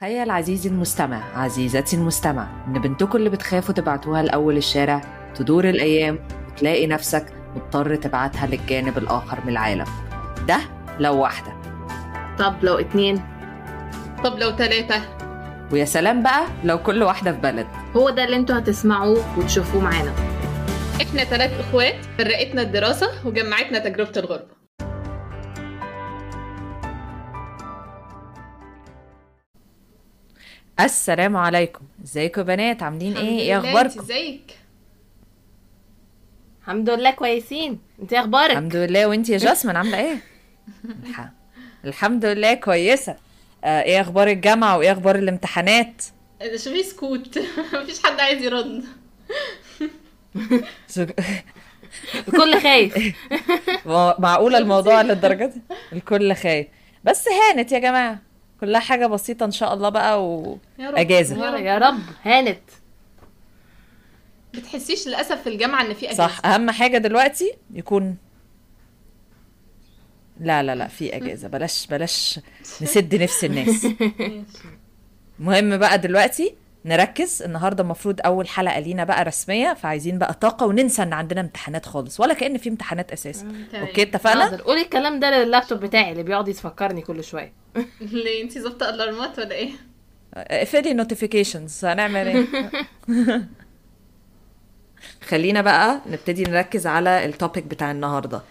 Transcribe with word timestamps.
تخيل 0.00 0.30
عزيزي 0.30 0.68
المستمع 0.68 1.22
عزيزتي 1.38 1.96
المستمع 1.96 2.48
إن 2.68 2.72
بنتكم 2.72 3.18
اللي 3.18 3.30
بتخافوا 3.30 3.74
تبعتوها 3.74 4.22
لأول 4.22 4.56
الشارع 4.56 5.00
تدور 5.34 5.68
الأيام 5.68 6.18
وتلاقي 6.48 6.86
نفسك 6.86 7.26
مضطر 7.56 7.96
تبعتها 7.96 8.46
للجانب 8.46 8.98
الآخر 8.98 9.38
من 9.44 9.48
العالم. 9.48 9.84
ده 10.48 10.58
لو 10.98 11.20
واحدة. 11.20 11.52
طب 12.38 12.54
لو 12.62 12.78
اتنين؟ 12.78 13.22
طب 14.24 14.38
لو 14.38 14.50
ثلاثة 14.56 15.02
ويا 15.72 15.84
سلام 15.84 16.22
بقى 16.22 16.46
لو 16.64 16.82
كل 16.82 17.02
واحدة 17.02 17.32
في 17.32 17.38
بلد. 17.38 17.66
هو 17.96 18.10
ده 18.10 18.24
اللي 18.24 18.36
أنتوا 18.36 18.58
هتسمعوه 18.58 19.38
وتشوفوه 19.38 19.82
معانا. 19.82 20.12
إحنا 21.02 21.24
ثلاث 21.24 21.60
إخوات 21.60 22.04
فرقتنا 22.18 22.62
الدراسة 22.62 23.08
وجمعتنا 23.24 23.78
تجربة 23.78 24.12
الغربة. 24.16 24.55
السلام 30.80 31.36
عليكم. 31.36 31.80
إزيكم 32.04 32.40
يا 32.40 32.46
بنات؟ 32.46 32.82
عاملين 32.82 33.16
إيه؟ 33.16 33.38
إيه 33.38 33.56
الحمد 33.58 33.66
لله، 33.66 33.80
انت 33.80 33.86
اخباركم 33.86 34.00
إزيك؟ 34.00 34.58
الحمد 36.62 36.90
لله 36.90 37.10
كويسين. 37.10 37.78
انت 38.02 38.12
إيه 38.12 38.20
أخبارك؟ 38.20 38.50
الحمد 38.50 38.76
لله. 38.76 39.06
وإنتي 39.06 39.32
يا 39.32 39.38
جاسمين 39.46 39.76
عاملة 39.76 39.98
إيه؟ 39.98 40.16
الح... 41.04 41.28
الحمد 41.84 42.24
لله 42.24 42.54
كويسة. 42.54 43.16
آه 43.64 43.82
إيه 43.82 44.00
أخبار 44.00 44.28
الجامعة؟ 44.28 44.78
وإيه 44.78 44.92
أخبار 44.92 45.16
الامتحانات؟ 45.16 46.02
شوفي 46.56 46.82
سكوت. 46.82 47.38
مفيش 47.74 48.02
حد 48.02 48.20
عايز 48.20 48.42
يرد. 48.42 48.84
الكل 52.28 52.60
خايف. 52.62 53.14
معقولة 54.18 54.58
الموضوع 54.58 55.02
للدرجة 55.02 55.46
دي؟ 55.46 55.60
الكل 55.92 56.34
خايف. 56.34 56.66
بس 57.04 57.28
هانت 57.28 57.72
يا 57.72 57.78
جماعة. 57.78 58.18
كلها 58.60 58.80
حاجة 58.80 59.06
بسيطة 59.06 59.44
إن 59.44 59.50
شاء 59.50 59.74
الله 59.74 59.88
بقى 59.88 60.24
و... 60.24 60.58
يا 60.78 60.90
رب. 60.90 60.96
أجازة. 60.96 61.58
يا 61.58 61.78
رب. 61.78 61.98
هانت. 62.22 62.60
بتحسيش 64.54 65.08
للأسف 65.08 65.42
في 65.42 65.48
الجامعة 65.48 65.82
إن 65.86 65.94
في 65.94 66.06
أجازة؟ 66.06 66.26
صح. 66.26 66.46
أهم 66.46 66.70
حاجة 66.70 66.98
دلوقتي 66.98 67.52
يكون 67.74 68.16
لا 70.40 70.62
لا 70.62 70.74
لا 70.74 70.88
في 70.88 71.16
أجازة. 71.16 71.48
بلاش 71.48 71.86
بلاش 71.86 72.40
نسد 72.82 73.14
نفس 73.14 73.44
الناس. 73.44 73.86
مهم 75.38 75.76
بقى 75.76 75.98
دلوقتي 75.98 76.54
نركز. 76.86 77.42
النهارده 77.42 77.82
المفروض 77.82 78.20
أول 78.26 78.48
حلقة 78.48 78.80
لينا 78.80 79.04
بقى 79.04 79.24
رسمية 79.24 79.74
فعايزين 79.74 80.18
بقى 80.18 80.34
طاقة 80.34 80.66
وننسى 80.66 81.02
إن 81.02 81.12
عندنا 81.12 81.40
امتحانات 81.40 81.86
خالص 81.86 82.20
ولا 82.20 82.34
كأن 82.34 82.58
في 82.58 82.68
امتحانات 82.68 83.12
أساسا 83.12 83.52
تمام. 83.72 83.86
okay 83.86 84.02
اتفقنا؟ 84.02 84.56
قولي 84.56 84.82
الكلام 84.82 85.20
ده 85.20 85.30
لللابتوب 85.30 85.80
بتاعي 85.80 86.12
اللي 86.12 86.22
بيقعد 86.22 86.48
يفكرني 86.48 87.02
كل 87.02 87.24
شوية. 87.24 87.52
ليه؟ 88.00 88.42
انتي 88.42 88.60
ظابطة 88.60 88.90
alarm 88.90 89.30
ات 89.30 89.38
ولا 89.38 89.52
إيه؟ 89.54 89.70
اقفلي 90.34 90.94
notifications 90.94 91.84
هنعمل 91.84 92.26
إيه؟ 92.26 92.46
خلينا 95.28 95.60
بقى 95.60 96.00
نبتدي 96.06 96.42
نركز 96.42 96.86
على 96.86 97.24
ال 97.24 97.31
topic 97.31 97.64
بتاع 97.64 97.90
النهارده. 97.90 98.42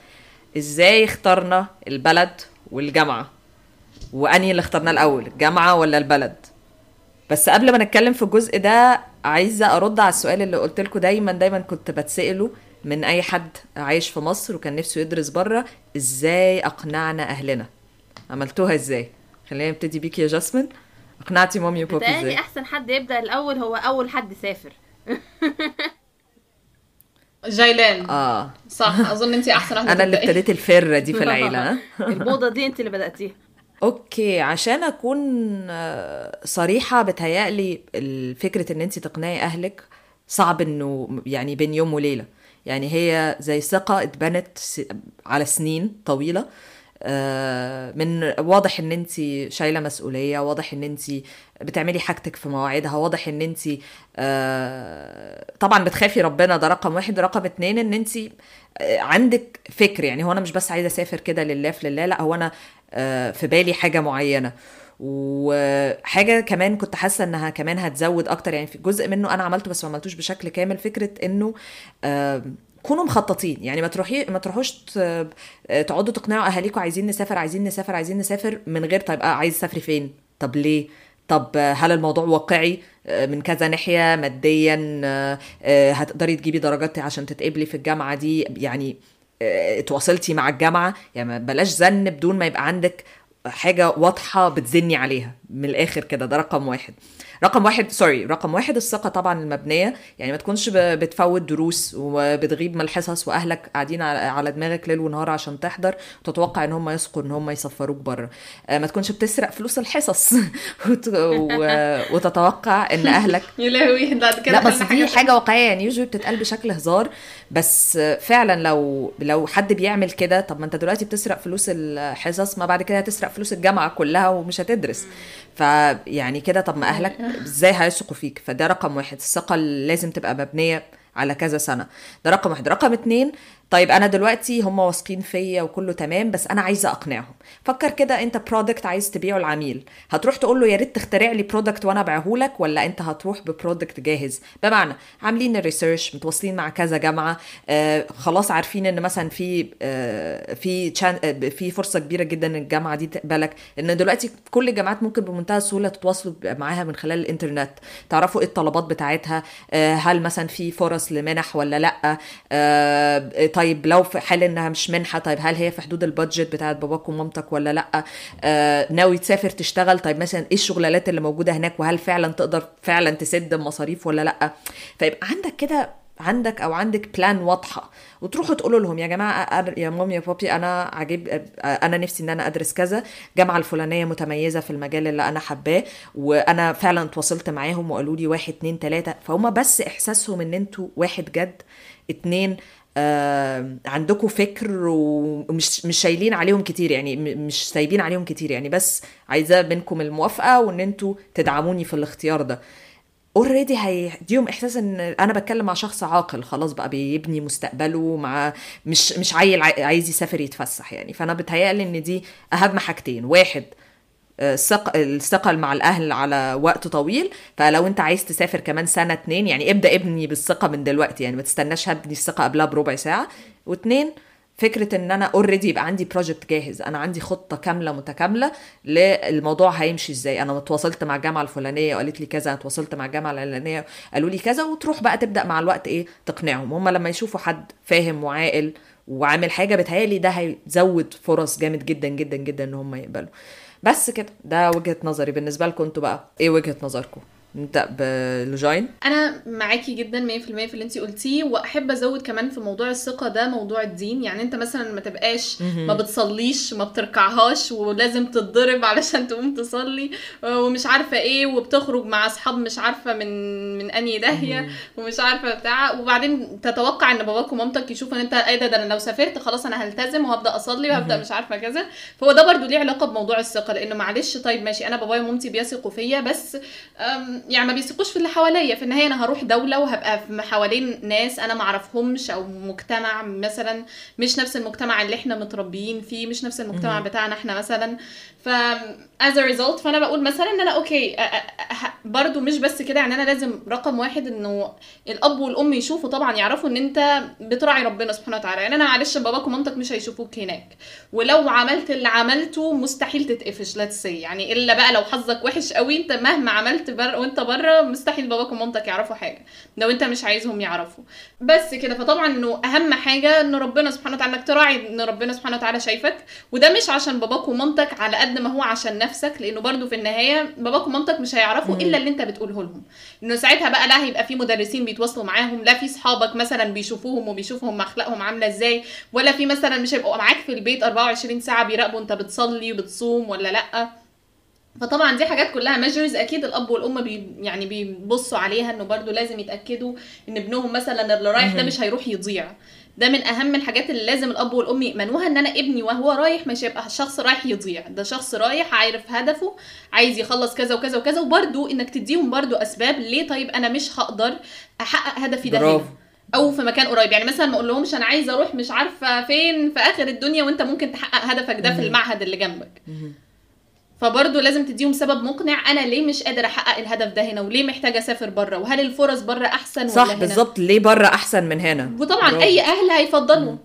إزاي 0.57 1.03
اخترنا 1.05 1.67
البلد 1.87 2.41
والجامعة؟ 2.71 3.29
وأنهي 4.13 4.51
اللي 4.51 4.59
اخترناه 4.59 4.91
الأول 4.91 5.27
الجامعة 5.27 5.75
ولا 5.75 5.97
البلد؟ 5.97 6.35
بس 7.29 7.49
قبل 7.49 7.71
ما 7.71 7.77
نتكلم 7.77 8.13
في 8.13 8.21
الجزء 8.21 8.57
ده 8.57 8.99
عايزة 9.25 9.75
أرد 9.77 9.99
على 9.99 10.09
السؤال 10.09 10.41
اللي 10.41 10.57
قلت 10.57 10.79
لكم 10.81 10.99
دايما 10.99 11.31
دايما 11.31 11.59
كنت 11.59 11.91
بتسأله 11.91 12.51
من 12.85 13.03
أي 13.03 13.21
حد 13.21 13.49
عايش 13.77 14.09
في 14.09 14.19
مصر 14.19 14.55
وكان 14.55 14.75
نفسه 14.75 15.01
يدرس 15.01 15.29
بره 15.29 15.65
إزاي 15.97 16.59
أقنعنا 16.59 17.23
أهلنا؟ 17.23 17.65
عملتوها 18.29 18.75
إزاي؟ 18.75 19.09
خلينا 19.49 19.69
نبتدي 19.69 19.99
بيكي 19.99 20.21
يا 20.21 20.27
جاسمين. 20.27 20.69
أقنعتي 21.21 21.59
مامي 21.59 21.83
وبابي 21.83 22.05
إزاي؟ 22.19 22.35
أحسن 22.35 22.65
حد 22.65 22.89
يبدأ 22.89 23.19
الأول 23.19 23.57
هو 23.57 23.75
أول 23.75 24.09
حد 24.09 24.33
سافر 24.41 24.73
جايلان. 27.47 28.09
آه. 28.09 28.49
صح 28.69 28.99
أظن 29.11 29.33
أنتي 29.33 29.51
أحسن 29.53 29.75
واحدة 29.75 29.91
أنا 29.93 30.03
اللي. 30.03 30.17
ابتديت 30.17 30.49
الفرة 30.49 30.99
دي 30.99 31.13
في 31.13 31.23
العيلة 31.23 31.59
ها؟ 31.71 31.77
الموضه 31.99 32.49
دي 32.49 32.65
أنت 32.65 32.79
اللي 32.79 32.91
بدأتيها. 32.91 33.31
أوكي 33.83 34.41
عشان 34.41 34.83
أكون 34.83 35.19
آه، 35.69 36.39
صريحة 36.43 37.01
بتهيألي 37.01 37.81
فكره 38.39 38.71
إن 38.73 38.81
انت 38.81 38.99
تقنعي 38.99 39.39
أهلك 39.41 39.83
صعب 40.27 40.61
إنه 40.61 41.21
يعني 41.25 41.55
بين 41.55 41.73
يوم 41.73 41.93
وليلة. 41.93 42.25
يعني 42.65 42.93
هي 42.93 43.35
زي 43.39 43.61
ثقة 43.61 44.03
اتبنت 44.03 44.57
على 45.25 45.45
سنين 45.45 46.01
طويلة. 46.05 46.45
آه، 47.03 47.91
من 47.95 48.33
واضح 48.39 48.79
إن 48.79 48.91
انت 48.91 49.11
شايلة 49.53 49.79
مسؤولية 49.79 50.39
واضح 50.39 50.73
إن 50.73 50.83
انت 50.83 51.01
بتعملي 51.61 51.99
حاجتك 51.99 52.35
في 52.35 52.49
مواعيدها 52.49 52.95
واضح 52.95 53.27
إن 53.27 53.41
انت 53.41 53.59
طبعا 55.59 55.83
بتخافي 55.83 56.21
ربنا 56.21 56.57
ده 56.57 56.67
رقم 56.67 56.93
واحد. 56.95 57.19
رقم 57.19 57.45
اتنين 57.45 57.77
إن 57.79 57.93
انت 57.93 58.09
عندك 58.81 59.59
فكر. 59.71 60.03
يعني 60.03 60.23
هو 60.23 60.31
أنا 60.31 60.41
مش 60.41 60.51
بس 60.51 60.71
عايزة 60.71 60.87
أسافر 60.87 61.19
كده 61.19 61.43
لله 61.43 61.71
في 61.71 61.89
لله 61.89 62.05
لا 62.05 62.21
هو 62.21 62.35
أنا 62.35 62.45
آه، 62.45 62.51
في 63.31 63.47
بالي 63.51 63.73
حاجة 63.73 64.01
معينة. 64.01 64.51
وحاجة 64.99 66.39
كمان 66.39 66.77
كنت 66.77 66.95
حاسة 66.95 67.23
إنها 67.23 67.49
كمان 67.49 67.79
هتزود 67.79 68.27
أكتر 68.27 68.53
يعني 68.53 68.67
في 68.67 68.77
جزء 68.77 69.07
منه 69.07 69.33
أنا 69.33 69.43
عملته 69.43 69.69
بس 69.69 69.83
ما 69.83 69.89
عملتوش 69.89 70.13
بشكل 70.13 70.49
كامل 70.49 70.77
فكرة 70.77 71.09
إنه 71.23 71.53
آه، 72.03 72.41
كونوا 72.83 73.03
مخططين. 73.03 73.57
يعني 73.61 73.81
ما 73.81 73.87
تروحي 73.87 74.25
ما 74.25 74.39
تروحوش 74.39 74.71
ت- 74.71 75.27
تقعدوا 75.87 76.13
تقنعوا 76.13 76.47
اهاليكم 76.47 76.79
عايزين 76.79 77.05
نسافر 77.07 77.37
عايزين 77.37 77.63
نسافر 77.63 77.95
عايزين 77.95 78.17
نسافر 78.17 78.59
من 78.67 78.85
غير 78.85 78.99
طيب 79.01 79.19
آه، 79.21 79.25
عايز 79.25 79.53
تسافري 79.57 79.81
فين؟ 79.81 80.13
طب 80.39 80.55
ليه؟ 80.55 80.87
طب 81.27 81.51
آه، 81.55 81.73
هل 81.73 81.91
الموضوع 81.91 82.23
واقعي؟ 82.23 82.79
آه، 83.07 83.25
من 83.25 83.41
كذا 83.41 83.67
ناحية 83.67 84.15
ماديا 84.15 85.01
آه، 85.03 85.39
آه، 85.63 85.91
هتقدري 85.91 86.35
تجيبي 86.35 86.59
درجات 86.59 86.99
عشان 86.99 87.25
تتقبلي 87.25 87.65
في 87.65 87.77
الجامعة 87.77 88.15
دي؟ 88.15 88.41
يعني 88.41 88.97
آه، 89.41 89.81
تواصلتي 89.81 90.33
مع 90.33 90.49
الجامعة؟ 90.49 90.93
يعني 91.15 91.39
بلاش 91.39 91.67
زن 91.67 92.03
بدون 92.03 92.39
ما 92.39 92.45
يبقى 92.45 92.67
عندك 92.67 93.03
حاجة 93.47 93.89
واضحة 93.89 94.49
بتزني 94.49 94.95
عليها. 94.95 95.31
من 95.49 95.65
الآخر 95.65 96.03
كده 96.03 96.25
ده 96.25 96.37
رقم 96.37 96.67
واحد. 96.67 96.93
رقم 97.43 97.65
واحد 97.65 97.91
سوري 97.91 98.25
رقم 98.25 98.53
واحد 98.53 98.75
الثقة 98.75 99.09
طبعا 99.09 99.41
المبنية. 99.41 99.93
يعني 100.19 100.31
ما 100.31 100.37
تكونش 100.37 100.69
بتفوت 100.73 101.41
دروس 101.41 101.95
وبتغيب 101.99 102.75
من 102.75 102.81
الحصص 102.81 103.27
وأهلك 103.27 103.69
قاعدين 103.73 104.01
على 104.01 104.51
دماغك 104.51 104.89
ليل 104.89 104.99
ونهار 104.99 105.29
عشان 105.29 105.59
تحضر 105.59 105.95
وتتوقع 106.21 106.63
إن 106.63 106.71
هم 106.71 106.89
يسقوا 106.89 107.23
إن 107.23 107.31
هم 107.31 107.49
يسفروك 107.49 107.97
بره. 107.97 108.29
آه، 108.69 108.77
ما 108.77 108.87
تكونش 108.87 109.11
بتسرق 109.11 109.51
فلوس 109.51 109.79
الحصص. 109.79 110.33
وتتوقع 112.11 112.93
إن 112.93 113.07
أهلك 113.07 113.43
يا 113.59 113.69
لهوي 113.69 114.15
بعد 114.15 114.39
كده 114.39 114.59
لا 114.61 114.67
بس 114.69 114.77
دي 114.77 114.85
حاجة. 114.85 115.05
حاجة 115.15 115.33
واقعية. 115.35 115.67
يعني 115.67 115.83
يوجوالي 115.83 116.05
بتتقال 116.09 116.37
بشكل 116.37 116.71
هزار. 116.71 117.09
بس 117.51 117.97
فعلا 117.97 118.63
لو 118.63 119.11
لو 119.19 119.47
حد 119.47 119.73
بيعمل 119.73 120.11
كده 120.11 120.41
طب 120.41 120.59
ما 120.59 120.65
أنت 120.65 120.75
دلوقتي 120.75 121.05
بتسرق 121.05 121.39
فلوس 121.39 121.65
الحصص 121.69 122.57
ما 122.57 122.65
بعد 122.65 122.81
كده 122.81 122.97
هتسرق 122.97 123.31
فلوس 123.31 123.53
الجامعة 123.53 123.89
كلها 123.89 124.29
ومش 124.29 124.61
هتدرس. 124.61 125.05
فيعني 125.55 126.41
كده 126.41 126.61
طب 126.61 126.77
ما 126.77 126.87
أهلك 126.87 127.17
إزاي 127.21 127.73
هيثقوا 127.73 128.15
فيك؟ 128.15 128.41
فده 128.45 128.67
رقم 128.67 128.97
واحد. 128.97 129.17
الثقة 129.17 129.55
لازم 129.55 130.11
تبقى 130.11 130.33
مبنية 130.35 130.83
على 131.15 131.35
كذا 131.35 131.57
سنة. 131.57 131.87
ده 132.25 132.31
رقم 132.31 132.49
واحد. 132.49 132.67
رقم 132.67 132.93
اتنين 132.93 133.31
طيب 133.69 133.91
أنا 133.91 134.07
دلوقتي 134.07 134.61
هم 134.61 134.79
واثقين 134.79 135.21
فيا 135.21 135.61
وكله 135.61 135.93
تمام 135.93 136.31
بس 136.31 136.47
أنا 136.47 136.61
عايزة 136.61 136.89
أقنعهم. 136.91 137.33
فكر 137.63 137.89
كده 137.89 138.23
أنت 138.23 138.37
product 138.37 138.85
عايز 138.85 139.11
تبيعه 139.11 139.37
العميل 139.37 139.83
هتروح 140.09 140.35
تقول 140.35 140.59
له 140.61 140.67
يا 140.67 140.75
ريت 140.75 140.95
تخترع 140.95 141.31
لي 141.31 141.43
product 141.43 141.85
وأنا 141.85 141.99
أبيعه 141.99 142.23
لك 142.37 142.59
ولا 142.59 142.85
أنت 142.85 143.01
هتروح 143.01 143.41
ب 143.41 143.48
product 143.49 143.99
جاهز؟ 143.99 144.41
بمعنى 144.63 144.93
عاملين 145.21 145.55
ال 145.55 145.62
research 145.62 146.15
متواصلين 146.15 146.55
مع 146.55 146.69
كذا 146.69 146.97
جامعة 146.97 147.37
آه 147.69 148.05
خلاص 148.17 148.51
عارفين 148.51 148.85
إن 148.85 149.01
مثلا 149.01 149.29
في 149.29 149.69
آه 149.81 150.53
في 150.53 150.93
آه 151.23 151.49
في 151.49 151.71
فرصة 151.71 151.99
كبيرة 151.99 152.23
جدا 152.23 152.57
الجامعة 152.57 152.95
دي 152.95 153.07
تقبلك. 153.07 153.55
إن 153.79 153.97
دلوقتي 153.97 154.31
كل 154.51 154.69
الجامعات 154.69 155.03
ممكن 155.03 155.21
بمنتهى 155.21 155.57
السهولة 155.57 155.89
تتواصلوا 155.89 156.35
معاها 156.43 156.83
من 156.83 156.95
خلال 156.95 157.19
الإنترنت. 157.19 157.69
تعرفوا 158.09 158.41
إيه 158.41 158.47
الطلبات 158.47 158.83
بتاعتها 158.83 159.43
هل 159.73 160.21
مثلا 160.21 160.47
في 160.47 160.71
فرص 160.71 161.11
لمنح 161.11 161.55
ولا 161.55 161.79
لأ؟ 161.79 162.17
طيب 163.55 163.64
لو 163.73 164.03
في 164.03 164.19
حال 164.19 164.43
إنها 164.43 164.69
مش 164.69 164.89
منحة 164.89 165.19
طيب 165.19 165.37
هل 165.41 165.55
هي 165.55 165.71
في 165.71 165.81
حدود 165.81 166.03
البادجت 166.03 166.53
بتاعت 166.53 166.75
باباك 166.75 167.09
ومامتك 167.09 167.53
ولا 167.53 167.73
لأ؟ 167.73 168.03
آه 168.43 168.87
ناوي 168.93 169.17
تسافر 169.17 169.49
تشتغل؟ 169.49 169.99
طيب 169.99 170.19
مثلا 170.19 170.41
إيه 170.41 170.53
الشغلانات 170.53 171.09
اللي 171.09 171.21
موجودة 171.21 171.53
هناك؟ 171.53 171.79
وهل 171.79 171.97
فعلا 171.97 172.27
تقدر 172.27 172.63
فعلا 172.81 173.11
تسد 173.11 173.53
المصاريف 173.53 174.07
ولا 174.07 174.23
لأ؟ 174.23 174.51
فيبقى 174.99 175.27
عندك 175.27 175.55
كده 175.55 175.89
عندك 176.19 176.61
أو 176.61 176.73
عندك 176.73 177.17
بلان 177.17 177.37
واضحة 177.37 177.91
وتروحوا 178.21 178.55
تقولوا 178.55 178.79
لهم 178.79 178.99
يا 178.99 179.07
جماعة 179.07 179.73
يا 179.77 179.89
مامي 179.89 180.13
يا 180.15 180.19
بابي 180.19 180.51
أنا 180.51 180.91
عجب 180.93 181.27
أنا 181.59 181.97
نفسي 181.97 182.23
إن 182.23 182.29
أنا 182.29 182.47
أدرس 182.47 182.73
كذا 182.73 183.03
الجامعة 183.31 183.57
الفلانية 183.57 184.05
متميزة 184.05 184.59
في 184.59 184.69
المجال 184.69 185.07
اللي 185.07 185.29
أنا 185.29 185.39
حباه 185.39 185.83
وأنا 186.15 186.73
فعلا 186.73 187.07
تواصلت 187.07 187.49
معاهم 187.49 187.91
وقالوا 187.91 188.15
لي 188.15 188.27
واحد 188.27 188.53
اتنين 188.53 188.79
تلاتة 188.79 189.13
فهم 189.27 189.49
بس 189.49 189.81
إحساسهم 189.81 190.41
إن 190.41 190.53
أنتوا 190.53 190.87
واحد 190.95 191.31
جد 191.31 191.61
اتنين 192.09 192.51
آه 192.51 192.57
عندكم 193.85 194.27
فكر 194.27 194.71
ومش 194.87 195.85
مش 195.85 195.97
شايلين 195.97 196.33
عليهم 196.33 196.61
كتير 196.63 196.91
يعني 196.91 197.15
مش 197.35 197.69
سايبين 197.69 198.01
عليهم 198.01 198.25
كتير 198.25 198.51
يعني 198.51 198.69
بس 198.69 199.01
عايزة 199.29 199.61
منكم 199.61 200.01
الموافقة 200.01 200.61
وإن 200.61 200.79
أنتوا 200.79 201.13
تدعموني 201.33 201.83
في 201.83 201.93
الاختيار 201.93 202.41
ده. 202.41 202.61
already 203.37 203.77
هيديهم 203.77 204.47
إحساس 204.47 204.77
إن 204.77 204.99
أنا 204.99 205.33
بتكلم 205.33 205.65
مع 205.65 205.73
شخص 205.73 206.03
عاقل 206.03 206.43
خلاص 206.43 206.71
بقى 206.73 206.89
بيبني 206.89 207.41
مستقبله 207.41 208.15
مع 208.15 208.53
مش 208.85 209.13
مش 209.17 209.35
عيل 209.35 209.61
عاي- 209.61 209.83
عايز 209.83 210.09
يسافر 210.09 210.41
يتفسح 210.41 210.93
يعني. 210.93 211.13
فأنا 211.13 211.33
بتهيألي 211.33 211.83
إن 211.83 212.03
دي 212.03 212.23
أهم 212.53 212.79
حاجتين. 212.79 213.25
واحد 213.25 213.63
الثقة 214.39 215.51
مع 215.51 215.73
الأهل 215.73 216.11
على 216.11 216.59
وقت 216.61 216.87
طويل. 216.87 217.29
فلو 217.57 217.87
أنت 217.87 217.99
عايز 217.99 218.25
تسافر 218.25 218.59
كمان 218.59 218.85
سنة 218.85 219.13
اتنين 219.13 219.47
يعني 219.47 219.71
ابدأ 219.71 219.95
ابني 219.95 220.27
بالثقة 220.27 220.67
من 220.67 220.83
دلوقتي 220.83 221.23
يعني 221.23 221.35
ما 221.35 221.41
تستناش 221.41 221.89
هبني 221.89 222.11
الثقة 222.11 222.43
قبلها 222.43 222.65
بربع 222.65 222.95
ساعة. 222.95 223.27
واتنين 223.65 224.11
فكرة 224.57 224.95
إن 224.95 225.11
أنا 225.11 225.25
already 225.25 225.69
يبقى 225.69 225.85
عندي 225.85 226.05
project 226.05 226.49
جاهز. 226.49 226.81
أنا 226.81 226.97
عندي 226.97 227.19
خطة 227.19 227.57
كاملة 227.57 227.91
متكاملة 227.91 228.51
للموضوع 228.85 229.69
هيمشي 229.69 230.11
إزاي. 230.11 230.41
أنا 230.41 230.57
اتواصلت 230.57 231.03
مع 231.03 231.15
الجامعة 231.15 231.41
الفلانية 231.41 231.95
وقالت 231.95 232.19
لي 232.19 232.25
كذا 232.25 232.53
اتواصلت 232.53 232.95
مع 232.95 233.05
الجامعة 233.05 233.31
العلانية 233.31 233.85
قالوا 234.13 234.29
لي 234.29 234.37
كذا 234.37 234.63
وتروح 234.63 235.03
بقى 235.03 235.17
تبدأ 235.17 235.43
مع 235.43 235.59
الوقت 235.59 235.87
إيه؟ 235.87 236.05
تقنعهم. 236.25 236.73
هم 236.73 236.89
لما 236.89 237.09
يشوفوا 237.09 237.39
حد 237.39 237.71
فاهم 237.85 238.23
وعاقل 238.23 238.73
وعامل 239.07 239.51
حاجة 239.51 239.75
بتهيألي 239.75 240.17
ده 240.19 240.29
هيزود 240.29 241.13
فرص 241.23 241.59
جامد 241.59 241.85
جدا 241.85 242.07
جدا 242.07 242.37
جدا 242.37 242.63
إن 242.63 242.73
هم 242.73 242.95
يقبلوا. 242.95 243.29
بس 243.85 244.09
كده. 244.09 244.29
ده 244.43 244.69
وجهة 244.69 244.97
نظري. 245.03 245.31
بالنسبة 245.31 245.67
لكم 245.67 245.83
أنتوا 245.83 246.01
بقى 246.03 246.23
إيه 246.41 246.49
وجهة 246.49 246.75
نظركم؟ 246.83 247.21
نبدأ 247.55 247.85
بلوجاين. 247.99 248.89
أنا 249.05 249.41
معاكي 249.45 249.93
جدا 249.93 250.27
100% 250.27 250.41
في 250.41 250.73
اللي 250.73 250.83
انت 250.83 250.97
قلتيه 250.97 251.43
وأحب 251.43 251.91
أزود 251.91 252.21
كمان 252.21 252.49
في 252.49 252.59
موضوع 252.59 252.89
الثقة 252.89 253.27
ده 253.27 253.47
موضوع 253.47 253.81
الدين. 253.81 254.23
يعني 254.23 254.41
أنت 254.41 254.55
مثلا 254.55 254.91
ما 254.91 254.99
تبقاش 255.01 255.61
ما 255.61 255.93
بتصليش 255.93 256.73
ما 256.73 256.83
بتركعهاش 256.83 257.71
ولازم 257.71 258.25
تتضرب 258.25 258.85
علشان 258.85 259.27
تقوم 259.27 259.53
تصلي 259.53 260.11
ومش 260.43 260.85
عارفة 260.85 261.17
إيه 261.17 261.45
وبتخرج 261.45 262.05
مع 262.05 262.25
أصحاب 262.25 262.57
مش 262.57 262.79
عارفة 262.79 263.13
من 263.13 263.27
من 263.77 263.91
أنهي 263.91 264.19
داهية 264.19 264.69
ومش 264.97 265.19
عارفة 265.19 265.55
بتاع. 265.55 265.99
وبعدين 265.99 266.61
تتوقع 266.61 267.11
إن 267.11 267.17
باباك 267.17 267.53
ومامتك 267.53 267.91
يشوفوا 267.91 268.15
إن 268.17 268.21
أنت 268.21 268.33
إيه 268.33 268.59
ده, 268.59 268.67
ده 268.67 268.83
أنا 268.83 268.93
لو 268.93 268.99
سافرت 268.99 269.37
خلاص 269.37 269.65
أنا 269.65 269.83
هلتزم 269.83 270.25
وهبدأ 270.25 270.55
أصلي 270.55 270.89
وهبدأ 270.89 271.17
مش 271.17 271.31
عارفة 271.31 271.57
كذا. 271.57 271.85
فهو 272.19 272.31
ده 272.31 272.45
برضو 272.53 272.65
ليه 272.65 272.79
علاقة 272.79 273.05
بموضوع 273.05 273.39
الثقة 273.39 273.73
لأنه 273.73 273.95
معلش 273.95 274.37
طيب 274.37 274.63
ماشي 274.63 274.87
أنا 274.87 274.95
بابايا 274.95 275.21
ومامتي 275.21 275.49
بيثقوا 275.49 275.91
فيا 275.91 276.21
بس 276.21 276.57
يعني 277.49 277.67
ما 277.67 277.73
بيثقوش 277.73 278.09
في 278.09 278.15
اللي 278.17 278.29
حواليا. 278.29 278.75
في 278.75 278.83
النهاية 278.83 279.07
أنا 279.07 279.25
هروح 279.25 279.43
دولة 279.43 279.79
وهبقى 279.79 280.19
في 280.19 280.41
حوالين 280.41 280.99
ناس 281.03 281.39
أنا 281.39 281.53
ما 281.53 281.61
اعرفهمش 281.61 282.31
أو 282.31 282.43
مجتمع 282.43 283.23
مثلا 283.23 283.85
مش 284.19 284.39
نفس 284.39 284.57
المجتمع 284.57 285.01
اللي 285.01 285.15
إحنا 285.15 285.35
متربيين 285.35 286.01
فيه 286.01 286.27
مش 286.27 286.43
نفس 286.43 286.61
المجتمع 286.61 286.99
بتاعنا 286.99 287.33
إحنا 287.33 287.57
مثلا. 287.57 287.97
ف 288.45 288.49
as 289.23 289.33
a 289.35 289.55
result 289.57 289.77
فأنا 289.83 289.99
بقول 289.99 290.23
مثلا 290.23 290.51
إن 290.51 290.61
أنا 290.61 290.71
أوكي 290.71 291.15
برضو 292.05 292.39
مش 292.39 292.57
بس 292.57 292.81
كده 292.81 292.99
يعني 292.99 293.15
أنا 293.15 293.23
لازم 293.23 293.59
رقم 293.67 293.99
واحد 293.99 294.27
إنه 294.27 294.73
الأب 295.09 295.39
والأم 295.39 295.73
يشوفوا 295.73 296.09
طبعا 296.09 296.35
يعرفوا 296.35 296.69
إن 296.69 296.77
أنت 296.77 297.23
بتراعي 297.41 297.83
ربنا 297.83 298.13
سبحانه 298.13 298.37
وتعالى. 298.37 298.61
يعني 298.61 298.75
أنا 298.75 298.83
معلش 298.83 299.17
باباك 299.17 299.47
ومامتك 299.47 299.77
مش 299.77 299.91
هيشوفوك 299.91 300.39
هناك. 300.39 300.77
ولو 301.13 301.49
عملت 301.49 301.91
اللي 301.91 302.07
عملته 302.07 302.73
مستحيل 302.73 303.25
تتقفش 303.25 303.77
لا 303.77 303.89
يعني 304.05 304.53
إلا 304.53 304.73
بقى 304.73 304.93
لو 304.93 305.01
حظك 305.01 305.45
وحش 305.45 305.73
قوي 305.73 305.97
أنت 305.97 306.11
مهما 306.11 306.51
عملت 306.51 306.91
بر 306.91 307.15
وأنت 307.15 307.34
بره 307.39 307.81
مستحيل 307.81 308.27
باباك 308.27 308.51
ومامتك 308.51 308.87
يعرفوا 308.87 309.15
حاجة 309.15 309.45
لو 309.77 309.89
انت 309.89 310.03
مش 310.03 310.23
عايزهم 310.23 310.61
يعرفوا. 310.61 311.03
بس 311.41 311.73
كده 311.73 311.95
فطبعا 311.95 312.27
انه 312.27 312.61
أهم 312.65 312.93
حاجة 312.93 313.41
إن 313.41 313.55
ربنا 313.55 313.91
سبحانه 313.91 314.15
وتعالى 314.15 314.35
انك 314.35 314.47
تراعي 314.47 314.87
إن 314.89 315.01
ربنا 315.01 315.33
سبحانه 315.33 315.57
وتعالى 315.57 315.79
شايفك. 315.79 316.17
وده 316.51 316.73
مش 316.73 316.89
عشان 316.89 317.19
باباك 317.19 317.47
ومامتك 317.47 317.99
على 318.01 318.17
قد 318.17 318.39
ما 318.39 318.49
هو 318.49 318.61
عشان 318.61 318.97
نفسك 318.97 319.33
لأنه 319.39 319.59
برضو 319.61 319.87
في 319.87 319.95
النهاية 319.95 320.53
باباك 320.57 320.87
ومامتك 320.87 321.19
مش 321.19 321.35
هيعرفوا 321.35 321.75
إلا 321.75 321.97
اللي 321.97 322.09
انت 322.09 322.21
بتقوله 322.21 322.53
لهم. 322.63 322.83
إنه 323.23 323.35
ساعتها 323.35 323.69
بقى 323.69 323.87
لا 323.87 324.03
هيبقى 324.03 324.23
في 324.23 324.35
مدرسين 324.35 324.85
بيتواصلوا 324.85 325.25
معاهم 325.25 325.63
لا 325.63 325.73
في 325.73 325.87
صحابك 325.87 326.35
مثلا 326.35 326.63
بيشوفوهم 326.63 327.27
وبيشوفوا 327.27 327.69
هم 327.69 327.81
أخلاقهم 327.81 328.21
عاملة 328.21 328.47
إزاي 328.47 328.83
ولا 329.13 329.31
في 329.31 329.45
مثلا 329.45 329.77
مش 329.77 329.93
هيبقوا 329.93 330.17
معاك 330.17 330.37
في 330.37 330.51
البيت 330.53 330.83
24 330.83 331.41
ساعة 331.41 331.63
بيراقبوا 331.63 331.99
أنت 331.99 332.11
بتصلي 332.13 332.73
وبتصوم 332.73 333.29
ولا 333.29 333.51
لأ. 333.51 333.89
فطبعا 334.81 335.17
دي 335.17 335.25
حاجات 335.25 335.51
كلها 335.53 335.77
majors 335.77 336.15
أكيد 336.15 336.45
الأب 336.45 336.69
والأم 336.69 337.01
بي 337.01 337.27
يعني 337.39 337.65
بيبصوا 337.65 338.37
عليها 338.37 338.71
إنه 338.71 338.83
برضو 338.83 339.11
لازم 339.11 339.39
يتأكدوا 339.39 339.93
إن 340.29 340.37
ابنهم 340.37 340.73
مثلا 340.73 341.17
اللي 341.17 341.31
رايح 341.31 341.53
ده 341.55 341.63
مش 341.63 341.81
هيروح 341.81 342.07
يضيع. 342.07 342.51
ده 342.97 343.09
من 343.09 343.21
أهم 343.23 343.55
الحاجات 343.55 343.89
اللي 343.89 344.05
لازم 344.05 344.31
الأب 344.31 344.53
والأم 344.53 344.81
يأمنوها 344.81 345.27
إن 345.27 345.37
أنا 345.37 345.49
ابني 345.49 345.83
وهو 345.83 346.11
رايح 346.11 346.47
مش 346.47 346.63
هيبقى 346.63 346.89
شخص 346.89 347.19
رايح 347.19 347.45
يضيع. 347.45 347.87
ده 347.87 348.03
شخص 348.03 348.35
رايح 348.35 348.73
عارف 348.73 349.01
هدفه 349.11 349.55
عايز 349.93 350.19
يخلص 350.19 350.53
كذا 350.53 350.75
وكذا 350.75 350.97
وكذا 350.97 351.21
وبرده 351.21 351.71
إنك 351.71 351.89
تديهم 351.89 352.29
برده 352.29 352.61
أسباب 352.61 352.99
ليه 352.99 353.27
طيب 353.27 353.49
أنا 353.49 353.69
مش 353.69 353.99
هقدر 353.99 354.33
أحقق 354.81 355.19
هدفي 355.19 355.49
ده 355.49 355.59
برافو. 355.59 355.77
هنا 355.77 355.85
أو 356.35 356.51
في 356.51 356.61
مكان 356.61 356.87
قريب. 356.87 357.11
يعني 357.11 357.25
مثلا 357.25 357.45
ما 357.45 357.55
أقول 357.55 357.67
لهمش 357.67 357.95
أنا 357.95 358.05
عايزه 358.05 358.33
أروح 358.33 358.55
مش 358.55 358.71
عارفة 358.71 359.25
فين 359.25 359.71
في 359.73 359.79
آخر 359.79 360.07
الدنيا 360.07 360.43
وأنت 360.43 360.61
ممكن 360.61 360.91
تحقق 360.91 361.25
هدفك 361.25 361.59
ده 361.59 361.73
في 361.75 361.81
المعهد 361.81 362.21
اللي 362.21 362.37
جنبك. 362.37 362.81
فبرضه 364.05 364.41
لازم 364.41 364.65
تديهم 364.65 364.93
سبب 364.93 365.23
مقنع. 365.23 365.71
أنا 365.71 365.79
ليه 365.79 366.05
مش 366.05 366.23
قادر 366.23 366.45
أحقق 366.45 366.77
الهدف 366.77 367.13
ده 367.13 367.21
هنا؟ 367.21 367.41
وليه 367.41 367.63
محتاجة 367.63 367.97
أسافر 367.97 368.29
بره 368.29 368.57
وهل 368.57 368.79
الفرص 368.79 369.21
بره 369.21 369.45
أحسن 369.45 369.81
ولا 369.81 369.89
صح 369.89 370.13
بالظبط. 370.13 370.59
ليه 370.59 370.79
بره 370.79 371.05
أحسن 371.07 371.43
من 371.43 371.59
هنا؟ 371.59 371.91
وطبعا 371.99 372.31
برافو. 372.31 372.41
أي 372.43 372.61
أهل 372.61 372.91
هيفضلوا. 372.91 373.55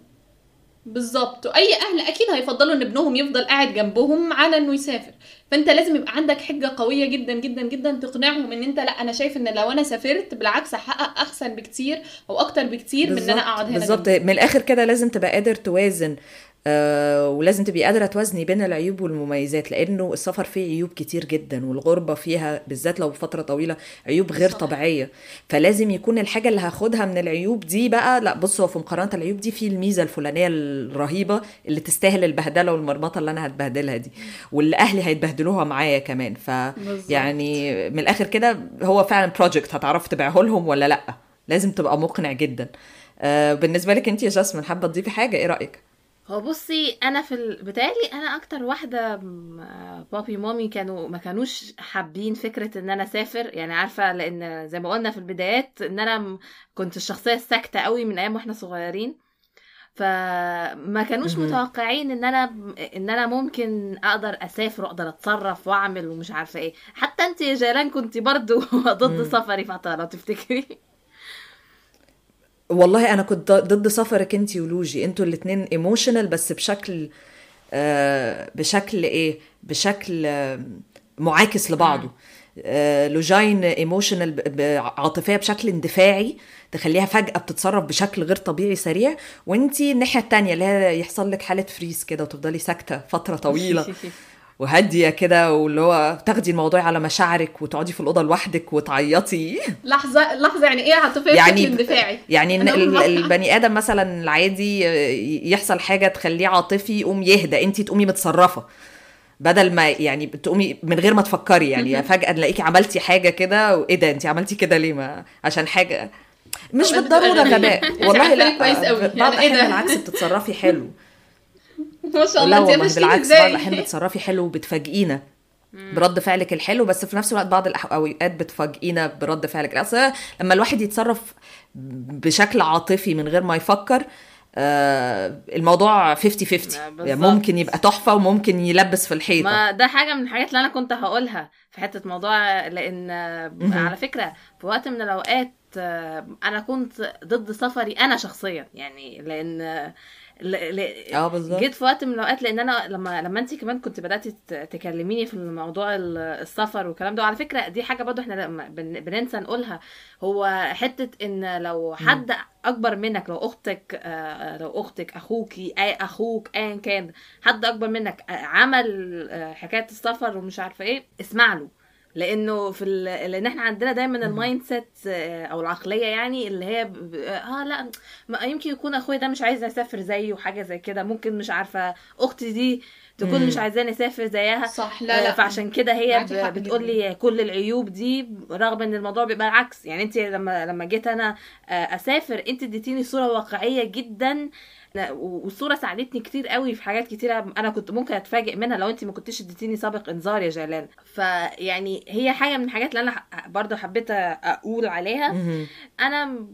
بالظبط. 0.86 1.46
واي 1.46 1.74
أهل 1.74 2.00
أكيد 2.08 2.30
هيفضلوا 2.30 2.72
إن 2.74 2.82
ابنهم 2.82 3.16
يفضل 3.16 3.44
قاعد 3.44 3.74
جنبهم 3.74 4.32
على 4.32 4.56
إنه 4.56 4.74
يسافر. 4.74 5.12
فأنت 5.50 5.68
لازم 5.68 5.96
يبقى 5.96 6.12
عندك 6.16 6.40
حجة 6.40 6.72
قوية 6.76 7.06
جدا 7.06 7.32
جدا 7.32 7.62
جدا 7.62 7.92
تقنعهم 7.92 8.52
إن 8.52 8.62
أنت 8.62 8.76
لأ 8.78 9.00
أنا 9.00 9.12
شايف 9.12 9.36
إن 9.36 9.54
لو 9.54 9.70
أنا 9.70 9.82
سافرت 9.82 10.34
بالعكس 10.34 10.74
هحقق 10.74 11.18
أحسن 11.20 11.48
بكتير 11.48 12.02
أو 12.30 12.40
أكتر 12.40 12.66
بكتير 12.66 13.10
من 13.10 13.18
إن 13.22 13.30
أنا 13.30 13.40
أقعد 13.40 13.66
هنا 13.66 13.78
بالظبط. 13.78 14.08
من 14.08 14.30
الآخر 14.30 14.62
كده 14.62 14.84
لازم 14.84 15.08
تبقى 15.08 15.30
قادر 15.32 15.54
توازن. 15.54 16.16
ولازم 17.28 17.64
تبقي 17.64 17.82
قادرة 17.84 18.06
توازني 18.06 18.44
بين 18.44 18.62
العيوب 18.62 19.00
والمميزات 19.00 19.70
لأنه 19.70 20.12
السفر 20.12 20.44
فيه 20.44 20.70
عيوب 20.70 20.90
كتير 20.96 21.24
جدا 21.24 21.66
والغربة 21.66 22.14
فيها 22.14 22.62
بالذات 22.68 23.00
لو 23.00 23.12
فترة 23.12 23.42
طويلة 23.42 23.76
عيوب 24.06 24.32
غير. 24.32 24.50
طبيعية. 24.50 25.10
فلازم 25.48 25.90
يكون 25.90 26.18
الحاجة 26.18 26.48
اللي 26.48 26.60
هاخدها 26.60 27.04
من 27.06 27.18
العيوب 27.18 27.60
دي 27.66 27.88
بقى 27.88 28.20
لا 28.20 28.34
بص 28.36 28.60
هو 28.60 28.66
في 28.66 28.78
مقارنة 28.78 29.10
العيوب 29.14 29.40
دي 29.40 29.50
في 29.50 29.66
الميزة 29.66 30.02
الفلانية 30.02 30.46
الرهيبة 30.50 31.40
اللي 31.68 31.80
تستاهل 31.80 32.24
البهدلة 32.24 32.72
والمرمطة 32.72 33.18
اللي 33.18 33.30
أنا 33.30 33.46
هتبهدلها 33.46 33.96
دي 33.96 34.10
واللي 34.52 34.76
أهلي 34.76 35.02
هيتبهدلوها 35.04 35.64
معايا 35.64 35.98
كمان. 35.98 36.34
ف. 36.34 36.48
يعني 37.10 37.72
من 37.90 37.98
الآخر 37.98 38.26
كده 38.26 38.58
هو 38.82 39.04
فعلا 39.04 39.32
بروجكت 39.38 39.74
هتعرف 39.74 40.08
تبيعه 40.08 40.38
لهم 40.42 40.68
ولا 40.68 40.88
لأ؟ 40.88 41.00
لازم 41.48 41.70
تبقى 41.70 41.98
مقنع 41.98 42.32
جدا. 42.32 42.68
آه 43.20 43.54
بالنسبة 43.54 43.94
لك 43.94 44.08
انت 44.08 44.22
يا 44.22 44.28
جاسمين 44.28 44.64
حابة 44.64 44.88
تضيفي 44.88 45.10
حاجة؟ 45.10 45.36
إيه 45.36 45.46
رأيك؟ 45.46 45.78
هو 46.30 46.40
بصي 46.40 46.98
أنا 47.02 47.22
في 47.22 47.34
ال... 47.34 47.62
بتهيألي 47.62 48.12
أنا 48.12 48.36
أكتر 48.36 48.62
واحدة 48.62 49.16
م- 49.16 50.04
بابي 50.12 50.36
ومامي 50.36 50.68
كانوا 50.68 51.08
ما 51.08 51.18
كانوش 51.18 51.72
حابين 51.78 52.34
فكرة 52.34 52.78
إن 52.78 52.90
أنا 52.90 53.02
أسافر. 53.02 53.50
يعني 53.54 53.74
عارفة 53.74 54.12
لأن 54.12 54.68
زي 54.68 54.80
ما 54.80 54.90
قلنا 54.90 55.10
في 55.10 55.18
البدايات 55.18 55.82
إن 55.82 56.00
أنا 56.00 56.18
م- 56.18 56.38
كنت 56.74 56.96
الشخصية 56.96 57.34
الساكتة 57.34 57.80
قوي 57.80 58.04
من 58.04 58.18
أيام 58.18 58.34
وإحنا 58.34 58.52
صغيرين. 58.52 59.18
فما 59.94 61.02
كانوش 61.08 61.38
مهم. 61.38 61.46
متوقعين 61.46 62.10
إن 62.10 62.24
أنا 62.24 62.44
إن 62.96 63.10
أنا 63.10 63.26
ممكن 63.26 63.98
أقدر 64.04 64.36
أسافر 64.42 64.82
وأقدر 64.82 65.08
أتصرف 65.08 65.66
وأعمل 65.68 66.08
ومش 66.08 66.30
عارفة 66.30 66.60
إيه. 66.60 66.74
حتى 66.94 67.22
انت 67.22 67.40
يا 67.40 67.54
جيلان 67.54 67.90
كنت 67.90 68.18
برضو 68.18 68.60
ضد 69.02 69.22
سفري 69.22 69.64
فتره 69.64 69.96
لو 69.96 70.04
تفتكري. 70.04 70.89
والله 72.70 73.12
أنا 73.12 73.22
كنت 73.22 73.52
ضد 73.52 73.88
سفرك 73.88 74.34
انت 74.34 74.56
ولوجي. 74.56 75.04
أنتوا 75.04 75.24
الاتنين 75.24 75.62
emotional 75.72 76.26
بس 76.26 76.52
بشكل 76.52 77.08
آه 77.72 78.50
بشكل 78.54 79.04
إيه؟ 79.04 79.38
بشكل 79.62 80.26
آه 80.26 80.60
معاكس 81.18 81.70
لبعضه. 81.70 82.10
آه 82.58 83.08
لوجين 83.08 83.64
emotional 83.64 84.60
عاطفيه 84.98 85.36
بشكل 85.36 85.68
اندفاعي 85.68 86.36
تخليها 86.72 87.06
فجأة 87.06 87.38
بتتصرف 87.38 87.84
بشكل 87.84 88.22
غير 88.22 88.36
طبيعي 88.36 88.76
سريع. 88.76 89.16
وانتي 89.46 89.92
الناحية 89.92 90.20
التانية 90.20 90.52
اللي 90.52 90.64
هي 90.64 91.00
يحصل 91.00 91.30
لك 91.30 91.42
حالة 91.42 91.62
freeze 91.62 92.04
كده 92.04 92.24
وتفضلي 92.24 92.58
ساكتة 92.58 93.00
فترة 93.08 93.36
طويلة. 93.36 93.86
وهادية 94.60 95.10
كده 95.10 95.54
واللي 95.54 95.80
هو 95.80 96.18
تاخدي 96.26 96.50
الموضوع 96.50 96.82
على 96.82 97.00
مشاعرك 97.00 97.62
وتقعدي 97.62 97.92
في 97.92 98.00
الأوضة 98.00 98.22
لوحدك 98.22 98.72
وتعيطي. 98.72 99.58
لحظة 99.84 100.34
لحظة 100.34 100.64
يعني 100.66 100.82
إيه 100.82 100.94
عاطفيه 100.94 101.30
يعني 101.30 101.66
اندفاعي 101.66 102.18
يعني 102.28 102.70
أقول- 102.72 103.02
البني 103.02 103.56
آدم 103.56 103.74
مثلا 103.74 104.22
العادي 104.22 104.80
يحصل 105.52 105.80
حاجة 105.80 106.08
تخليه 106.08 106.48
عاطفي 106.48 107.00
يقوم 107.00 107.22
يهدى 107.22 107.64
أنت 107.64 107.80
تقومي 107.80 108.06
متصرفة. 108.06 108.64
بدل 109.40 109.72
ما 109.74 109.88
يعني 109.88 110.26
تقومي 110.26 110.76
من 110.82 110.98
غير 110.98 111.14
ما 111.14 111.22
تفكري 111.22 111.70
يعني 111.70 112.02
فجأة 112.02 112.32
نلاقيكي 112.32 112.62
عملتي 112.62 113.00
حاجة 113.00 113.28
كده 113.28 113.76
وايه 113.76 113.94
ده 113.94 114.10
أنت 114.10 114.26
عملتي 114.26 114.54
كده 114.54 114.76
ليه؟ 114.76 114.92
ما 114.92 115.24
عشان 115.44 115.66
حاجة. 115.66 116.10
مش 116.72 116.92
بالضرورة. 116.92 117.42
غباء. 117.54 117.80
والله 118.00 118.34
لا 118.34 118.44
ليه 118.44 118.58
كويس 118.58 118.76
قوي. 118.78 118.98
يعني 119.00 119.14
الأحيان 119.14 119.52
ده؟ 119.52 119.62
بالعكس 119.64 119.94
بتتصرفي 119.94 120.54
حلو. 120.54 120.90
ما 122.20 122.26
شاء 122.26 122.44
لا 122.46 122.58
الله 122.58 122.58
انت 122.58 122.80
والله 122.80 122.94
بالعكس 122.94 123.28
بعض 123.32 123.48
الاحيان 123.50 123.80
بتصرفي 123.82 124.18
حلو 124.20 124.44
وبتفاجئينا. 124.44 125.22
برد 125.72 126.18
فعلك 126.18 126.52
الحلو 126.52 126.84
بس 126.84 127.04
في 127.04 127.16
نفس 127.16 127.32
الوقت 127.32 127.46
بعض 127.46 127.66
الاوقات 127.66 128.34
بتفاجئينا 128.34 129.06
برد 129.20 129.46
فعلك. 129.46 129.76
أصل 129.76 130.12
لما 130.40 130.54
الواحد 130.54 130.80
يتصرف 130.80 131.34
بشكل 131.74 132.60
عاطفي 132.60 133.14
من 133.14 133.28
غير 133.28 133.42
ما 133.42 133.56
يفكر 133.56 134.04
آه 134.54 135.40
الموضوع 135.52 136.14
50 136.14 136.46
50 136.48 136.60
بالظبط. 136.90 137.06
يعني 137.08 137.20
ممكن 137.20 137.58
يبقى 137.58 137.78
تحفة 137.78 138.14
وممكن 138.14 138.60
يلبس 138.60 139.06
في 139.06 139.14
الحيطة. 139.14 139.50
ما 139.50 139.70
ده 139.70 139.86
حاجة 139.86 140.14
من 140.14 140.22
الحاجات 140.22 140.48
اللي 140.48 140.60
أنا 140.60 140.68
كنت 140.68 140.92
هقولها 140.92 141.50
في 141.70 141.80
حتة 141.80 142.08
موضوع 142.08 142.66
لأن 142.68 143.10
على 143.72 143.96
فكرة 143.96 144.32
في 144.60 144.66
وقت 144.66 144.88
من 144.88 145.02
الأوقات 145.02 145.52
آه، 145.76 146.26
أنا 146.44 146.60
كنت 146.60 147.12
ضد 147.24 147.52
سفري 147.52 147.92
أنا 147.92 148.16
شخصيا. 148.16 148.68
يعني 148.74 149.22
لأن 149.22 149.92
آه 151.14 151.28
بالظبط. 151.28 151.60
جيت 151.60 151.74
في 151.74 151.84
وقت 151.84 152.04
من 152.04 152.12
الأوقات 152.14 152.42
لأن 152.42 152.58
أنا 152.58 152.88
لما 152.88 153.22
لما 153.22 153.40
انت 153.40 153.54
كمان 153.54 153.80
كنت 153.80 154.00
بدأتي 154.00 154.34
ت- 154.48 154.54
تكلميني 154.54 155.26
في 155.26 155.34
الموضوع 155.34 155.94
ال- 155.94 156.18
السفر 156.18 156.86
والكلام 156.86 157.14
ده 157.14 157.22
وعلى 157.22 157.36
فكرة 157.36 157.68
دي 157.68 157.82
حاجة 157.82 158.02
برضو 158.02 158.22
إحنا 158.22 158.46
بننسى 159.00 159.36
نقولها 159.36 159.80
هو 160.24 160.68
حتة 160.72 161.10
إن 161.26 161.62
لو 161.62 161.94
حد 161.94 162.32
أكبر 162.64 162.96
منك 162.96 163.30
لو 163.30 163.36
أختك 163.36 164.00
آه، 164.02 164.58
لو 164.58 164.80
أختك 164.80 165.16
أخوكي 165.16 165.74
اي 165.78 165.92
أخوك 165.94 166.50
ايا 166.56 166.76
كان 166.76 167.12
حد 167.42 167.64
أكبر 167.64 167.88
منك 167.88 168.24
آه، 168.30 168.32
عمل 168.32 169.28
آه، 169.30 169.52
حكاية 169.52 169.84
السفر 169.84 170.36
ومش 170.38 170.60
عارفة 170.60 170.84
إيه 170.84 171.04
اسمع 171.20 171.54
له. 171.54 171.79
لأنه 172.14 172.70
في 172.70 172.84
ال... 172.84 173.04
لأن 173.30 173.46
إحنا 173.46 173.62
عندنا 173.62 173.92
دايما 173.92 174.18
ال 174.26 174.62
mindset 174.62 174.88
آه، 175.06 175.44
أو 175.46 175.60
العقلية 175.60 176.06
يعني 176.06 176.48
اللي 176.48 176.64
هي 176.64 176.84
ب... 176.84 176.92
ب- 176.92 177.14
آه 177.14 177.64
لا 177.64 177.90
ما 178.28 178.42
يمكن 178.42 178.70
يكون 178.70 178.94
اخويا 178.94 179.18
ده 179.18 179.28
مش 179.28 179.42
عايز 179.42 179.64
اسافر 179.64 180.00
زيه 180.00 180.32
وحاجة 180.32 180.62
زي 180.62 180.78
كده 180.78 181.02
ممكن 181.02 181.38
مش 181.38 181.50
عارفة 181.50 181.94
أختي 182.18 182.52
دي 182.52 182.82
تكون 183.20 183.40
مم. 183.40 183.46
مش 183.46 183.58
عايزاني 183.58 183.90
أسافر 183.90 184.26
زيها 184.26 184.66
صح 184.66 185.02
آه، 185.02 185.06
لا 185.06 185.24
لا 185.24 185.32
فعشان 185.32 185.70
كده 185.70 185.92
هي. 185.94 186.26
بتقول 186.54 186.86
لي 186.86 187.14
كل 187.14 187.40
العيوب 187.40 187.88
دي 187.88 188.28
رغم 188.50 188.82
إن 188.82 188.94
الموضوع 188.94 189.24
بيبقى 189.24 189.48
العكس 189.48 189.86
يعني 189.86 190.02
انت 190.02 190.18
لما 190.18 190.66
لما 190.66 190.84
جيت 190.84 191.06
أنا 191.06 191.34
آه، 191.68 191.72
أسافر 191.74 192.42
انت 192.48 192.62
اديتيني 192.62 193.04
صورة 193.04 193.32
واقعية 193.32 193.84
جدا 193.84 194.50
لا، 194.94 195.10
والصورة 195.12 195.74
ساعدتني 195.74 196.20
كتير 196.20 196.48
قوي 196.48 196.74
في 196.74 196.82
حاجات 196.82 197.08
كتيرة 197.08 197.52
أنا 197.58 197.70
كنت 197.70 197.90
ممكن 197.90 198.14
أتفاجئ 198.14 198.56
منها 198.56 198.76
لو 198.78 198.88
انت 198.90 199.04
ما 199.04 199.12
كنتيش 199.12 199.40
اديتيني 199.40 199.76
سابق 199.76 200.08
إنذار 200.08 200.42
يا 200.42 200.48
جلال 200.48 200.88
فيعني 201.04 202.04
هي 202.08 202.32
حاجة 202.32 202.56
من 202.56 202.64
الحاجات 202.64 202.88
اللي 202.94 203.00
أنا 203.00 203.22
برضو 203.46 203.76
حبيت 203.76 204.06
أقول 204.10 204.86
عليها. 204.86 205.34
أنا 206.00 206.46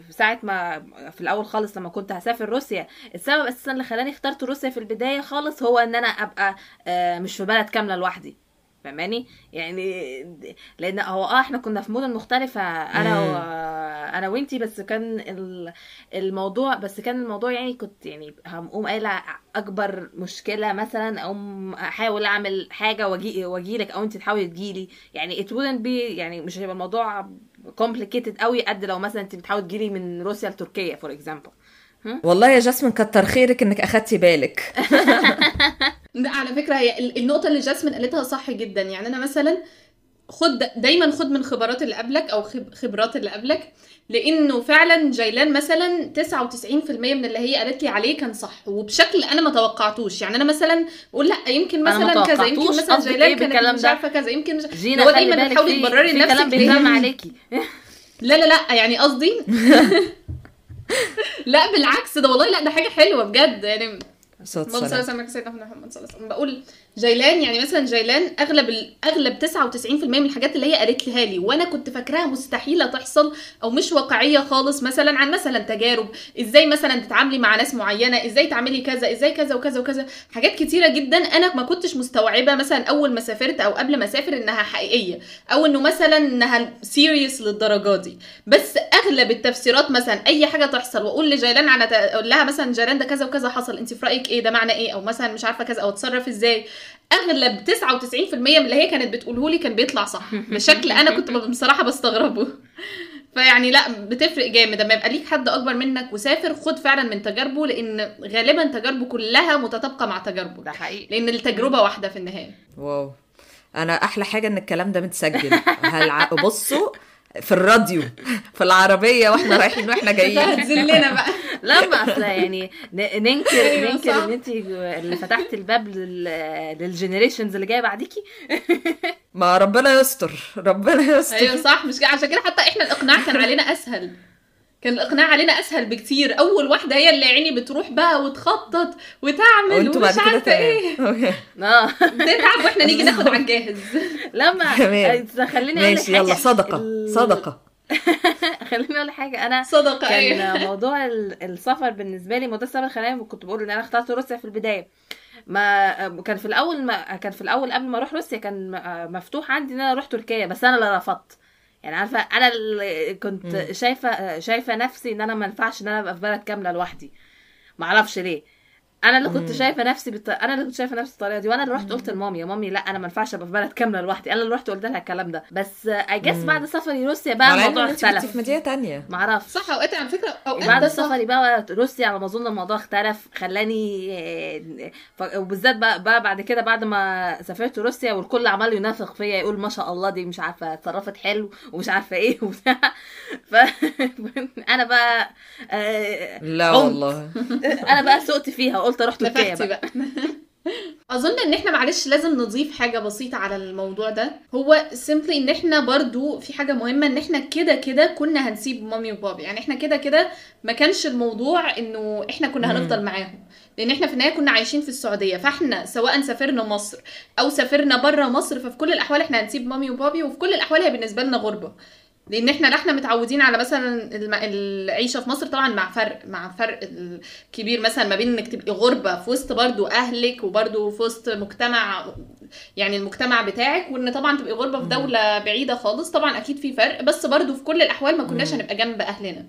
في 0.00 0.12
ساعة 0.12 0.38
ما 0.42 0.80
في 1.10 1.20
الأول 1.20 1.44
خالص 1.46 1.76
لما 1.76 1.88
كنت 1.88 2.12
هسافر 2.12 2.48
روسيا 2.48 2.86
السبب 3.14 3.46
أساسا 3.46 3.72
اللي 3.72 3.84
خلاني 3.84 4.10
اخترت 4.10 4.44
روسيا 4.44 4.70
في 4.70 4.78
البداية 4.80 5.20
خالص 5.20 5.62
هو 5.62 5.78
إن 5.78 5.94
أنا 5.94 6.06
أبقى 6.08 6.56
آه، 6.86 7.18
مش 7.18 7.36
في 7.36 7.44
بلد 7.44 7.68
كاملة 7.70 7.96
لوحدي. 7.96 8.41
فاهماني؟ 8.84 9.26
يعني 9.52 10.22
لأن 10.78 11.00
هو 11.00 11.24
آه 11.24 11.40
إحنا 11.40 11.58
كنا 11.58 11.80
في 11.80 11.92
مدن 11.92 12.14
مختلفة 12.14 12.60
أنا. 12.60 13.20
و... 13.20 13.62
أنا 14.12 14.28
وإنتي 14.28 14.58
بس 14.58 14.80
كان 14.80 15.20
ال- 15.20 15.72
الموضوع 16.14 16.74
بس 16.74 17.00
كان 17.00 17.22
الموضوع 17.22 17.52
يعني 17.52 17.74
كنت 17.74 18.06
يعني 18.06 18.34
هقوم 18.46 18.86
قايلة 18.86 19.22
أكبر 19.56 20.10
مشكلة 20.14 20.72
مثلا 20.72 21.20
أو 21.20 21.34
أحاول 21.74 22.24
أعمل 22.24 22.68
حاجة 22.70 23.08
واجي 23.08 23.44
وأجيلك 23.44 23.90
أو 23.90 24.02
انت 24.02 24.16
تحاولي 24.16 24.46
تجيلي. 24.46 24.88
يعني 25.14 25.36
it 25.44 25.48
wouldn't 25.48 25.82
be 25.84 25.86
يعني 26.18 26.40
مش 26.40 26.58
هيبقى 26.58 26.72
الموضوع 26.72 27.22
complicated 27.82 28.40
قوي 28.40 28.62
قد 28.62 28.84
لو 28.84 28.98
مثلا 28.98 29.22
انت 29.22 29.34
بتحاولي 29.36 29.62
تجيلي 29.64 29.90
من 29.90 30.22
روسيا 30.22 30.50
لتركيا 30.50 30.96
for 30.96 31.12
example 31.12 31.50
والله 32.24 32.50
يا 32.50 32.58
جاسمين 32.60 32.92
كتر 32.92 33.24
خيرك 33.24 33.62
إنك 33.62 33.80
أخدتي 33.80 34.18
بالك. 34.18 34.62
ده 36.14 36.30
على 36.30 36.54
فكرة 36.54 36.74
هي 36.74 36.98
ال- 36.98 37.18
النقطة 37.18 37.46
اللي 37.48 37.60
جاسمين 37.60 37.94
قالتها 37.94 38.22
صح 38.22 38.50
جدا. 38.50 38.82
يعني 38.82 39.06
أنا 39.06 39.18
مثلا 39.18 39.58
خد 40.28 40.62
دايما 40.76 41.10
خد 41.10 41.30
من 41.30 41.44
خبرات 41.44 41.82
اللي 41.82 41.94
قبلك 41.94 42.30
أو 42.30 42.42
خب- 42.42 42.74
خبرات 42.74 43.16
اللي 43.16 43.30
قبلك 43.30 43.72
لأنه 44.08 44.60
فعلا 44.60 45.10
جيلان 45.10 45.52
مثلا 45.52 46.12
99% 46.14 47.14
من 47.14 47.24
اللي 47.24 47.38
هي 47.38 47.54
قالت 47.56 47.82
لي 47.82 47.88
عليه 47.88 48.16
كان 48.16 48.32
صح 48.32 48.68
وبشكل 48.68 49.24
أنا 49.24 49.40
ما 49.40 49.50
توقعتوش. 49.50 50.22
يعني 50.22 50.36
أنا 50.36 50.44
مثلا 50.44 50.86
بقول 51.12 51.28
لأ 51.28 51.48
يمكن 51.48 51.84
مثلا 51.84 52.24
كذا 52.26 52.44
يمكن 52.46 52.68
مثلا 52.76 53.00
جيلان 53.00 53.22
إيه 53.30 53.36
كانت 53.36 53.78
مش؟ 53.78 53.84
عارفة 53.84 54.08
كذا 54.08 54.30
يمكن 54.30 54.56
مش 54.56 54.66
جينا 54.66 55.04
هو 55.04 55.10
دايما 55.10 55.48
بتحاولي 55.48 55.78
تبرري 55.78 56.08
في 56.08 56.18
لنفسك 56.18 56.48
كلام 56.50 56.86
عليكي. 56.96 57.32
لا 58.20 58.34
لا 58.34 58.46
لا 58.46 58.74
يعني 58.74 58.98
قصدي 58.98 59.32
لا 61.46 61.72
بالعكس 61.72 62.18
ده 62.18 62.28
والله 62.30 62.50
لأ 62.50 62.64
ده 62.64 62.70
حاجة 62.70 62.88
حلوة 62.88 63.24
بجد. 63.24 63.64
يعني 63.64 63.98
صوت 64.44 64.66
اللهم 64.66 64.80
صل 64.80 64.88
سلام. 64.90 65.02
وسلم 65.02 65.20
على 65.20 65.28
سيدنا 65.28 65.64
محمد 65.64 65.92
صلى 65.92 66.00
الله 66.04 66.08
عليه 66.14 66.16
وسلم 66.16 66.28
بقول 66.28 66.62
جيلان 66.98 67.42
يعني 67.42 67.60
مثلا 67.60 67.84
جيلان 67.86 68.22
أغلب. 68.40 68.86
أغلب 69.04 69.38
99% 69.38 70.04
من 70.04 70.26
الحاجات 70.26 70.56
اللي 70.56 70.66
هي 70.66 70.74
قالت 70.74 71.08
لها 71.08 71.24
لي 71.24 71.38
وأنا 71.38 71.64
كنت 71.64 71.90
فاكراها 71.90 72.26
مستحيلة 72.26 72.86
تحصل 72.86 73.36
أو 73.62 73.70
مش 73.70 73.92
واقعية 73.92 74.38
خالص 74.38 74.82
مثلا 74.82 75.18
عن 75.18 75.30
مثلا 75.30 75.58
تجارب 75.58 76.08
إزاي 76.40 76.66
مثلا 76.66 76.96
تتعاملي 76.96 77.38
مع 77.38 77.56
ناس 77.56 77.74
معينة 77.74 78.26
إزاي 78.26 78.46
تعملي 78.46 78.80
كذا 78.80 79.12
إزاي 79.12 79.32
كذا 79.32 79.54
وكذا 79.54 79.80
وكذا 79.80 80.06
حاجات 80.32 80.54
كتيرة 80.54 80.88
جدا 80.88 81.16
أنا 81.16 81.54
ما 81.54 81.62
كنتش 81.62 81.96
مستوعبة 81.96 82.54
مثلا 82.54 82.84
أول 82.84 83.12
ما 83.12 83.20
سافرت 83.20 83.60
أو 83.60 83.70
قبل 83.72 83.96
ما 83.96 84.04
أسافر 84.04 84.36
إنها 84.36 84.62
حقيقية 84.62 85.18
أو 85.52 85.66
إنه 85.66 85.80
مثلا 85.80 86.16
إنها 86.16 86.72
سيريس 86.82 87.40
للدرجة 87.40 87.96
دي. 87.96 88.18
بس 88.46 88.78
أغلب 89.04 89.30
التفسيرات 89.30 89.90
مثلا 89.90 90.26
أي 90.26 90.46
حاجة 90.46 90.66
تحصل 90.66 91.02
وأقول 91.02 91.30
لجيلان 91.30 91.68
على 91.68 91.84
أقول 91.84 92.28
لها 92.28 92.44
مثلا 92.44 92.72
جيلان 92.72 92.98
ده 92.98 93.04
كذا 93.04 93.26
وكذا 93.26 93.48
حصل 93.48 93.78
أنت 93.78 93.94
في 93.94 94.06
رأيك 94.06 94.28
إيه؟ 94.28 94.42
ده 94.42 94.50
معنى 94.50 94.72
إيه؟ 94.72 94.94
أو 94.94 95.00
مثلا 95.00 95.32
مش 95.32 95.44
عارفة 95.44 95.64
كذا 95.64 95.82
أو 95.82 95.88
أتصرف 95.88 96.28
إزاي؟ 96.28 96.66
أغلب 97.12 97.64
99% 98.30 98.34
من 98.34 98.46
اللي 98.56 98.74
هي 98.74 98.90
كانت 98.90 99.12
بتقوله 99.14 99.50
لي 99.50 99.58
كان 99.58 99.74
بيطلع 99.74 100.04
صح. 100.04 100.34
بشكل 100.34 100.92
أنا 100.92 101.10
كنت 101.16 101.30
بصراحة 101.50 101.82
بستغربه. 101.82 102.46
فيعني 103.34 103.70
لا 103.70 103.88
بتفرق 103.92 104.46
جامد. 104.46 104.80
لما 104.80 104.94
يبقى 104.94 105.08
ليك 105.08 105.26
حد 105.26 105.48
أكبر 105.48 105.74
منك 105.74 106.12
وسافر 106.12 106.54
خد 106.54 106.78
فعلا 106.78 107.02
من 107.02 107.22
تجاربه 107.22 107.66
لأن 107.66 108.00
غالبا 108.22 108.64
تجاربه 108.64 109.04
كلها 109.04 109.56
متطابقة 109.56 110.06
مع 110.06 110.18
تجاربه. 110.18 110.62
ده 110.62 110.72
حقيقي. 110.72 111.06
لأن 111.10 111.28
التجربة 111.28 111.82
واحدة 111.82 112.08
في 112.08 112.16
النهاية. 112.16 112.50
wow. 112.78 113.12
أنا 113.76 113.92
أحلى 114.04 114.24
حاجة 114.24 114.46
ان 114.46 114.58
الكلام 114.58 114.92
ده 114.92 115.00
متسجل. 115.00 115.60
هلع... 115.82 116.24
بصوا 116.44 116.88
في 117.40 117.52
الراديو 117.52 118.02
في 118.54 118.64
العربية 118.64 119.30
وإحنا 119.30 119.56
رايحين 119.56 119.88
وإحنا 119.88 120.12
جايين. 120.18 120.38
هتذلنا 120.38 121.12
بقى. 121.12 121.26
لا 121.62 121.88
ما 121.88 121.96
أصل 122.12 122.22
يعني 122.22 122.70
ننكر 122.94 123.60
أيوة 123.60 123.92
ننكر. 123.92 124.24
إن 124.24 124.32
انت 124.32 124.48
اللي 124.48 125.16
فتحت 125.16 125.54
الباب 125.54 125.88
لل- 125.88 126.76
لل 126.80 126.91
generations 126.91 127.54
اللي 127.54 127.66
جاية 127.66 127.80
بعديكي. 127.80 128.22
ما 129.34 129.58
ربنا 129.58 130.00
يستر 130.00 130.32
ربنا 130.56 131.18
يستر. 131.18 131.36
أيوه 131.36 131.56
صح. 131.56 131.84
مش 131.84 131.98
كده؟ 131.98 132.08
عشان 132.08 132.28
كده 132.28 132.40
حتى 132.44 132.62
إحنا 132.62 132.84
الإقناع 132.84 133.16
كان 133.26 133.36
علينا 133.36 133.62
أسهل. 133.72 134.10
كان 134.82 134.92
الإقناع 134.92 135.26
علينا 135.26 135.52
أسهل 135.52 135.86
بكتير. 135.86 136.38
أول 136.38 136.66
واحدة 136.66 136.96
هي 136.96 137.10
اللي 137.10 137.26
عيني 137.26 137.60
بتروح 137.60 137.90
بقى 137.90 138.22
وتخطط 138.24 138.94
وتعمل 139.22 139.96
ومش 139.96 140.18
عارفة 140.18 140.58
إيه. 140.58 140.98
آه. 141.62 141.86
بتتعب 142.16 142.64
وإحنا 142.64 142.84
نيجي 142.84 143.02
ناخد 143.12 143.28
على 143.28 143.36
الجاهز. 143.36 143.78
لما 144.32 144.76
تمام. 144.78 145.26
خليني 145.46 145.80
أقول 145.80 145.92
لك 145.94 145.98
ماشي 145.98 146.16
يلا. 146.16 146.34
صدقة 146.34 147.06
صدقة. 147.14 147.60
خليني 148.70 148.96
أقول 148.96 149.06
لك 149.06 149.12
حاجة. 149.14 149.46
أنا 149.46 149.62
صدقة 149.62 150.08
كان 150.08 150.60
موضوع 150.66 151.06
ال- 151.06 151.42
السفر 151.42 151.90
بالنسبة 151.90 152.38
لي 152.38 152.46
موضوع 152.46 152.62
السفر 152.68 152.88
خلاني 152.88 153.24
كنت 153.24 153.44
بقول 153.44 153.62
إن 153.62 153.70
أنا 153.70 153.80
اخترت 153.80 154.10
روسيا 154.10 154.36
في 154.36 154.44
البداية. 154.44 154.88
ما 155.46 156.22
كان 156.24 156.36
في 156.36 156.44
الأول 156.46 156.82
ما 156.82 157.16
كان 157.16 157.32
في 157.32 157.40
الأول 157.40 157.72
قبل 157.72 157.84
ما 157.84 157.98
أروح 157.98 158.14
روسيا 158.14 158.38
كان 158.38 158.70
م- 158.70 159.12
مفتوح 159.12 159.50
عندي 159.50 159.74
إن 159.74 159.80
أنا 159.80 159.92
أروح 159.92 160.06
تركيا 160.06 160.46
بس 160.46 160.64
أنا 160.64 160.74
اللي 160.74 160.96
رفضت. 160.96 161.38
يعني 161.82 161.96
عارفة 161.96 162.18
أنا 162.18 162.48
اللي 162.48 163.14
كنت 163.14 163.44
مم. 163.46 163.72
شايفة 163.72 164.38
شايفة 164.38 164.76
نفسي 164.76 165.12
إن 165.12 165.20
أنا 165.20 165.34
ما 165.34 165.46
ينفعش 165.46 165.82
إن 165.82 165.88
أنا 165.88 166.00
أبقى 166.00 166.14
في 166.14 166.20
بلد 166.20 166.42
كاملة 166.44 166.72
لوحدي 166.72 167.12
ما 167.78 167.86
أعرفش 167.86 168.18
ليه 168.18 168.44
أنا 169.04 169.18
اللي 169.18 169.28
كنت. 169.28 169.52
شايفة 169.52 169.82
نفسي 169.82 170.10
بت... 170.10 170.28
أنا 170.28 170.54
اللي 170.54 170.64
كنت 170.64 170.74
شايفة 170.74 170.96
نفسي 170.96 171.10
بالطريقة 171.12 171.38
دي 171.38 171.48
وأنا 171.48 171.62
اللي 171.62 171.74
رحت 171.74 171.92
قلت 171.92 172.10
لمامي 172.10 172.38
يا 172.38 172.44
مامي 172.44 172.70
لا 172.70 172.78
أنا 172.80 172.98
ما 172.98 173.04
ينفعش 173.04 173.34
أبقى 173.34 173.46
في 173.46 173.52
بلد 173.52 173.72
كاملة 173.72 174.00
لوحدي 174.00 174.32
أنا 174.32 174.42
اللي 174.42 174.54
رحت 174.54 174.70
قلت 174.70 174.86
لها 174.86 174.98
الكلام 174.98 175.30
ده. 175.30 175.42
بس 175.52 175.86
اي 175.86 176.20
جس. 176.20 176.36
بعد 176.44 176.64
سفري 176.64 177.06
روسيا 177.06 177.34
بقى 177.34 177.54
الموضوع 177.54 177.90
اختلف. 177.90 178.26
في 178.26 178.38
مدينة 178.38 178.58
تانية. 178.58 179.06
ما 179.08 179.16
أعرفش. 179.16 179.50
صح 179.50 179.70
أوقات 179.70 179.94
على 179.94 180.08
فكرة 180.08 180.34
أوقات 180.46 180.66
بعد 180.66 180.88
سفري 180.88 181.24
بقى 181.24 181.66
روسيا 181.70 182.06
على 182.06 182.18
ما 182.18 182.24
أظن 182.26 182.46
الموضوع 182.46 182.76
اختلف 182.76 183.28
خلاني 183.36 184.92
ف- 185.16 185.36
وبالذات 185.36 185.76
بقى, 185.76 186.02
بقى 186.02 186.22
بعد 186.22 186.40
كده 186.40 186.60
بعد 186.62 186.84
ما 186.84 187.42
سافرت 187.42 187.78
روسيا 187.78 188.12
والكل 188.12 188.46
عمال 188.46 188.72
ينافق 188.72 189.14
فيا 189.14 189.36
يقول 189.38 189.58
ما 189.58 189.68
شاء 189.68 189.92
الله 189.92 190.10
دي 190.10 190.24
مش 190.24 190.40
عارفة 190.40 190.72
اتصرفت 190.72 191.16
حلو 191.16 191.50
ومش 191.72 191.88
عارفة 191.88 192.16
إيه 192.16 192.38
وبتاع. 192.42 192.80
ف 193.50 193.54
أنا 194.68 194.84
بقى 194.84 195.30
آه، 195.70 196.38
لا. 196.44 196.70
والله. 196.70 197.30
أنا 197.90 198.02
بقى 198.02 198.20
سقت 198.20 198.50
فيها 198.50 198.88
وقلت 198.92 199.02
أروح 199.02 199.16
تركيا 199.16 199.54
بقى. 199.54 199.68
بقى. 199.68 199.80
أظن 201.10 201.38
إن 201.46 201.54
إحنا 201.54 201.70
معلش 201.70 202.06
لازم 202.06 202.40
نضيف 202.40 202.78
حاجة 202.78 202.98
بسيطة 202.98 203.36
على 203.36 203.56
الموضوع 203.56 204.10
ده. 204.10 204.32
هو 204.54 204.84
سيمبلي 204.92 205.36
إن 205.36 205.48
إحنا 205.48 205.80
برضو 205.80 206.38
في 206.40 206.52
حاجة 206.52 206.72
مهمة 206.72 207.06
إن 207.06 207.18
إحنا 207.18 207.38
كده 207.38 207.74
كده 207.74 208.06
كنا 208.06 208.48
هنسيب 208.48 208.84
مامي 208.84 209.12
وبابي. 209.12 209.42
يعني 209.42 209.58
إحنا 209.60 209.74
كده 209.74 209.96
كده 209.96 210.28
ما 210.64 210.72
كانش 210.72 211.06
الموضوع 211.06 211.78
إنه 211.78 212.26
إحنا 212.30 212.48
كنا 212.48 212.72
هنفضل 212.72 213.02
معاهم. 213.04 213.44
لأن 213.78 213.90
إحنا 213.90 214.06
في 214.06 214.12
النهاية 214.12 214.34
كنا 214.34 214.50
عايشين 214.50 214.80
في 214.80 214.88
السعودية. 214.88 215.36
فإحنا 215.36 215.86
سواء 215.86 216.20
سافرنا 216.20 216.64
مصر 216.64 216.98
أو 217.38 217.48
سافرنا 217.48 218.02
بره 218.02 218.24
مصر 218.28 218.58
ففي 218.60 218.76
كل 218.76 218.92
الأحوال 218.92 219.20
إحنا 219.20 219.40
هنسيب 219.40 219.66
مامي 219.66 219.90
وبابي 219.90 220.22
وفي 220.22 220.36
كل 220.36 220.54
الأحوال 220.54 220.82
هي 220.82 220.90
بالنسبة 220.90 221.22
لنا 221.22 221.36
غربة. 221.36 221.72
لأن 222.28 222.48
إحنا 222.48 222.66
لا 222.66 222.76
إحنا 222.76 222.92
متعودين 222.92 223.40
على 223.40 223.58
مثلا 223.58 224.10
العيشة 224.44 225.20
في 225.20 225.30
مصر 225.30 225.46
طبعا 225.46 225.68
مع 225.68 225.90
فرق 225.90 226.22
مع 226.26 226.50
فرق 226.52 226.80
الكبير 226.82 227.80
مثلا 227.80 228.08
ما 228.08 228.16
بين 228.16 228.28
انك 228.38 228.48
تبقي 228.48 228.72
غربة 228.72 229.20
في 229.22 229.30
وسط 229.30 229.52
برضو 229.52 229.86
أهلك 229.86 230.44
وبرضو 230.44 230.90
في 230.90 231.02
وسط 231.02 231.28
مجتمع 231.28 232.06
يعني 232.76 232.96
المجتمع 232.96 233.42
بتاعك 233.42 233.86
وإن 233.90 234.12
طبعا 234.12 234.38
تبقي 234.38 234.52
غربة 234.52 234.80
في 234.80 234.86
دولة 234.88 235.38
بعيدة 235.38 235.74
خالص. 235.74 236.10
طبعا 236.10 236.38
أكيد 236.38 236.56
في 236.56 236.72
فرق 236.72 237.02
بس 237.02 237.26
برضو 237.26 237.54
في 237.54 237.64
كل 237.64 237.82
الأحوال 237.82 238.18
ما 238.18 238.24
كناش 238.24 238.52
هنبقى 238.52 238.74
جنب 238.76 239.00
أهلنا. 239.00 239.44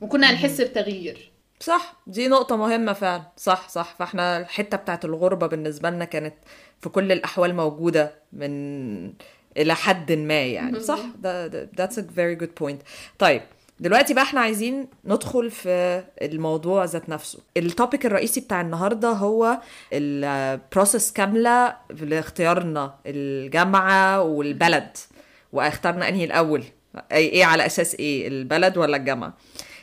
وكنا 0.00 0.30
هنحس 0.30 0.60
بتغيير. 0.60 1.30
صح 1.60 2.02
دي 2.06 2.28
نقطة 2.28 2.56
مهمة 2.56 2.92
فعلا. 2.92 3.22
صح 3.36 3.68
صح. 3.68 3.94
فإحنا 3.98 4.38
الحتة 4.38 4.76
بتاعت 4.76 5.04
الغربة 5.04 5.46
بالنسبة 5.46 5.90
لنا 5.90 6.04
كانت 6.04 6.34
في 6.80 6.88
كل 6.88 7.12
الأحوال 7.12 7.54
موجودة 7.54 8.14
من 8.32 9.12
إلى 9.56 9.74
حد 9.74 10.12
ما 10.12 10.42
يعني 10.42 10.80
صح؟ 10.80 10.98
ده 11.18 11.68
that's 11.80 11.94
a 11.94 12.02
very 12.02 12.42
good 12.42 12.64
point. 12.66 12.76
طيب 13.18 13.42
دلوقتي 13.80 14.14
بقى 14.14 14.22
إحنا 14.24 14.40
عايزين 14.40 14.88
ندخل 15.04 15.50
في 15.50 16.04
الموضوع 16.22 16.84
ذات 16.84 17.08
نفسه. 17.08 17.38
ال 17.56 17.64
topic 17.64 18.06
الرئيسي 18.06 18.40
بتاع 18.40 18.60
النهاردة 18.60 19.08
هو 19.08 19.58
ال 19.92 20.07
process 20.07 21.12
كاملة 21.12 21.76
لاختيارنا 21.90 22.94
الجامعة 23.06 24.22
والبلد. 24.22 24.96
وأخترنا 25.52 26.08
أنهي 26.08 26.24
الأول؟ 26.24 26.64
أي 27.12 27.28
إيه 27.28 27.44
على 27.44 27.66
أساس 27.66 27.94
إيه؟ 27.94 28.28
البلد 28.28 28.78
ولا 28.78 28.96
الجامعة؟ 28.96 29.34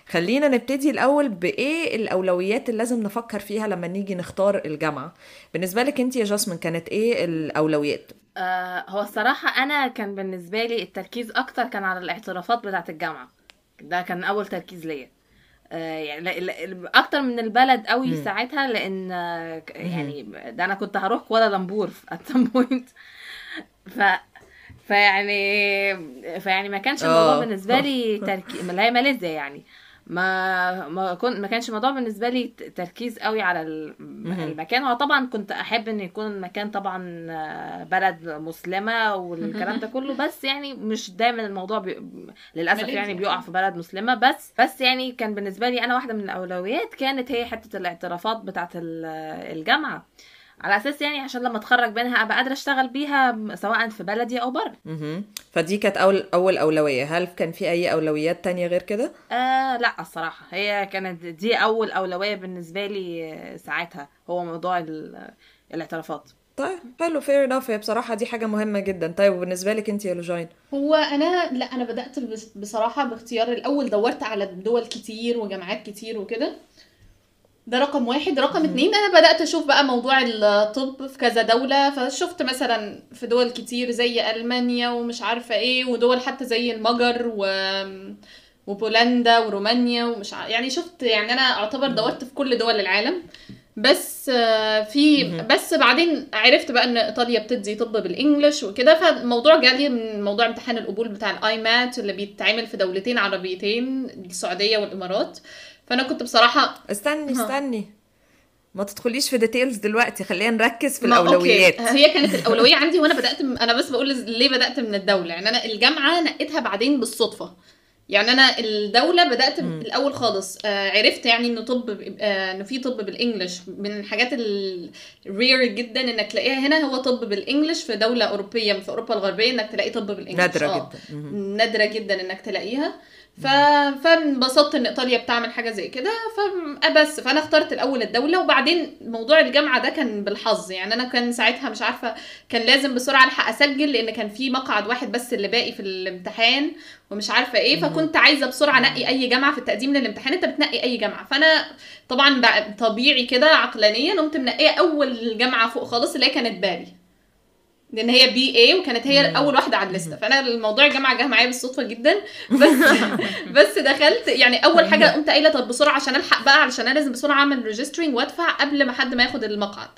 خلينا 0.09 0.47
نبتدي 0.47 0.89
الأول 0.89 1.29
بإيه 1.29 1.95
الأولويات 1.95 2.69
اللي 2.69 2.77
لازم 2.77 3.03
نفكر 3.03 3.39
فيها 3.39 3.67
لما 3.67 3.87
نيجي 3.87 4.15
نختار 4.15 4.61
الجامعة 4.65 5.13
بالنسبة 5.53 5.83
لك 5.83 5.99
أنت 5.99 6.15
يا 6.15 6.23
جاسمين 6.23 6.57
كانت 6.57 6.89
إيه 6.89 7.25
الأولويات؟ 7.25 8.11
آه 8.37 8.85
هو 8.89 9.01
الصراحة 9.01 9.63
أنا 9.63 9.87
كان 9.87 10.15
بالنسبة 10.15 10.63
لي 10.63 10.81
التركيز 10.81 11.31
أكتر 11.31 11.63
كان 11.63 11.83
على 11.83 11.99
الاعترافات 11.99 12.63
بتاعة 12.67 12.85
الجامعة 12.89 13.27
ده 13.81 14.01
كان 14.01 14.23
أول 14.23 14.45
تركيز 14.47 14.85
ليا 14.87 15.09
آه 15.71 15.99
يعني 15.99 16.29
أكتر 16.95 17.21
من 17.21 17.39
البلد 17.39 17.87
قوي 17.87 18.07
مم. 18.07 18.23
ساعتها 18.23 18.67
لأن 18.67 19.09
ك- 19.59 19.71
يعني 19.75 20.23
ده 20.49 20.65
أنا 20.65 20.73
كنت 20.73 20.97
هروح 20.97 21.21
كوالالمبور 21.21 21.89
at 22.13 22.31
some 22.33 22.47
point 22.57 22.83
ف 23.89 24.01
فيعني 24.87 26.39
فيعني 26.39 26.69
ما 26.69 26.77
كانش 26.77 27.03
الموضوع 27.03 27.35
آه. 27.35 27.39
بالنسبة 27.39 27.79
لي 27.79 28.17
تركيز 28.27 28.69
اللي 28.69 28.81
هي 28.81 28.91
ماليزيا 28.91 29.29
يعني 29.29 29.63
ما 30.09 30.87
ما 30.89 31.13
كنت 31.13 31.37
ما 31.39 31.47
كانش 31.47 31.69
الموضوع 31.69 31.91
بالنسبة 31.91 32.29
لي 32.29 32.47
تركيز 32.75 33.19
قوي 33.19 33.41
على 33.41 33.61
ال- 33.61 33.93
المكان. 34.51 34.83
هو 34.83 34.93
طبعا 34.93 35.25
كنت 35.25 35.51
أحب 35.51 35.89
إن 35.89 35.99
يكون 35.99 36.25
المكان 36.25 36.71
طبعا 36.71 37.27
آه، 37.29 37.83
بلد 37.83 38.29
مسلمة 38.29 39.15
والكلام 39.15 39.79
ده 39.79 39.87
كله 39.87 40.13
بس 40.13 40.43
يعني 40.43 40.73
مش 40.73 41.11
دايما 41.11 41.45
الموضوع 41.45 41.79
بي... 41.79 41.93
للأسف. 42.55 42.79
يعني 42.95 43.13
بيقع 43.13 43.39
في 43.41 43.51
بلد 43.51 43.75
مسلمة 43.77 44.15
بس 44.15 44.53
بس 44.59 44.81
يعني 44.81 45.11
كان 45.11 45.35
بالنسبة 45.35 45.69
لي 45.69 45.83
أنا 45.83 45.95
واحدة 45.95 46.13
من 46.13 46.21
الأولويات 46.21 46.93
كانت 46.93 47.31
هي 47.31 47.45
حتة 47.45 47.77
الاعترافات 47.77 48.37
بتاعة 48.37 48.69
ال- 48.75 49.05
الجامعة. 49.57 50.05
على 50.61 50.77
أساس 50.77 51.01
يعني 51.01 51.19
عشان 51.19 51.41
لما 51.41 51.57
أتخرج 51.57 51.95
منها 51.99 52.21
أبقى 52.21 52.37
قادرة 52.37 52.53
أشتغل 52.53 52.87
بيها 52.87 53.37
سواء 53.55 53.89
في 53.89 54.03
بلدي 54.03 54.37
أو 54.41 54.51
بره. 54.51 54.73
فدي 55.51 55.77
كانت 55.77 55.97
أول 55.97 56.25
أول 56.33 56.57
أولوية. 56.57 57.17
هل 57.17 57.25
كان 57.27 57.51
في 57.51 57.69
أي 57.69 57.91
أولويات 57.91 58.43
تانية 58.43 58.67
غير 58.67 58.81
كده؟ 58.81 59.11
آه 59.31 59.77
لا 59.77 59.93
الصراحة. 59.99 60.45
هي 60.51 60.85
كانت 60.91 61.25
دي 61.25 61.55
أول 61.55 61.91
أولوية 61.91 62.35
بالنسبة 62.35 62.87
لي 62.87 63.57
ساعتها 63.65 64.09
هو 64.29 64.43
موضوع 64.45 64.79
ال- 64.79 65.29
الاعترافات. 65.73 66.29
طيب 66.57 66.79
حلو 66.99 67.21
fair 67.21 67.43
enough 67.43 67.71
هي 67.71 67.77
بصراحة 67.77 68.13
دي 68.15 68.25
حاجة 68.25 68.45
مهمة 68.45 68.79
جدا. 68.79 69.13
طيب 69.17 69.33
وبالنسبة 69.33 69.73
لك 69.73 69.89
أنت 69.89 70.05
يا 70.05 70.13
لوجين 70.13 70.47
هو 70.73 70.95
أنا 70.95 71.49
لا 71.51 71.65
أنا 71.65 71.83
بدأت 71.83 72.15
بصراحة 72.55 73.03
باختيار 73.05 73.47
الأول 73.47 73.89
دورت 73.89 74.23
على 74.23 74.45
دول 74.45 74.85
كتير 74.85 75.37
وجامعات 75.37 75.85
كتير 75.89 76.17
وكده. 76.19 76.55
ده 77.67 77.79
رقم 77.79 78.07
واحد. 78.07 78.39
رقم 78.39 78.63
اتنين 78.65 78.95
أنا 78.95 79.19
بدأت 79.19 79.41
أشوف 79.41 79.65
بقى 79.67 79.83
موضوع 79.85 80.21
الطب 80.21 81.07
في 81.07 81.17
كذا 81.17 81.41
دولة 81.41 81.89
فشفت 81.89 82.41
مثلا 82.41 82.99
في 83.13 83.27
دول 83.27 83.49
كتير 83.49 83.91
زي 83.91 84.31
ألمانيا 84.31 84.89
ومش 84.89 85.21
عارفة 85.21 85.55
إيه 85.55 85.85
ودول 85.85 86.19
حتى 86.19 86.45
زي 86.45 86.71
المجر 86.71 87.31
و 87.35 87.45
وبولندا 88.67 89.39
ورومانيا 89.39 90.05
ومش 90.05 90.33
ع... 90.33 90.47
يعني 90.47 90.69
شفت 90.69 91.03
يعني 91.03 91.33
أنا 91.33 91.41
أعتبر 91.41 91.87
دورت 91.87 92.23
في 92.23 92.33
كل 92.33 92.57
دول 92.57 92.79
العالم. 92.79 93.23
بس 93.77 94.29
آه، 94.33 94.83
في 94.83 95.23
بس 95.49 95.73
بعدين 95.73 96.27
عرفت 96.33 96.71
بقى 96.71 96.83
إن 96.83 96.97
إيطاليا 96.97 97.39
بتدي 97.39 97.75
طب 97.75 97.91
بال 98.03 98.16
English 98.16 98.63
وكده 98.63 98.99
فالموضوع 98.99 99.55
جالي 99.55 99.89
من 99.89 100.23
موضوع 100.23 100.45
امتحان 100.45 100.77
القبول 100.77 101.07
بتاع 101.07 101.31
ال 101.31 101.57
IMAT 101.61 101.99
اللي 101.99 102.13
بيتعمل 102.13 102.67
في 102.67 102.77
دولتين 102.77 103.17
عربيتين 103.17 104.05
السعودية 104.05 104.77
والإمارات. 104.77 105.39
فأنا 105.87 106.03
كنت 106.03 106.23
بصراحة 106.23 106.83
استني 106.91 107.33
ها. 107.33 107.43
استني 107.43 107.85
ما 108.75 108.83
تدخليش 108.83 109.29
في 109.29 109.37
details 109.37 109.77
دلوقتي 109.77 110.23
خلينا 110.23 110.49
نركز 110.57 110.99
في 110.99 111.07
ما- 111.07 111.17
okay. 111.17 111.65
هي 111.79 112.13
كانت 112.13 112.35
الأولوية 112.35 112.75
عندي 112.81 112.99
وأنا 112.99 113.13
بدأت 113.13 113.41
م- 113.41 113.57
أنا 113.57 113.73
بس 113.73 113.89
بقول 113.89 114.07
ليه 114.25 114.49
بدأت 114.49 114.79
من 114.79 114.95
الدولة 114.95 115.33
يعني 115.33 115.49
أنا 115.49 115.65
الجامعة 115.65 116.21
نقيتها 116.21 116.59
بعدين 116.59 116.99
بالصدفة 116.99 117.53
يعني 118.09 118.31
أنا 118.31 118.59
الدولة 118.59 119.23
بدأت 119.23 119.59
مم. 119.59 119.81
الأول 119.81 120.13
خالص 120.13 120.57
آه 120.65 120.89
عرفت 120.97 121.25
يعني 121.25 121.47
إنه 121.47 121.61
طب 121.61 121.89
آه 122.19 122.51
إنه 122.51 122.63
في 122.63 122.79
طب 122.79 123.05
بالإنجلش 123.05 123.59
من 123.77 123.99
الحاجات 123.99 124.29
الرير 125.25 125.63
جدا 125.65 126.01
إنك 126.01 126.31
تلاقيها 126.31 126.59
هنا 126.67 126.79
هو 126.79 126.97
طب 126.97 127.29
بالإنجلش 127.29 127.83
في 127.83 127.95
دولة 127.95 128.25
أوروبية 128.25 128.73
في 128.73 128.89
أوروبا 128.89 129.13
الغربية 129.13 129.51
إنك 129.51 129.69
تلاقي 129.71 129.89
طب 129.89 130.07
بالإنجلش 130.07 130.37
نادرة 130.39 130.67
آه. 130.67 130.89
جدا 130.89 131.15
مهم. 131.17 131.57
نادرة 131.57 131.85
جدا 131.85 132.21
إنك 132.21 132.41
تلاقيها 132.41 132.95
ف... 133.43 133.47
فانبسطت 134.03 134.75
إن 134.75 134.85
إيطاليا 134.85 135.17
بتعمل 135.17 135.51
حاجة 135.51 135.69
زي 135.71 135.87
كده 135.87 136.11
فبس 136.37 137.19
فأنا 137.19 137.39
اخترت 137.39 137.73
الأول 137.73 138.01
الدولة 138.01 138.39
وبعدين 138.39 138.97
موضوع 139.01 139.39
الجامعة 139.39 139.81
ده 139.83 139.89
كان 139.89 140.23
بالحظ. 140.23 140.71
يعني 140.71 140.93
أنا 140.93 141.03
كان 141.03 141.31
ساعتها 141.31 141.69
مش 141.69 141.81
عارفة 141.81 142.15
كان 142.49 142.61
لازم 142.61 142.95
بسرعة 142.95 143.25
ألحق 143.25 143.49
أسجل 143.49 143.91
لأن 143.91 144.09
كان 144.09 144.29
في 144.29 144.49
مقعد 144.49 144.87
واحد 144.87 145.11
بس 145.11 145.33
اللي 145.33 145.47
باقي 145.47 145.71
في 145.71 145.79
الامتحان 145.81 146.71
ومش 147.11 147.29
عارفة 147.31 147.59
إيه 147.59 147.79
فكنت 147.81 148.17
عايزة 148.17 148.47
بسرعة 148.47 148.77
أنقي 148.79 149.07
أي 149.07 149.27
جامعة 149.27 149.51
في 149.51 149.57
التقديم 149.57 149.93
للامتحان. 149.97 150.33
أنت 150.33 150.45
بتنقي 150.45 150.83
أي 150.83 150.97
جامعة. 150.97 151.25
فأنا 151.25 151.65
طبعا 152.09 152.41
بع- 152.41 152.75
طبيعي 152.79 153.25
كده 153.25 153.47
عقلانيا 153.55 154.13
قمت 154.21 154.37
منقية 154.37 154.69
أول 154.69 155.37
جامعة 155.37 155.69
فوق 155.69 155.83
خالص 155.83 156.13
اللي 156.13 156.25
هي 156.25 156.29
كانت 156.29 156.61
باري. 156.61 156.87
لأن 157.93 158.09
هي 158.09 158.29
B 158.29 158.57
A 158.57 158.75
وكانت 158.75 159.07
هي 159.07 159.37
أول 159.37 159.55
واحدة 159.55 159.77
على 159.77 159.87
الليستة. 159.87 160.15
فأنا 160.15 160.39
الموضوع 160.39 160.85
الجامعة 160.85 161.17
جه 161.17 161.27
معايا 161.27 161.45
بالصدفة 161.45 161.83
جدا. 161.83 162.15
بس 162.51 162.69
بس 163.55 163.77
دخلت 163.77 164.27
يعني 164.27 164.65
أول 164.65 164.87
حاجة 164.87 165.05
قمت 165.05 165.29
قايلة 165.29 165.49
طب 165.49 165.67
بسرعة 165.67 165.95
عشان 165.95 166.15
ألحق 166.15 166.43
بقى 166.45 166.61
علشان 166.61 166.87
أنا 166.87 166.99
لازم 166.99 167.11
بسرعة 167.11 167.35
أعمل 167.35 167.65
registering 167.65 168.15
وأدفع 168.15 168.49
قبل 168.51 168.85
ما 168.85 168.91
حد 168.93 169.15
ما 169.15 169.23
ياخد 169.23 169.43
المقعد. 169.43 169.89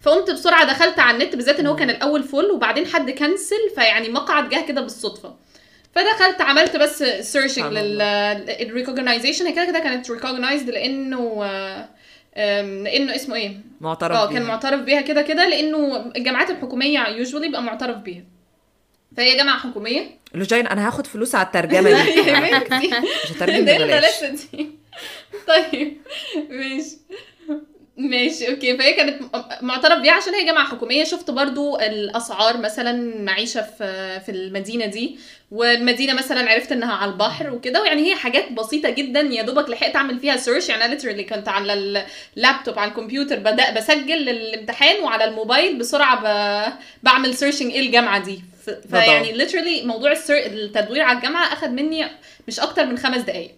فقمت 0.00 0.30
بسرعة 0.30 0.64
دخلت 0.64 0.98
على 0.98 1.16
النت 1.16 1.36
بالذات 1.36 1.60
إن 1.60 1.66
هو 1.66 1.76
كان 1.76 1.90
الأول 1.90 2.22
full 2.22 2.50
وبعدين 2.50 2.86
حد 2.86 3.10
cancel 3.10 3.70
فيعني 3.74 4.08
مقعد 4.08 4.48
جه 4.48 4.64
كده 4.68 4.80
بالصدفة. 4.80 5.34
فدخلت 5.94 6.40
عملت 6.40 6.76
بس 6.76 7.02
searching 7.02 7.72
لل 7.72 7.95
recognization 7.95 9.46
هي 9.46 9.52
كده 9.52 9.64
كده 9.64 9.78
كانت 9.78 10.10
recognized 10.10 10.70
لأنه 10.70 11.40
آه، 11.44 11.88
لأنه 12.36 13.14
اسمه 13.14 13.34
إيه؟ 13.34 13.60
معترف 13.80 14.16
آه. 14.16 14.32
كان 14.32 14.42
معترف 14.42 14.80
بيها 14.80 15.00
كده 15.00 15.22
كده 15.22 15.48
لأنه 15.48 16.12
الجامعات 16.16 16.50
الحكومية 16.50 17.06
usually 17.08 17.46
بيبقى 17.46 17.62
معترف 17.62 17.96
بيها. 17.96 18.24
فهي 19.16 19.36
جامعة 19.36 19.58
حكومية. 19.58 20.18
لوجين 20.34 20.66
أنا 20.66 20.86
هاخد 20.86 21.06
فلوس 21.06 21.34
على 21.34 21.46
الترجمة 21.46 21.90
دي. 21.90 22.20
مش 23.24 23.32
هترجم 23.32 23.64
ببلاش. 23.64 24.24
دي. 24.24 24.70
طيب 25.48 25.96
ماشي. 26.50 26.96
ماشي 27.98 28.50
okay. 28.50 28.78
فهي 28.78 28.92
كانت 28.92 29.22
معترف 29.62 29.98
بيها 29.98 30.12
عشان 30.12 30.34
هي 30.34 30.44
جامعة 30.44 30.64
حكومية. 30.68 31.04
شفت 31.04 31.30
برضو 31.30 31.78
الأسعار 31.78 32.56
مثلا 32.56 33.22
معيشة 33.22 33.62
في 33.62 34.20
في 34.20 34.32
المدينة 34.32 34.86
دي. 34.86 35.18
والمدينة 35.50 36.14
مثلا 36.14 36.50
عرفت 36.50 36.72
إنها 36.72 36.94
على 36.94 37.10
البحر 37.10 37.50
وكده 37.50 37.82
ويعني 37.82 38.10
هي 38.10 38.14
حاجات 38.14 38.52
بسيطة 38.52 38.90
جدا. 38.90 39.20
يا 39.20 39.42
دوبك 39.42 39.70
لحقت 39.70 39.96
أعمل 39.96 40.18
فيها 40.18 40.36
search 40.36 40.68
يعني 40.68 40.84
أنا 40.84 40.94
literally 40.94 41.24
كنت 41.24 41.48
على 41.48 42.02
اللابتوب 42.36 42.78
على 42.78 42.90
الكمبيوتر 42.90 43.38
بدا 43.38 43.70
بسجل 43.70 44.24
للامتحان 44.24 45.00
وعلى 45.02 45.24
الموبايل 45.24 45.78
بسرعة 45.78 46.20
ب... 46.20 46.72
بعمل 47.02 47.34
searching 47.34 47.72
إيه 47.72 47.80
الجامعة 47.80 48.24
دي. 48.24 48.40
فيعني 48.90 49.32
literally 49.32 49.82
موضوع. 49.82 50.14
التدوير 50.30 51.02
على 51.02 51.18
الجامعة 51.18 51.52
أخد 51.52 51.72
مني 51.72 52.06
مش 52.48 52.60
أكتر 52.60 52.86
من 52.86 52.98
خمس 52.98 53.22
دقائق 53.22 53.50